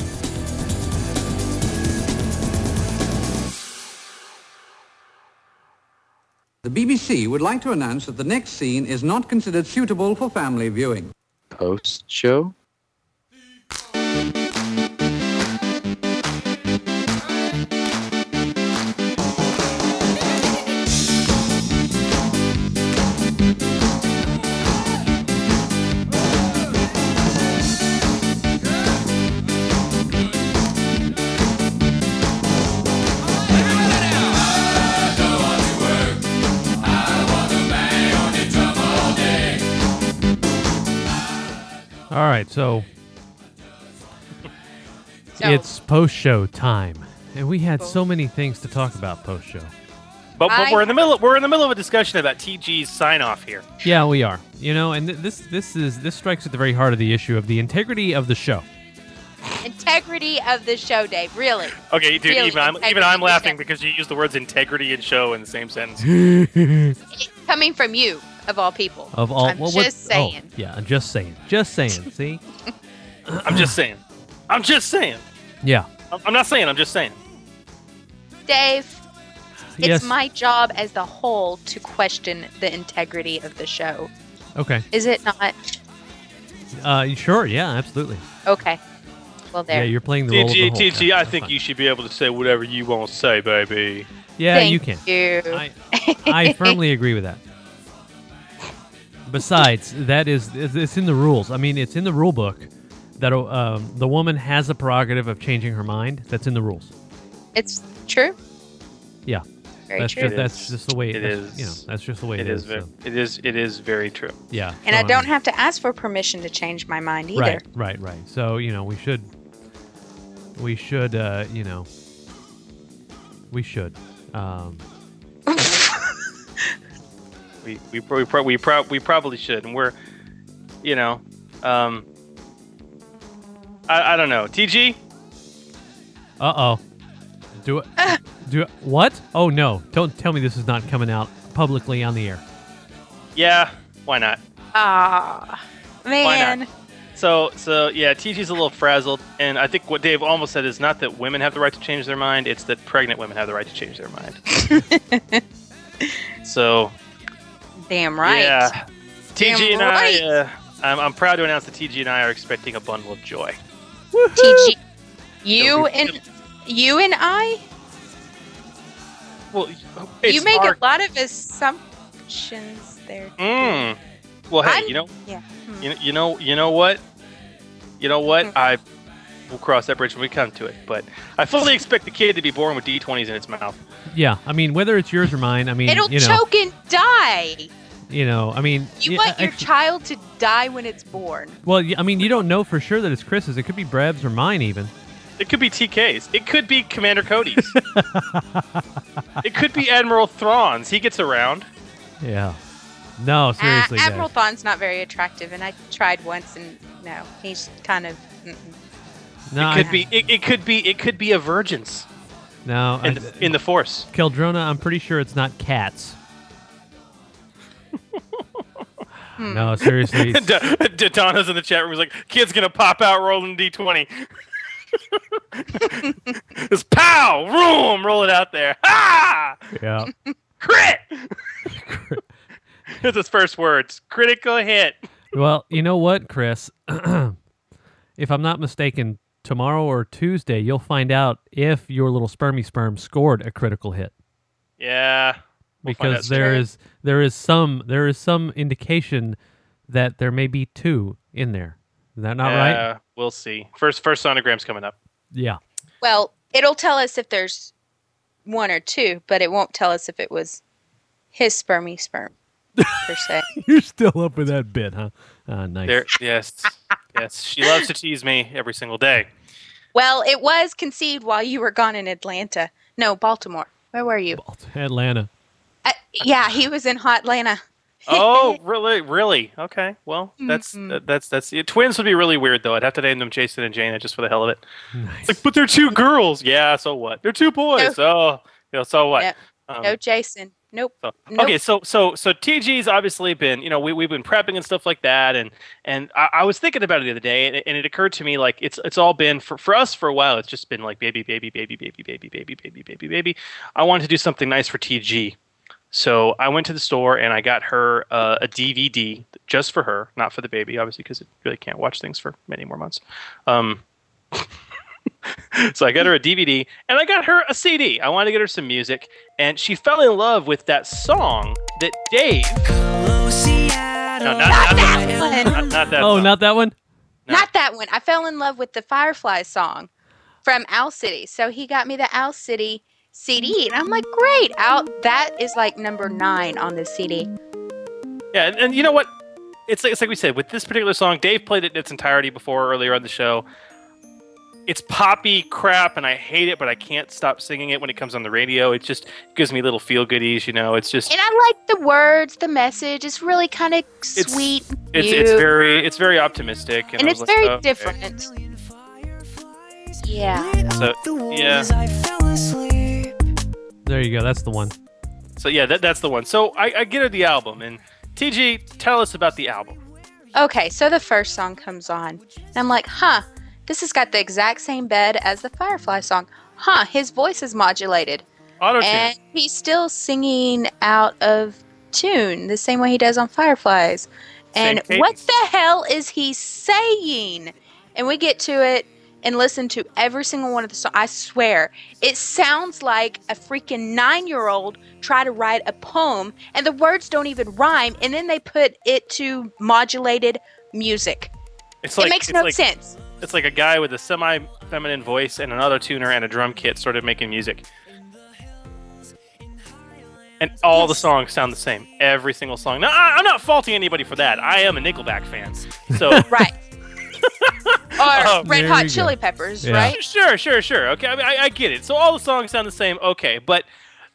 [6.63, 10.29] The BBC would like to announce that the next scene is not considered suitable for
[10.29, 11.09] family viewing.
[11.49, 12.53] Post show?
[42.51, 42.83] So
[45.35, 46.97] So- it's post show time,
[47.35, 49.59] and we had so many things to talk about post show.
[50.37, 51.17] But, but I- we're in the middle.
[51.19, 53.63] We're in the middle of a discussion about TG's sign off here.
[53.85, 54.39] Yeah, we are.
[54.59, 57.13] You know, and th- this this is this strikes at the very heart of the
[57.13, 58.61] issue of the integrity of the show.
[59.65, 61.35] Integrity of the show, Dave.
[61.35, 61.69] Really.
[61.93, 62.25] Okay, dude.
[62.35, 65.33] Really, even I'm even I'm of laughing because you use the words integrity and show
[65.33, 66.01] in the same sentence.
[66.55, 69.09] It's coming from you, of all people.
[69.13, 70.43] Of all, I'm well, what- just saying.
[70.45, 71.89] Oh, yeah, I'm just saying, just saying.
[72.11, 72.39] See,
[73.27, 73.97] I'm just saying.
[74.49, 75.17] I'm just saying.
[75.63, 76.67] yeah, I'm I'm not saying.
[76.67, 77.11] I'm just saying.
[78.47, 78.85] Dave,
[79.77, 80.03] it's Yes.
[80.03, 84.09] my job as the whole to question the integrity of the show.
[84.57, 85.53] okay, Is it not?
[86.83, 88.17] uh, sure, yeah, absolutely.
[88.47, 88.79] Okay.
[89.53, 89.83] Well, there.
[89.83, 90.79] Yeah, you're playing the role of the TG, whole.
[90.79, 91.51] TG, Yeah, I think fine.
[91.51, 94.05] you should be able to say whatever you want to say, baby.
[94.37, 94.97] Yeah, Thank you can.
[95.05, 95.41] you.
[95.45, 95.71] I,
[96.25, 97.37] I firmly agree with that.
[99.31, 101.51] Besides, that is it's in the rules.
[101.51, 102.57] I mean, it's in the rule book
[103.19, 106.23] that um, the woman has a prerogative of changing her mind.
[106.27, 106.91] That's in the rules.
[107.55, 108.35] It's true.
[109.25, 109.41] Yeah,
[109.87, 110.23] Very that's true.
[110.23, 111.39] just that's just the way it is.
[111.41, 112.65] that's- You know, that's just the way It is.
[112.65, 113.39] Very, so, it is.
[113.43, 114.31] It is very true.
[114.49, 117.29] yeah, And so, I don't mean, have to ask for permission to change my mind
[117.29, 117.41] either.
[117.41, 118.27] Right, right, right.
[118.27, 119.21] So you know, we should,
[120.59, 121.85] we should, uh, you know,
[123.51, 123.95] we should.
[124.33, 124.77] Um,
[127.65, 129.93] We we pro- we pro- we, pro- we probably should, and we're,
[130.83, 131.21] you know,
[131.63, 132.05] um,
[133.89, 134.45] I, I don't know.
[134.45, 134.95] TG,
[136.39, 136.79] uh oh.
[137.63, 137.85] Do it.
[138.49, 138.69] do it.
[138.81, 139.19] What?
[139.35, 139.83] Oh no!
[139.91, 142.39] Don't tell me this is not coming out publicly on the air.
[143.35, 143.69] yeah,
[144.05, 144.39] why not?
[144.73, 145.63] Ah,
[146.05, 146.59] man.
[146.59, 146.67] not?
[147.13, 150.79] So so yeah, TG's a little frazzled, and I think what Dave almost said is
[150.79, 153.45] not that women have the right to change their mind; it's that pregnant women have
[153.47, 155.43] the right to change their mind.
[156.43, 156.91] so
[157.91, 158.39] Damn right.
[158.39, 158.85] yeah,
[159.35, 160.21] TG Damn and right.
[160.21, 160.49] I, uh,
[160.81, 163.53] I'm, I'm proud to announce that TG and I are expecting a bundle of joy.
[164.13, 164.75] TG,
[165.43, 166.21] you and
[166.65, 167.59] you and I,
[169.51, 169.67] Well,
[170.23, 173.29] you make our- a lot of assumptions there.
[173.37, 173.97] Mm.
[174.49, 175.41] Well, hey, I'm- you know, Yeah.
[175.41, 175.83] Hmm.
[175.83, 176.97] you you know, you know what,
[177.99, 178.55] you know what?
[178.55, 178.77] I
[179.51, 180.75] will cross that bridge when we come to it.
[180.87, 181.03] But
[181.37, 183.77] I fully expect the kid to be born with D20s in its mouth.
[184.15, 186.73] Yeah, I mean, whether it's yours or mine, I mean, It'll you know, choke and
[186.89, 187.57] die.
[188.09, 191.49] you know, I mean, You yeah, want your actu- child to die when it's born.
[191.65, 193.57] well, I mean, you don't know for sure that it's Chris's.
[193.57, 194.87] It could be Brev's or mine, even.
[195.39, 196.29] It could be TK's.
[196.33, 197.67] It could be Commander Cody's.
[199.43, 200.89] it could be Admiral Thrawn's.
[200.89, 201.65] He gets around.
[202.21, 202.53] Yeah.
[203.25, 204.09] No, seriously, uh, guys.
[204.11, 208.15] Admiral Thrawn's not very attractive, and I tried once, and no, he's kind of.
[208.45, 208.55] mm-mm.
[209.53, 210.07] No, it could I- be.
[210.11, 210.87] It, it could be.
[210.87, 212.05] It could be a virgin's
[212.65, 214.05] No, in I- the, in the Force.
[214.13, 216.15] Keldrona, I'm pretty sure it's not cats.
[219.37, 219.53] Hmm.
[219.53, 220.29] no, seriously.
[220.31, 221.05] it's- D- D-
[221.49, 221.91] in the chat room.
[221.91, 224.07] He's like, "Kid's gonna pop out rolling D20."
[226.69, 228.75] Just pow, room, roll it out there.
[228.83, 229.55] Ha!
[229.81, 230.05] yeah.
[230.59, 230.99] Crit.
[233.01, 234.01] That's his first words.
[234.09, 234.95] Critical hit.
[235.33, 236.69] Well, you know what, Chris?
[236.87, 242.97] if I'm not mistaken, tomorrow or Tuesday, you'll find out if your little spermy sperm
[242.97, 244.13] scored a critical hit.
[244.77, 245.37] Yeah.
[245.83, 246.61] we'll because out there soon.
[246.61, 249.35] is there is some there is some indication
[249.89, 251.77] that there may be two in there.
[252.17, 252.73] Is that not right?
[252.73, 253.67] Uh, We'll see.
[253.77, 254.97] First, first sonogram's coming up.
[255.31, 255.57] Yeah.
[256.01, 257.71] Well, it'll tell us if there's
[258.45, 260.63] one or two, but it won't tell us if it was
[261.29, 262.33] his spermy sperm
[262.75, 263.41] per se.
[263.67, 265.11] You're still up with that bit, huh?
[265.47, 265.87] Ah, nice.
[265.87, 266.63] There, yes,
[267.21, 267.43] yes.
[267.43, 269.27] She loves to tease me every single day.
[269.93, 272.69] Well, it was conceived while you were gone in Atlanta.
[272.97, 273.67] No, Baltimore.
[273.91, 274.37] Where were you?
[274.75, 275.29] Atlanta.
[275.83, 275.91] Uh,
[276.23, 277.59] yeah, he was in Hot Atlanta.
[278.07, 278.99] Oh, really?
[279.01, 279.51] Really?
[279.59, 279.95] Okay.
[280.05, 280.89] Well, that's Mhm.
[280.89, 282.73] that, that's that's yeah, twins would be really weird though.
[282.73, 284.57] I'd have to name them Jason and Jana just for the hell of it.
[285.19, 286.41] It's like, but they're two girls.
[286.43, 286.77] Yeah.
[286.77, 287.21] So what?
[287.21, 287.99] They're two boys.
[287.99, 288.39] Oh,
[288.73, 289.35] you know, so what?
[289.69, 290.51] No, Um, no Jason.
[290.71, 290.95] Nope.
[291.01, 291.41] So, Nope.
[291.41, 294.85] Okay, so so so TG's obviously been, you know, we we've been prepping and stuff
[294.85, 295.51] like that, and
[295.83, 298.13] and I, I was thinking about it the other day, and it, and it occurred
[298.13, 300.37] to me like it's it's all been for for us for a while.
[300.37, 303.35] It's just been like baby, baby, baby, baby, baby, baby, baby, baby, baby.
[303.75, 305.35] I wanted to do something nice for TG,
[305.91, 309.83] so I went to the store and I got her uh, a DVD just for
[309.83, 312.77] her, not for the baby, obviously, because it really can't watch things for many more
[312.77, 313.01] months.
[313.45, 313.81] Um,
[315.73, 317.99] so I got her a DVD and I got her a CD.
[317.99, 321.55] I wanted to get her some music, and she fell in love with that song
[321.79, 322.45] that Dave.
[324.23, 325.53] No, not, not, that one.
[325.53, 326.03] not, not that.
[326.03, 326.23] oh, song.
[326.23, 326.73] not that one.
[327.27, 327.87] Not that one.
[327.91, 329.89] I fell in love with the Firefly song
[330.43, 331.25] from Owl City.
[331.25, 334.51] So he got me the Owl City CD, and I'm like, great.
[334.57, 337.27] Owl, that is like number nine on this CD.
[338.33, 339.07] Yeah, and, and you know what?
[339.67, 341.19] It's like, it's like we said with this particular song.
[341.21, 343.45] Dave played it in its entirety before earlier on the show.
[344.71, 347.97] It's poppy crap, and I hate it, but I can't stop singing it when it
[347.97, 348.71] comes on the radio.
[348.71, 350.75] It just gives me little feel goodies, you know.
[350.75, 353.03] It's just And I like the words, the message.
[353.03, 354.63] It's really kind of sweet.
[354.69, 357.61] and it's it's very it's very optimistic, and, and it's was like, very "Oh, okay."
[357.69, 358.25] different.
[360.05, 360.69] Yeah.
[360.69, 361.63] So yeah,
[363.87, 364.23] There you go.
[364.23, 364.71] That's the one.
[365.37, 366.23] so yeah, that, that's the one.
[366.23, 367.77] So I, I get her the album, and
[368.15, 369.79] TG, tell us about the album.
[370.37, 373.21] Okay, so the first song comes on, and I'm like, huh,
[373.67, 376.27] this has got the exact same bed as the Firefly song.
[376.55, 378.23] Huh, his voice is modulated.
[378.61, 378.87] Auto-tune.
[378.87, 384.07] And he's still singing out of tune the same way he does on Fireflies.
[384.53, 387.53] Same And what the hell is he saying?
[387.95, 388.85] And we get to it
[389.23, 390.93] and listen to every single one of the songs.
[390.95, 391.71] I swear,
[392.01, 396.71] it sounds like a freaking nine year old try to write a poem and the
[396.71, 400.39] words don't even rhyme, and then they put it to modulated
[400.73, 401.31] music.
[401.83, 402.97] It's it makes no like- sense.
[403.21, 406.77] It's like a guy with a semi-feminine voice and another tuner and a drum kit
[406.77, 407.63] started making music.
[410.39, 411.87] And all the songs sound the same.
[411.99, 412.81] Every single song.
[412.81, 414.39] Now, I, I'm not faulting anybody for that.
[414.39, 415.53] I am a Nickelback fan.
[415.97, 416.53] So, right.
[418.01, 418.93] Or Oh, Red Hot you go.
[418.95, 419.73] Chili Peppers, Yeah.
[419.73, 420.03] right?
[420.03, 420.89] Sure, sure, sure.
[420.91, 421.85] Okay, I, mean, I, I get it.
[421.85, 422.97] So all the songs sound the same.
[423.03, 423.63] Okay, but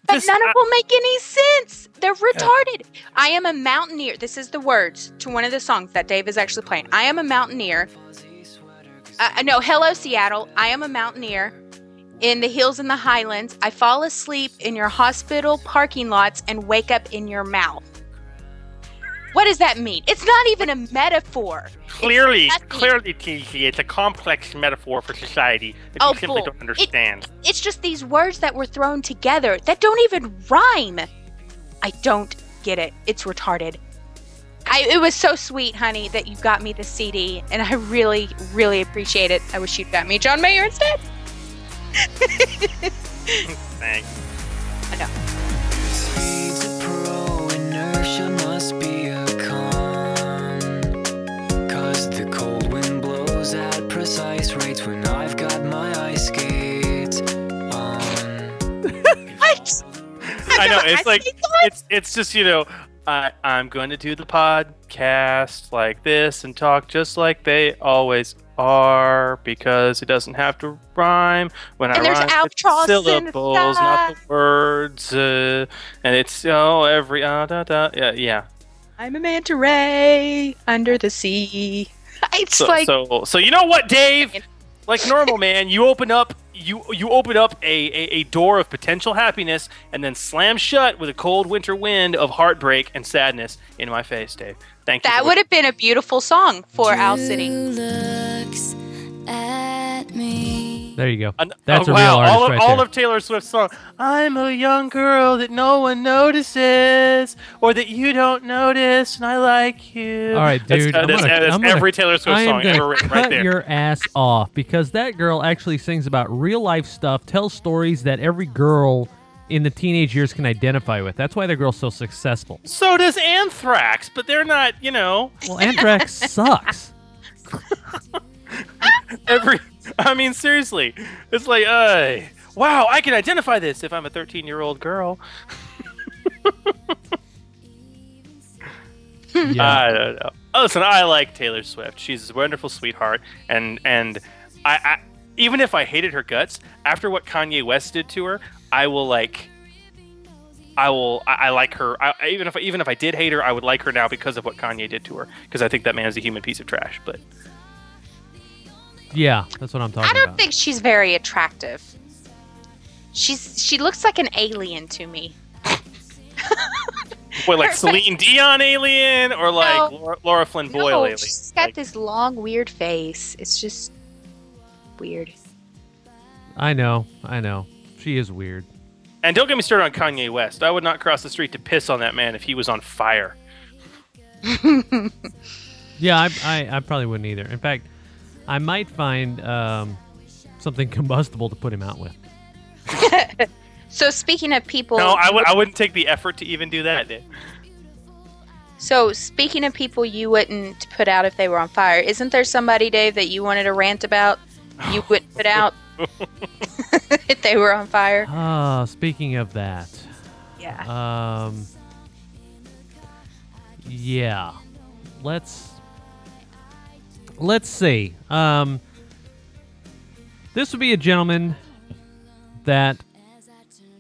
[0.07, 1.89] But this, none of them make any sense.
[2.01, 2.83] They're retarded.
[3.15, 4.17] I am a mountaineer.
[4.17, 6.89] This is the words to one of the songs that Dave is actually playing.
[6.91, 7.89] I am a mountaineer.
[9.19, 10.49] Uh, no, hello, Seattle.
[10.57, 11.53] I am a mountaineer
[12.21, 13.59] in the hills and the highlands.
[13.63, 17.85] I fall asleep in your hospital parking lots and wake up in your mouth.
[19.33, 20.03] What does that mean?
[20.07, 21.69] It's not even a metaphor.
[21.89, 26.47] clearly, clearly, TG, it's a complex metaphor for society that Oh, you simply bull.
[26.47, 27.29] don't understand.
[27.45, 31.01] It's just these words that were thrown together that don't even rhyme.
[31.83, 32.95] I don't get it.
[33.07, 33.77] It's retarded.
[34.69, 38.29] I, it was so sweet, honey, that you got me the CD, and I really,
[38.53, 39.41] really appreciate it.
[39.55, 40.99] I wish you'd got me John Mayer instead.
[43.79, 44.21] Thanks.
[44.93, 45.09] I know.
[47.55, 50.61] inertia must be a con.
[51.69, 57.21] Cause the cold wind blows at precise rates when I've got my ice skates
[57.73, 58.03] on.
[59.39, 59.83] What?
[60.59, 61.23] I know it's like
[61.65, 62.65] it's it's just you know
[63.07, 68.35] I I'm going to do the podcast like this and talk just like they always
[68.59, 74.15] are because it doesn't have to rhyme when And I there's rhyme Charleston syllables, not
[74.15, 75.67] the words, uh,
[76.03, 78.47] and it's oh every uh, da, da, yeah yeah.
[78.99, 81.89] I'm a manta ray under the sea.
[82.33, 84.33] It's So, like so so you know what, Dave?
[84.87, 88.71] Like normal man, you open up you you open up a, a, a door of
[88.71, 93.59] potential happiness and then slam shut with a cold winter wind of heartbreak and sadness
[93.79, 94.57] in my face, Dave.
[94.85, 95.11] Thank you.
[95.11, 97.49] that would have been a beautiful song for Owl City.
[100.97, 101.35] There you go.
[101.39, 102.85] An- That's oh, a wow, real artist all of, right all there.
[102.87, 103.69] of Taylor Swift's song.
[103.99, 109.39] I'm a young girl that no one notices, or that you don't notice, and I
[109.39, 110.31] like you.
[110.31, 110.95] All right, That's- dude.
[110.97, 113.15] uh, I'm that's, gonna- uh, that's I'm gonna- every Taylor Swift song ever written, cut
[113.17, 113.45] right there.
[113.45, 118.19] your ass off because that girl actually sings about real life stuff, tells stories that
[118.21, 119.09] every girl
[119.49, 121.15] in the teenage years can identify with.
[121.15, 122.59] That's why the girl's so successful.
[122.65, 125.31] So does Anthrax, but they're not, you know.
[125.49, 126.93] Well, Anthrax sucks.
[129.29, 129.61] Every,
[129.99, 130.95] I mean, seriously,
[131.33, 132.19] it's like, uh,
[132.55, 135.19] wow, I can identify this if I'm a 13 year old girl.
[139.35, 140.31] I don't know.
[140.55, 141.99] Oh, listen, I like Taylor Swift.
[141.99, 144.19] She's a wonderful sweetheart, and and
[144.65, 144.99] I, I
[145.37, 148.41] even if I hated her guts after what Kanye West did to her,
[148.73, 149.49] I will like.
[150.79, 151.23] I will.
[151.27, 152.03] I, I like her.
[152.03, 154.09] I, I- even if even if I did hate her, I would like her now
[154.09, 155.29] because of what Kanye did to her.
[155.45, 157.01] Because I think that man is a human piece of trash.
[157.05, 157.21] But
[159.15, 160.11] Yeah, that's what I'm talking about.
[160.11, 160.39] I don't about.
[160.39, 161.83] think she's very attractive.
[163.13, 165.35] She's she looks like an alien to me.
[167.47, 169.97] what, like Celine Dion alien or like No.
[169.99, 171.19] Laura, Laura Flynn Boyle no, alien?
[171.19, 173.37] she's got this long, weird face.
[173.39, 173.93] It's just
[174.99, 175.33] weird.
[176.57, 177.67] I know, I know.
[177.99, 178.65] She is weird.
[179.23, 180.63] And don't get me started on Kanye West.
[180.63, 182.81] I would not cross the street to piss on that man if he was on
[182.81, 183.35] fire.
[185.99, 187.47] Yeah, I, I, I probably wouldn't either.
[187.51, 187.87] In fact,
[188.49, 189.97] I might find um,
[190.59, 192.17] something combustible to put him out with.
[193.89, 195.47] So speaking of people, No, I would.
[195.47, 197.11] I wouldn't take the effort to even do that.
[198.79, 202.45] So speaking of people you wouldn't put out if they were on fire, isn't there
[202.45, 204.39] somebody, Dave, that you wanted to rant about?
[204.93, 205.73] You wouldn't put out
[207.29, 208.27] if they were on fire.
[208.29, 209.89] Ah, speaking of that.
[210.61, 211.47] Yeah.
[211.47, 211.67] Um.
[213.89, 214.53] Yeah.
[215.23, 215.71] Let's.
[217.39, 218.15] Let's see.
[218.31, 218.81] Um.
[220.55, 221.55] This would be a gentleman
[222.65, 222.97] that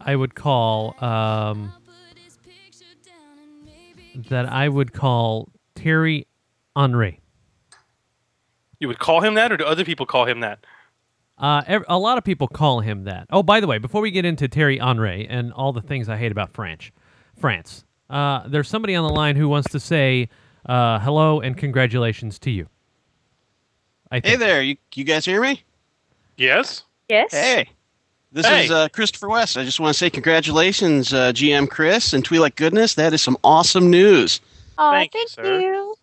[0.00, 1.72] I would call um.
[4.30, 6.26] That I would call Terry
[6.74, 7.20] Henry.
[8.80, 10.64] You would call him that, or do other people call him that?
[11.38, 13.26] Uh, a lot of people call him that.
[13.30, 16.16] Oh, by the way, before we get into Terry Henry and all the things I
[16.16, 16.92] hate about French,
[17.38, 20.30] France, uh, there's somebody on the line who wants to say
[20.64, 22.68] uh, hello and congratulations to you.
[24.10, 25.62] I Hey there, you, you guys hear me?
[26.36, 26.84] Yes.
[27.08, 27.32] Yes.
[27.32, 27.68] Hey.
[28.32, 28.64] This Hey.
[28.66, 29.56] is uh, Christopher West.
[29.56, 32.94] I just want to say congratulations, uh, GM Chris and Twi'lek Goodness.
[32.94, 34.40] That is some awesome news.
[34.78, 35.60] Oh, Thank thank, you, sir.
[35.60, 35.94] you.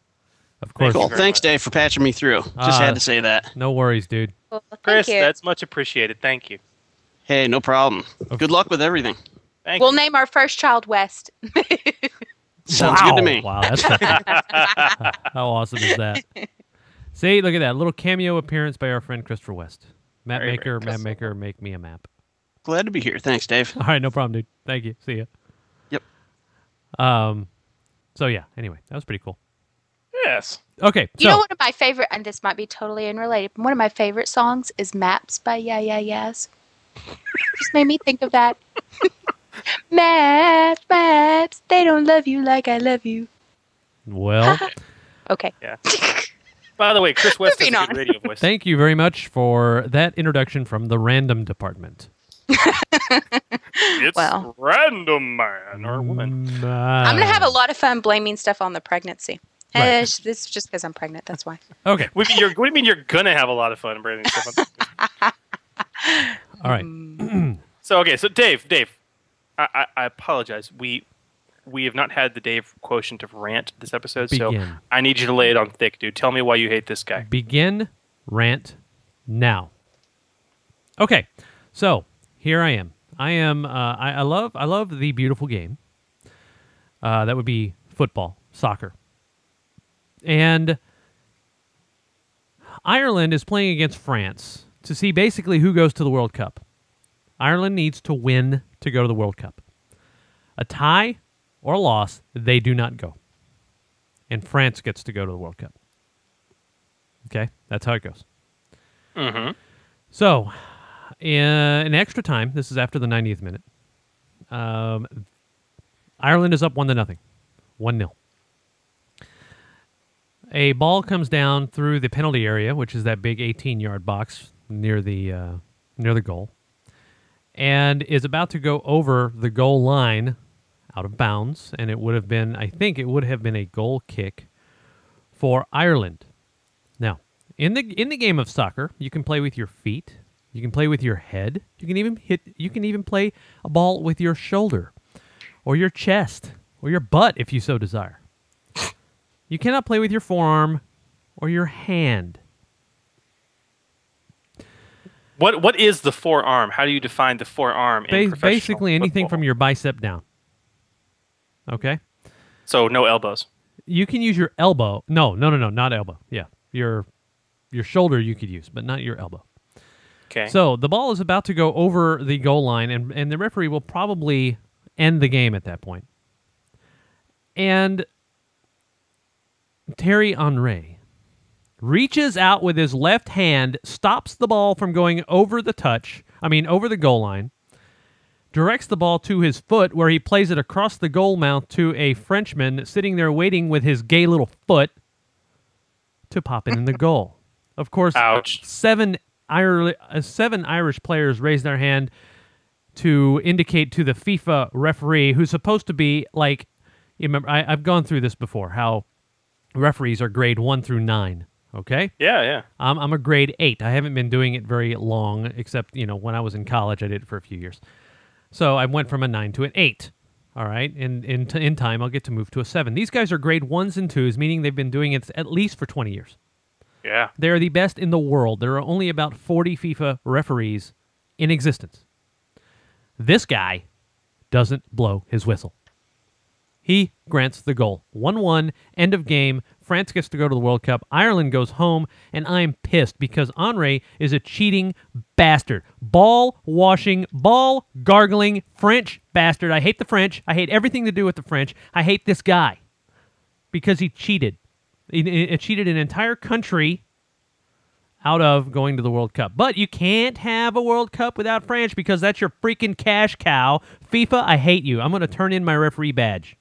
[0.61, 0.93] Of course.
[0.93, 1.09] Cool.
[1.09, 2.41] Thanks, Dave, for patching me through.
[2.41, 3.55] Just Uh, had to say that.
[3.55, 4.33] No worries, dude.
[4.49, 5.19] Well, Chris, you.
[5.19, 6.21] that's much appreciated.
[6.21, 6.57] Thank you.
[7.25, 8.03] Hey, no problem.
[8.37, 9.15] Good luck with everything.
[9.65, 11.31] Thank we'll name our first child West.
[12.65, 13.09] Sounds wow.
[13.11, 13.41] good to me.
[13.41, 13.81] Wow, that's
[15.33, 16.23] how awesome is that?
[17.13, 19.85] See, look at that little cameo appearance by our friend Christopher West.
[20.25, 22.07] Map Very, maker, very map maker, make me a map.
[22.63, 23.19] Glad to be here.
[23.19, 23.75] Thanks, Dave.
[23.79, 24.45] All right, no problem, dude.
[24.65, 24.95] Thank you.
[25.05, 25.25] See ya.
[25.89, 26.03] Yep.
[26.99, 27.47] Um.
[28.15, 28.43] So yeah.
[28.57, 29.37] Anyway, that was pretty cool.
[30.25, 30.59] Yes.
[30.81, 31.09] Okay.
[31.17, 33.73] You so know, one of my favorite, and this might be totally unrelated, but one
[33.73, 36.47] of my favorite songs is Maps by Yeah Yeah Yeahs.
[37.57, 38.57] Just made me think of that.
[39.91, 43.27] maps, maps, they don't love you like I love you.
[44.05, 44.57] well,
[45.29, 45.53] Okay.
[45.61, 45.75] Yeah.
[46.77, 48.39] By the way, Chris West has Moving a good radio voice.
[48.39, 52.09] thank you very much for that introduction from the random department.
[52.49, 54.53] It's Well.
[54.57, 56.45] random man or woman.
[56.47, 59.39] Mm, I'm going to have a uh, lot of fun blaming stuff on the pregnancy.
[59.75, 59.81] Right.
[59.81, 61.25] Eh, it's- this is just because I'm pregnant.
[61.25, 61.57] That's why.
[61.85, 62.09] Okay.
[62.13, 63.79] What do, you mean you're, what do you mean you're gonna have a lot of
[63.79, 64.67] fun blaming stuff?
[65.19, 65.31] on-
[66.63, 66.85] All right.
[66.85, 67.57] Mm.
[67.81, 68.91] so okay, so Dave, Dave,
[69.57, 70.71] I, I, I apologize.
[70.71, 71.03] We
[71.65, 74.53] we have not had the Dave quotient of rant this episode, so
[74.91, 76.15] I need you to lay it on thick, dude.
[76.15, 77.23] Tell me why you hate this guy.
[77.23, 77.89] Begin
[78.25, 78.75] rant
[79.27, 79.69] now.
[80.99, 81.27] Okay,
[81.71, 82.05] so
[82.37, 82.93] here I am.
[83.17, 83.65] I am.
[83.65, 84.51] Uh, I, I love.
[84.55, 85.77] I love the beautiful game.
[87.01, 88.93] Uh, that would be football, soccer,
[90.23, 90.77] and
[92.85, 96.65] Ireland is playing against France to see basically who goes to the World Cup.
[97.39, 99.61] Ireland needs to win to go to the World Cup.
[100.57, 101.17] A tie
[101.63, 103.15] or loss, they do not go.
[104.29, 105.73] And France gets to go to the World Cup.
[107.27, 108.25] Okay, that's how it goes.
[109.15, 109.51] Mm-hmm.
[110.11, 110.51] So,
[111.19, 113.61] in extra time, this is after the 90th minute.
[114.51, 115.07] Um,
[116.19, 117.17] Ireland is up one to nothing,
[117.77, 118.13] one 0
[120.51, 125.01] A ball comes down through the penalty area, which is that big 18-yard box near
[125.01, 125.51] the uh,
[125.97, 126.51] near the goal,
[127.55, 130.35] and is about to go over the goal line,
[130.95, 133.65] out of bounds, and it would have been, I think, it would have been a
[133.65, 134.47] goal kick
[135.31, 136.25] for Ireland.
[136.99, 137.19] Now,
[137.57, 140.17] in the in the game of soccer, you can play with your feet,
[140.51, 143.33] you can play with your head, you can even hit you can even play
[143.65, 144.93] a ball with your shoulder
[145.65, 146.51] or your chest
[146.81, 148.19] or your butt if you so desire.
[149.47, 150.81] You cannot play with your forearm
[151.37, 152.39] or your hand.
[155.37, 156.71] What what is the forearm?
[156.71, 159.37] How do you define the forearm in Ba- basically anything football?
[159.37, 160.21] from your bicep down.
[161.71, 161.99] Okay?
[162.65, 163.47] So no elbows.
[163.85, 165.03] You can use your elbow.
[165.07, 166.17] No, no, no, no, not elbow.
[166.29, 166.45] Yeah.
[166.71, 167.05] Your
[167.71, 169.43] your shoulder you could use, but not your elbow.
[170.27, 170.47] Okay.
[170.47, 173.67] So the ball is about to go over the goal line, and, and the referee
[173.67, 174.57] will probably
[174.97, 176.07] end the game at that point.
[177.55, 178.05] And
[179.97, 180.99] Terry Henry
[181.81, 186.47] reaches out with his left hand, stops the ball from going over the touch, I
[186.47, 187.51] mean, over the goal line,
[188.53, 191.93] directs the ball to his foot, where he plays it across the goal mouth to
[191.95, 194.91] a Frenchman sitting there waiting with his gay little foot
[196.29, 197.37] to pop it in the goal.
[197.77, 198.13] Of course,
[198.63, 199.17] seven
[199.49, 202.11] Irish, uh, seven Irish players raised their hand
[202.95, 206.67] to indicate to the FIFA referee, who's supposed to be like,
[207.17, 209.05] you remember, I, I've gone through this before, how
[209.73, 211.47] referees are grade one through nine.
[211.75, 212.11] Okay.
[212.19, 212.61] Yeah, yeah.
[212.79, 213.81] I'm I'm a grade eight.
[213.81, 217.01] I haven't been doing it very long, except you know when I was in college,
[217.01, 217.81] I did it for a few years.
[218.53, 220.11] So I went from a nine to an eight.
[220.55, 222.93] All right, in in t- in time, I'll get to move to a seven.
[222.93, 225.87] These guys are grade ones and twos, meaning they've been doing it at least for
[225.87, 226.37] 20 years.
[227.03, 227.29] Yeah.
[227.37, 228.59] They are the best in the world.
[228.59, 230.93] There are only about 40 FIFA referees
[231.39, 232.05] in existence.
[233.17, 233.85] This guy
[234.51, 235.73] doesn't blow his whistle.
[236.79, 238.05] He grants the goal.
[238.11, 239.63] 1 1, end of game.
[239.93, 241.05] France gets to go to the World Cup.
[241.11, 244.95] Ireland goes home, and I'm pissed because Henri is a cheating
[245.35, 245.83] bastard.
[246.01, 249.69] Ball washing, ball gargling French bastard.
[249.69, 250.41] I hate the French.
[250.47, 251.75] I hate everything to do with the French.
[251.93, 252.79] I hate this guy
[253.69, 254.57] because he cheated.
[255.11, 257.03] He, he cheated an entire country
[258.25, 259.51] out of going to the World Cup.
[259.55, 263.79] But you can't have a World Cup without France because that's your freaking cash cow.
[264.11, 265.01] FIFA, I hate you.
[265.01, 266.57] I'm going to turn in my referee badge.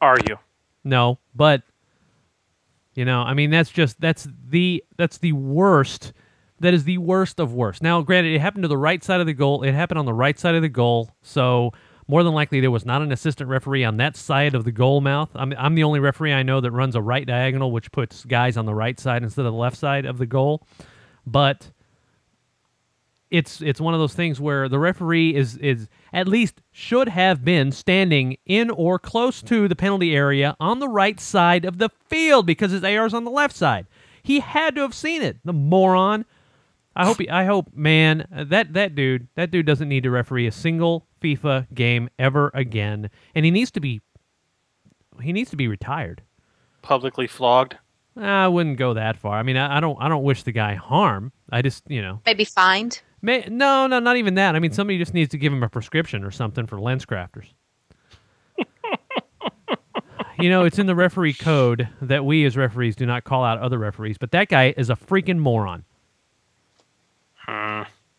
[0.00, 0.36] Are you?
[0.84, 1.62] No, but
[2.94, 6.12] you know, I mean that's just that's the that's the worst.
[6.60, 7.82] That is the worst of worst.
[7.82, 9.62] Now, granted, it happened to the right side of the goal.
[9.62, 11.72] It happened on the right side of the goal, so
[12.06, 15.00] more than likely there was not an assistant referee on that side of the goal
[15.00, 15.30] mouth.
[15.34, 18.56] I'm I'm the only referee I know that runs a right diagonal, which puts guys
[18.56, 20.66] on the right side instead of the left side of the goal.
[21.24, 21.70] But
[23.30, 27.44] it's it's one of those things where the referee is is at least should have
[27.44, 31.90] been standing in or close to the penalty area on the right side of the
[32.08, 33.86] field because his AR is on the left side.
[34.22, 35.38] He had to have seen it.
[35.44, 36.24] The moron.
[36.96, 40.46] I hope he, I hope man that that dude that dude doesn't need to referee
[40.46, 44.00] a single FIFA game ever again, and he needs to be
[45.22, 46.22] he needs to be retired.
[46.82, 47.76] Publicly flogged.
[48.16, 49.38] I wouldn't go that far.
[49.38, 51.32] I mean, I, I don't I don't wish the guy harm.
[51.50, 53.02] I just you know Maybe fined.
[53.22, 54.56] May, no, no, not even that.
[54.56, 57.52] I mean, somebody just needs to give him a prescription or something for lens crafters.
[60.38, 63.58] you know, it's in the referee code that we as referees do not call out
[63.58, 65.84] other referees, but that guy is a freaking moron.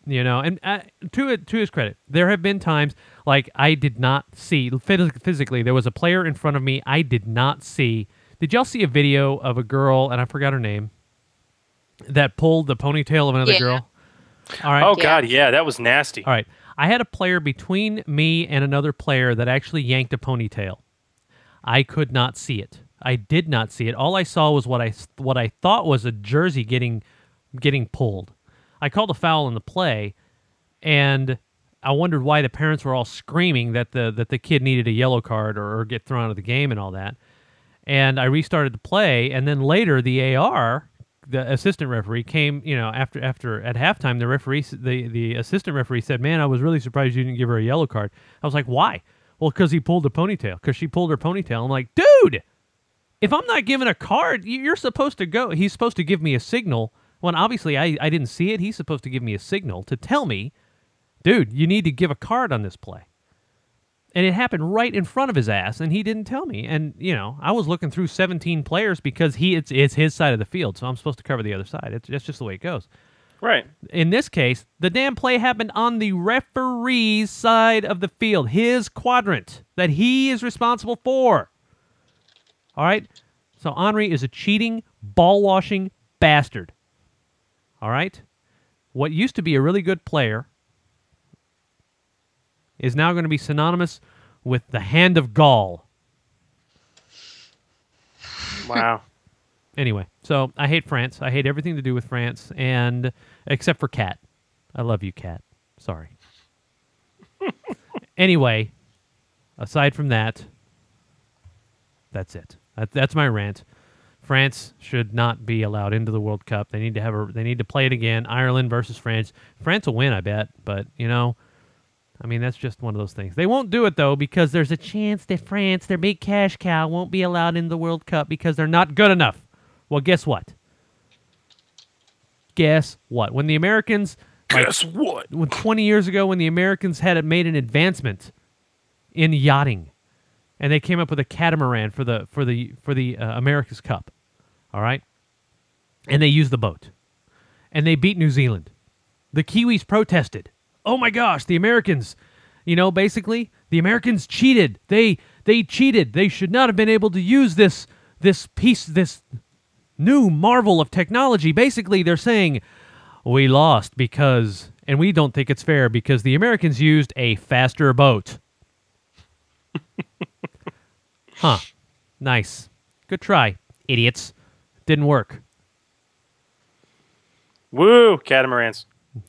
[0.06, 0.80] You know, and uh,
[1.14, 2.96] to to his credit, there have been times
[3.26, 5.62] like I did not see phys- physically.
[5.64, 8.08] There was a player in front of me I did not see.
[8.40, 10.90] Did y'all see a video of a girl and I forgot her name
[12.10, 13.60] that pulled the ponytail of another Yeah.
[13.60, 13.88] girl?
[14.64, 14.84] All right.
[14.84, 16.24] Oh God, yeah, that was nasty.
[16.26, 16.48] All right.
[16.78, 20.80] I had a player between me and another player that actually yanked a ponytail.
[21.64, 22.80] I could not see it.
[23.02, 23.96] I did not see it.
[23.96, 27.04] All I saw was what I what I thought was a jersey getting
[27.60, 28.34] getting pulled.
[28.82, 30.16] I called a foul in the play,
[30.82, 31.38] and
[31.84, 34.92] I wondered why the parents were all screaming that the that the kid needed a
[34.92, 37.16] yellow card or, or get thrown out of the game and all that.
[37.86, 40.90] And I restarted the play, and then later the AR,
[41.28, 42.62] the assistant referee, came.
[42.66, 46.46] You know, after after at halftime, the referee, the the assistant referee said, "Man, I
[46.46, 48.12] was really surprised you didn't give her a yellow card."
[48.42, 49.02] I was like, "Why?"
[49.42, 50.62] Well, because he pulled the ponytail.
[50.62, 51.66] Because she pulled her ponytail.
[51.66, 52.44] I'm like, dude,
[53.22, 55.50] if I'm not given a card, you're supposed to go.
[55.50, 56.94] He's supposed to give me a signal.
[57.22, 59.98] When obviously I, I didn't see it, he's supposed to give me a signal to
[59.98, 60.54] tell me,
[61.24, 63.08] dude, you need to give a card on this play.
[64.14, 66.66] And it happened right in front of his ass, and he didn't tell me.
[66.66, 70.34] And you know, I was looking through 17 players because he it's it's his side
[70.34, 71.92] of the field, so I'm supposed to cover the other side.
[71.94, 72.88] It's that's just the way it goes.
[73.42, 73.66] Right.
[73.90, 78.88] In this case, the damn play happened on the referee's side of the field, his
[78.88, 81.50] quadrant that he is responsible for.
[82.76, 83.08] All right?
[83.58, 85.90] So Henri is a cheating, ball washing
[86.20, 86.72] bastard.
[87.82, 88.22] All right?
[88.94, 90.48] What used to be a really good player
[92.82, 94.02] is now going to be synonymous
[94.44, 95.88] with the hand of Gaul.
[98.68, 99.02] Wow.
[99.78, 101.22] Anyway, so I hate France.
[101.22, 103.14] I hate everything to do with France, and
[103.48, 104.20] except for Cat.
[104.76, 105.42] I love you, Cat.
[105.80, 106.18] Sorry.
[108.18, 108.74] anyway,
[109.58, 110.44] aside from that,
[112.12, 112.58] that's it.
[112.76, 113.64] That, that's my rant.
[114.22, 116.70] France should not be allowed into the World Cup.
[116.72, 117.30] They need to have a.
[117.34, 118.26] They need to play it again.
[118.28, 119.32] Ireland versus France.
[119.62, 120.50] France will win, I bet.
[120.66, 121.38] But you know,
[122.24, 123.36] I mean, that's just one of those things.
[123.36, 126.88] They won't do it though because there's a chance that France, their big cash cow,
[126.88, 129.46] won't be allowed in the World Cup because they're not good enough.
[129.90, 130.54] Well, guess what?
[132.56, 133.34] Guess what?
[133.34, 134.18] When the Americans,
[134.54, 135.34] like, Guess what?
[135.34, 138.32] When 20 years ago, when the Americans had made an advancement
[139.12, 139.92] in yachting,
[140.60, 143.82] and they came up with a catamaran for the for the for the uh, America's
[143.82, 144.12] Cup.
[144.74, 145.02] All right,
[146.08, 146.92] and they used the boat,
[147.72, 148.70] and they beat New Zealand.
[149.34, 150.52] The Kiwis protested.
[150.86, 152.16] Oh my gosh, the Americans!
[152.66, 154.80] You know, basically, the Americans cheated.
[154.88, 156.14] They they cheated.
[156.14, 157.88] They should not have been able to use this
[158.20, 159.24] this piece this
[159.98, 161.52] new marvel of technology.
[161.52, 162.62] Basically, they're saying
[163.26, 167.94] we lost because and we don't think it's fair because the Americans used a faster
[167.94, 168.40] boat.
[171.36, 171.58] huh.
[172.20, 172.70] Nice.
[173.08, 174.34] Good try, idiots.
[174.86, 175.42] Didn't work.
[177.72, 178.86] Woo, catamarans.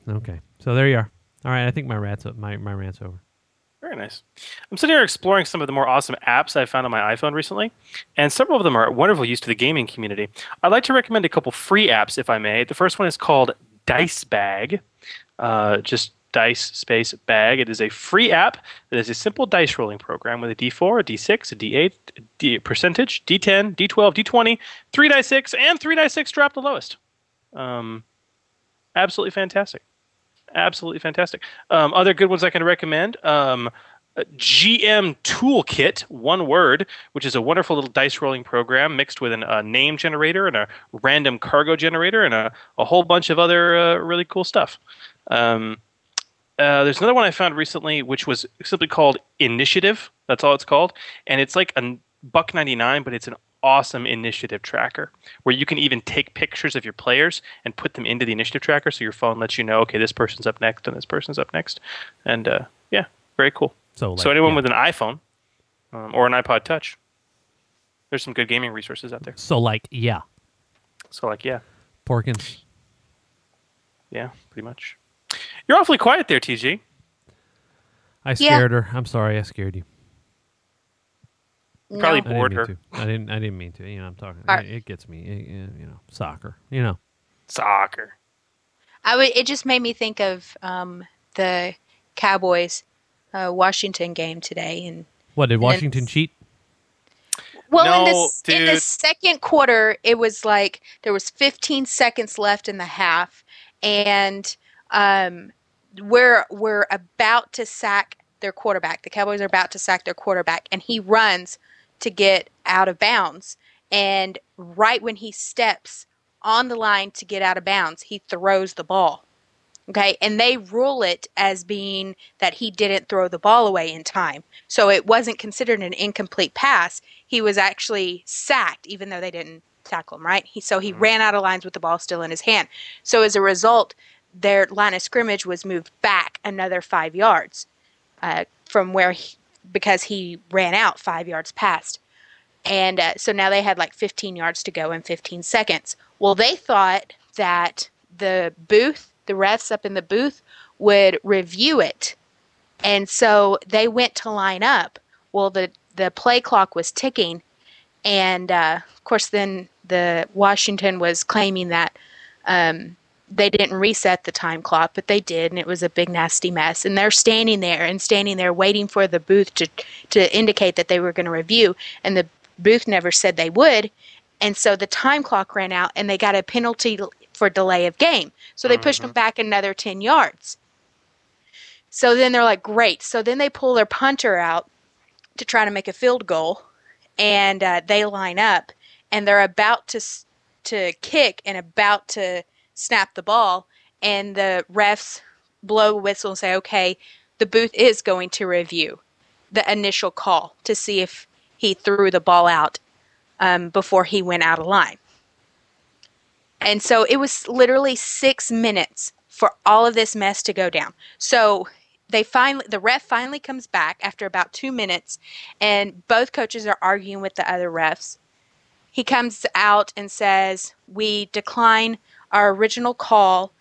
[0.07, 0.41] Okay.
[0.59, 1.12] So there you are.
[1.45, 3.19] All right, I think my rat's my my rant's over.
[3.81, 4.23] Very nice.
[4.71, 7.33] I'm sitting here exploring some of the more awesome apps I found on my iPhone
[7.33, 7.71] recently,
[8.15, 10.29] and several of them are wonderful use to the gaming community.
[10.63, 12.63] I'd like to recommend a couple free apps, if I may.
[12.63, 13.51] The first one is called
[13.85, 14.79] Dice Bag,
[15.39, 17.59] uh, just dice space bag.
[17.59, 18.57] It is a free app
[18.89, 22.21] that is a simple dice rolling program with a D4, a D6, a D8, a
[22.37, 24.57] D percentage, D10, D12, D20,
[24.93, 26.95] three die six, and three die six drop the lowest.
[27.51, 28.05] Um,
[28.95, 29.83] absolutely fantastic
[30.55, 31.41] absolutely fantastic.
[31.69, 33.17] Um, other good ones I can recommend.
[33.23, 33.69] Um,
[34.37, 39.57] GM Toolkit, one word, which is a wonderful little dice rolling program mixed with a
[39.57, 43.77] uh, name generator and a random cargo generator and a, a whole bunch of other
[43.77, 44.77] uh, really cool stuff.
[45.31, 45.77] Um,
[46.59, 50.11] uh, there's another one I found recently, which was simply called Initiative.
[50.27, 50.93] That's all it's called,
[51.25, 55.11] and it's like a buck ninety nine, but it's an awesome initiative tracker
[55.43, 58.61] where you can even take pictures of your players and put them into the initiative
[58.61, 61.39] tracker so your phone lets you know okay this person's up next and this person's
[61.39, 61.79] up next
[62.25, 62.59] and uh,
[62.91, 63.05] yeah
[63.37, 64.55] very cool so like, so anyone yeah.
[64.57, 65.19] with an iphone
[65.93, 66.97] um, or an ipod touch
[68.09, 70.21] there's some good gaming resources out there So like, yeah,
[71.09, 71.59] so like yeah
[72.05, 72.57] Porkins.
[74.11, 74.97] yeah pretty much
[75.67, 76.79] you're awfully quiet there tg
[78.25, 78.35] I Yeah.
[78.35, 78.87] scared her.
[78.93, 79.83] I'm sorry, I scared you.
[81.89, 82.77] Probably I bored mean her to.
[82.93, 83.29] I didn't.
[83.29, 83.87] I didn't mean to.
[83.89, 84.43] You know, I'm talking.
[84.47, 85.21] Are- It, it gets me.
[85.21, 86.57] It- it- you know, soccer.
[86.69, 86.99] You know.
[87.47, 88.17] soccer
[89.03, 89.35] I would.
[89.35, 91.03] It just made me think of um,
[91.35, 91.75] the
[92.15, 92.83] Cowboys
[93.33, 95.05] uh, Washington game today, and
[95.35, 96.31] What did And then- Washington cheat?
[97.69, 98.13] well, in,
[98.45, 102.85] the, in the second quarter, it was like there was 15 seconds left in the
[102.85, 103.43] half,
[103.81, 104.55] and
[104.91, 105.51] um,
[105.99, 109.01] we're we're about to sack their quarterback.
[109.01, 111.57] The Cowboys are about to sack their quarterback, and he runs
[112.03, 113.55] to get out of bounds,
[113.89, 116.05] and right when he steps
[116.41, 119.23] on the line to get out of bounds, he throws the ball.
[119.89, 124.03] Okay, and they rule it as being that he didn't throw the ball away in
[124.03, 124.43] time.
[124.67, 127.01] So it wasn't considered an incomplete pass.
[127.27, 130.45] He was actually sacked, even though they didn't tackle him, right?
[130.45, 132.67] He, so he ran out of lines with the ball still in his hand.
[133.03, 133.93] So as a result,
[134.33, 137.67] their line of scrimmage was moved back another five yards
[138.21, 139.35] uh, from where he,
[139.71, 141.99] because he ran out five yards past.
[142.65, 145.95] And uh, so now they had like 15 yards to go in 15 seconds.
[146.19, 150.41] Well, they thought that the booth, the refs up in the booth,
[150.79, 152.15] would review it.
[152.83, 154.99] And so they went to line up.
[155.31, 157.41] Well, the, the play clock was ticking.
[158.05, 161.97] And uh, of course, then the Washington was claiming that
[162.45, 162.95] um,
[163.35, 166.51] they didn't reset the time clock, but they did, and it was a big nasty
[166.51, 166.85] mess.
[166.85, 169.67] And they're standing there and standing there waiting for the booth to
[170.11, 172.27] to indicate that they were going to review, and the
[172.59, 173.89] booth never said they would.
[174.41, 176.99] And so the time clock ran out, and they got a penalty
[177.33, 178.31] for delay of game.
[178.55, 180.57] So they pushed them back another ten yards.
[181.89, 183.03] So then they're like, great.
[183.03, 184.69] So then they pull their punter out
[185.37, 186.61] to try to make a field goal,
[187.17, 188.71] and uh, they line up,
[189.11, 190.01] and they're about to
[190.65, 192.43] to kick and about to
[192.73, 193.67] snap the ball,
[194.01, 195.21] and the refs
[195.61, 196.97] blow a whistle and say, okay,
[197.39, 198.99] the booth is going to review
[199.51, 201.27] the initial call to see if
[201.57, 202.79] he threw the ball out
[203.39, 204.97] um, before he went out of line.
[206.59, 210.93] And so it was literally six minutes for all of this mess to go down.
[211.17, 211.67] So
[212.09, 215.19] they finally, the ref finally comes back after about two minutes,
[215.59, 218.17] and both coaches are arguing with the other refs.
[218.91, 221.97] He comes out and says, We decline
[222.33, 223.53] our original call,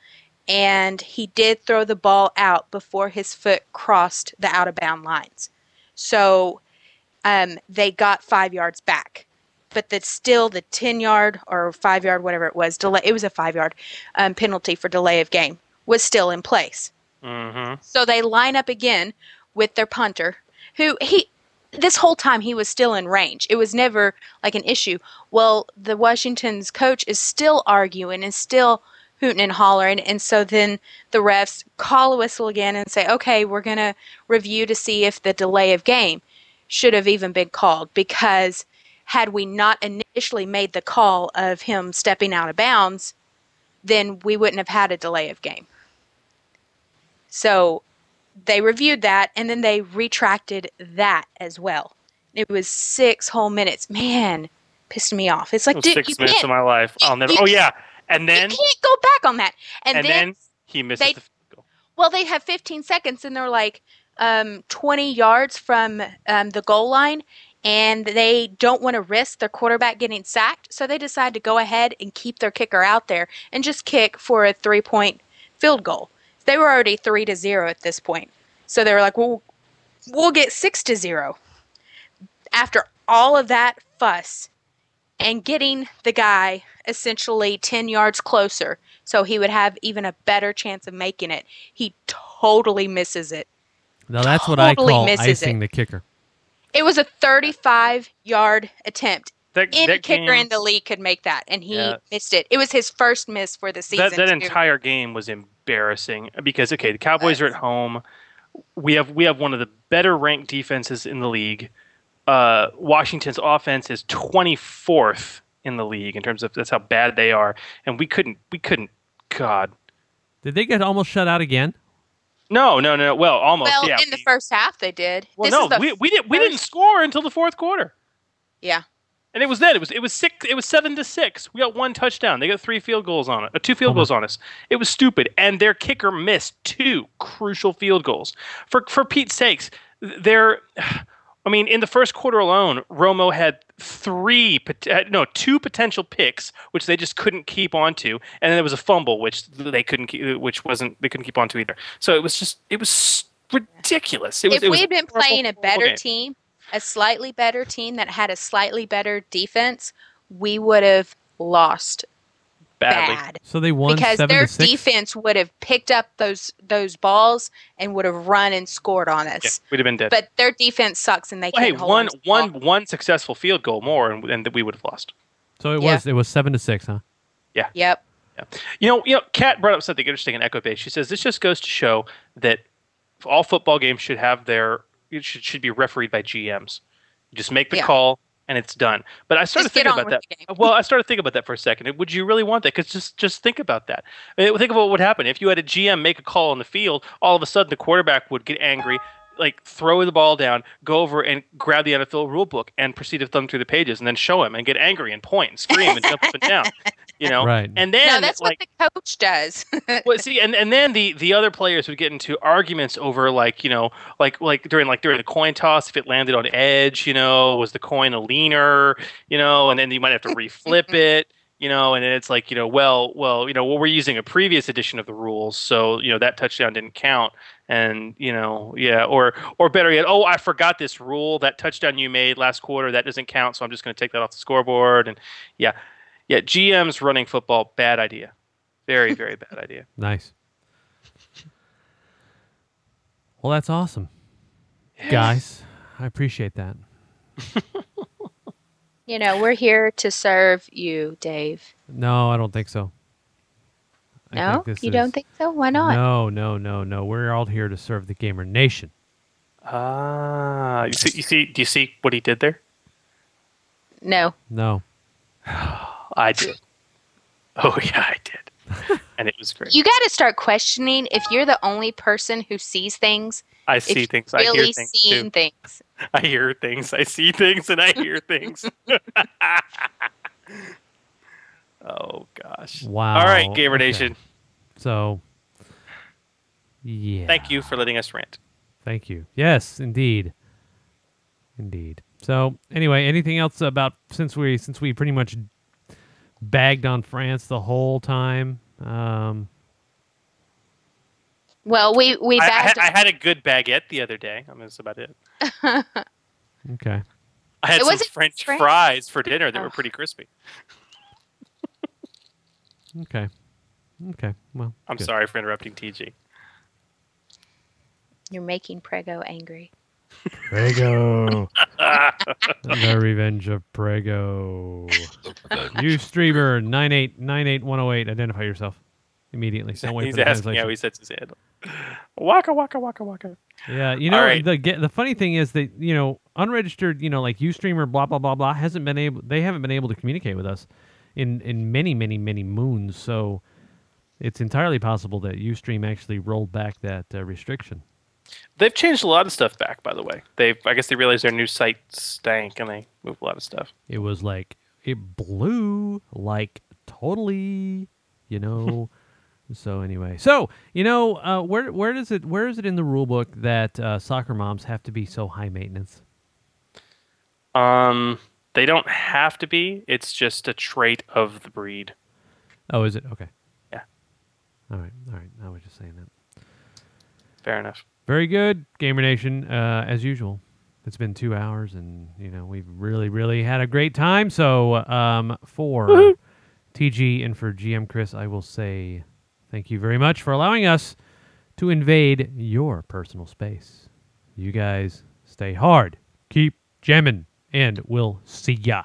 [0.49, 5.05] and he did throw the ball out before his foot crossed the out of bound
[5.05, 5.51] lines.
[5.94, 6.61] So
[7.24, 9.27] um, they got five yards back.
[9.74, 13.01] But that's still the 10 yard or five yard, whatever it was, delay.
[13.05, 13.74] It was a five yard
[14.16, 16.93] um, penalty for delay of game, was still in place.
[17.24, 17.74] Mm-hmm.
[17.81, 19.15] So they line up again
[19.55, 20.36] with their punter,
[20.77, 21.28] who he
[21.73, 23.47] this whole time he was still in range.
[23.51, 24.99] It was never like an issue.
[25.31, 28.82] Well, the Washington's coach is still arguing and still
[29.20, 30.78] hooting and hollering, and so then
[31.12, 33.94] the refs call a whistle again and say, "Okay, we're gonna
[34.28, 36.20] review to see if the delay of game
[36.69, 38.66] should have even been called because
[39.05, 43.15] had we not initially made the call of him stepping out of bounds,
[43.85, 45.66] then we wouldn't have had a delay of game.
[47.28, 47.82] So
[48.45, 51.97] they reviewed that and then they retracted that as well.
[52.35, 53.91] It was six whole minutes.
[53.91, 54.49] Man,
[54.89, 55.53] pissed me off.
[55.53, 56.97] It's like Those dude, six minutes of my life.
[57.03, 57.33] I'll never.
[57.33, 57.71] you Oh yeah,
[58.09, 59.55] and then you can't go back on that.
[59.83, 60.37] And, and then, then
[60.67, 61.23] he misses they the
[61.97, 63.83] well, they have 15 seconds and they're like
[64.19, 67.23] um, 20 yards from um, the goal line,
[67.65, 71.59] and they don't want to risk their quarterback getting sacked, so they decide to go
[71.59, 75.21] ahead and keep their kicker out there and just kick for a three point
[75.59, 76.11] field goal.
[76.44, 78.31] They were already three to zero at this point,
[78.66, 79.43] so they were like, "Well,
[80.09, 81.39] we'll get six to zero."
[82.52, 84.48] After all of that fuss
[85.19, 90.52] and getting the guy essentially 10 yards closer so he would have even a better
[90.52, 93.47] chance of making it, he totally misses it.
[94.09, 95.60] Now that's what I Totally call misses icing it.
[95.60, 96.02] the kicker.
[96.74, 99.32] It was a 35 yard attempt.
[99.55, 101.97] That, Any that kicker game- in the league could make that, and he Yeah.
[102.10, 102.47] missed it.
[102.51, 104.09] It was his first miss for the season.
[104.10, 105.28] that that entire game was
[105.67, 108.03] embarrassing because okay, the Cowboys are at home.
[108.75, 111.71] We have we have one of the better ranked defenses in the league.
[112.27, 117.33] Uh, Washington's offense is 24th in the league in terms of that's how bad they
[117.33, 117.55] are,
[117.87, 118.91] and we couldn't we couldn't.
[119.31, 119.73] God,
[120.43, 121.75] Did they get almost shut out again?
[122.51, 123.15] no, no, no.
[123.15, 123.71] Well, almost.
[123.71, 123.97] well, yeah.
[124.03, 125.27] in the first half they did.
[125.37, 127.95] well, this no, is the we we didn't we didn't score until the fourth quarter.
[128.61, 128.83] yeah.
[129.35, 129.75] And it was then.
[129.75, 130.47] It was it was six.
[130.49, 131.53] It was seven to six.
[131.55, 132.41] We got one touchdown.
[132.41, 133.51] They got three field goals on it.
[133.55, 134.39] Uh, two field goals on us.
[134.69, 135.31] It was stupid.
[135.39, 138.35] And their kicker missed two crucial field goals.
[138.67, 140.61] For for Pete's sakes, their.
[141.45, 146.53] I mean, in the first quarter alone, Romo had three, uh, no, two potential picks,
[146.71, 150.07] which they just couldn't keep onto, and then there was a fumble, which they couldn't,
[150.07, 151.75] keep, which wasn't, they couldn't keep onto either.
[151.99, 154.45] So it was just, it was ridiculous.
[154.45, 155.97] It was, if we had been playing a better game.
[155.97, 156.37] team,
[156.73, 159.93] a slightly better team that had a slightly better defense,
[160.31, 162.05] we would have lost
[162.78, 163.15] badly.
[163.15, 163.39] bad.
[163.43, 164.70] So they won because seven their to six.
[164.70, 169.27] defense would have picked up those those balls and would have run and scored on
[169.28, 169.44] us.
[169.44, 170.11] Yeah, we'd have been dead.
[170.11, 172.49] But their defense sucks and they Well, hey, can't hold one, on to the ball.
[172.51, 175.12] one, one successful field goal more, and, and we would have lost.
[175.61, 175.94] So it Yeah.
[175.94, 176.99] was it was seven to six, huh?
[177.55, 177.69] Yeah.
[177.74, 178.03] Yep.
[178.39, 178.44] Yeah.
[178.81, 180.78] You know, you know, Kat brought up something interesting in Echo Base.
[180.78, 182.61] She says this just goes to show that
[183.27, 184.81] all football games should have their
[185.13, 186.81] it should should be refereed by GMs.
[187.31, 187.87] You just make the Yeah.
[187.87, 188.19] call
[188.49, 189.05] and it's done.
[189.29, 190.59] But I started Just thinking about that.
[190.59, 191.97] Well, I started thinking about that for a second.
[191.97, 192.75] Would you really want that?
[192.75, 194.05] Because just just think about that.
[194.37, 196.51] I mean, think of what would happen if you had a GM make a call
[196.51, 197.05] on the field.
[197.21, 198.99] All of a sudden, the quarterback would get angry.
[199.39, 203.19] Like throw the ball down, go over and grab the NFL rule book, and proceed
[203.19, 205.59] to thumb through the pages, and then show him and get angry and point and
[205.59, 206.65] scream and jump up and down,
[207.19, 207.45] you know.
[207.45, 207.71] Right.
[207.77, 209.65] And then no, that's like, what the coach does.
[210.07, 213.65] well, see, and, and then the, the other players would get into arguments over like
[213.65, 217.07] you know like like during like during the coin toss if it landed on edge
[217.07, 218.97] you know was the coin a leaner
[219.29, 222.29] you know and then you might have to reflip it you know and then it's
[222.29, 225.15] like you know well well you know well we're using a previous edition of the
[225.15, 227.33] rules so you know that touchdown didn't count
[227.73, 231.99] and you know yeah or or better yet oh I forgot this rule that touchdown
[231.99, 234.31] you made last quarter that doesn't count so I'm just going to take that off
[234.31, 235.19] the scoreboard and
[235.59, 235.73] yeah
[236.28, 238.32] yeah GMs running football bad idea
[238.86, 239.86] very very bad idea.
[239.97, 240.32] Nice.
[243.40, 244.09] Well, that's awesome,
[245.11, 245.62] guys.
[245.99, 246.77] I appreciate that.
[249.07, 251.74] you know, we're here to serve you, Dave.
[251.89, 252.93] No, I don't think so.
[254.33, 255.51] I No, you is- don't think so?
[255.51, 255.95] Why not?
[255.95, 257.05] No, no, no, no.
[257.05, 258.91] We're all here to serve the gamer nation.
[259.65, 262.61] Ah, you see, you see, do you see what he did there?
[264.01, 264.35] No.
[264.51, 264.83] No.
[266.17, 266.61] I did.
[267.57, 269.75] Oh yeah, I did, and it was great.
[269.75, 273.45] You got to start questioning if you're the only person who sees things.
[273.69, 274.33] I see you've things.
[274.35, 275.31] I hear things seeing too.
[275.31, 275.83] things.
[276.15, 276.93] I hear things.
[276.95, 278.65] I see things, and I hear things.
[281.85, 282.83] oh gosh!
[282.85, 283.19] Wow.
[283.21, 283.85] All right, Gamer okay.
[283.87, 284.17] Nation.
[284.77, 285.21] So,
[286.83, 287.27] yeah.
[287.27, 288.39] Thank you for letting us rant.
[288.85, 289.27] Thank you.
[289.35, 290.33] Yes, indeed.
[291.59, 292.03] Indeed.
[292.23, 295.37] So, anyway, anything else about since we since we pretty much
[296.41, 298.59] bagged on France the whole time?
[298.81, 299.49] Um,
[301.65, 302.79] Well, we we I, I, bagged.
[302.79, 304.45] had, I had a good baguette the other day.
[304.49, 305.15] I mean, that's about it.
[306.73, 307.03] okay.
[307.63, 308.59] I had It some wasn't French French?
[308.61, 309.63] fries for dinner that Oh.
[309.63, 310.27] were pretty crispy.
[313.01, 313.28] Okay.
[314.10, 314.35] Okay.
[314.55, 315.05] Well, I'm good.
[315.05, 316.12] sorry for interrupting TG.
[318.31, 319.70] You're making Prego angry.
[320.48, 321.48] Prego.
[321.78, 324.86] the Revenge of Prego.
[325.81, 328.09] you streamer nine eight nine eight one zero eight.
[328.09, 328.78] Identify yourself.
[329.32, 329.74] immediately.
[329.74, 331.39] Don't wait He's for the asking how he sets his handle.
[332.19, 333.36] Waka waka waka waka.
[333.69, 334.44] Yeah, you know right.
[334.44, 338.19] the the funny thing is that you know unregistered, you know, like UStreamer, blah blah
[338.19, 339.23] blah blah, hasn't been able.
[339.24, 340.66] They haven't been able to communicate with us
[341.15, 342.97] in in many many many moons.
[342.97, 343.43] So
[344.21, 347.83] it's entirely possible that UStream actually rolled back that uh, restriction.
[348.59, 350.23] They've changed a lot of stuff back, by the way.
[350.37, 353.43] They've I guess they realized their new site stank and they moved a lot of
[353.43, 353.73] stuff.
[353.89, 357.89] It was like it blew like totally,
[358.29, 358.91] you know.
[359.53, 362.85] so anyway, so you know, uh, where where does it where is it in the
[362.85, 366.03] rule book that uh, soccer moms have to be so high maintenance?
[367.55, 368.19] Um,
[368.55, 369.85] they don't have to be.
[369.89, 371.95] It's just a trait of the breed.
[372.73, 373.29] Oh, is it okay?
[373.73, 373.81] Yeah.
[374.70, 375.31] All right, all right.
[375.45, 376.45] I was just saying that.
[377.43, 377.85] Fair enough.
[378.07, 379.51] Very good, Gamer Nation.
[379.51, 380.41] Uh, as usual,
[380.87, 384.31] it's been two hours, and you know we've really, really had a great time.
[384.31, 386.16] So, um, for Woohoo.
[386.74, 389.05] TG and for GM Chris, I will say
[389.51, 390.97] thank you very much for allowing us
[391.59, 393.89] to invade your personal space.
[394.35, 395.99] You guys stay hard,
[396.31, 398.83] keep jamming, and we'll see ya.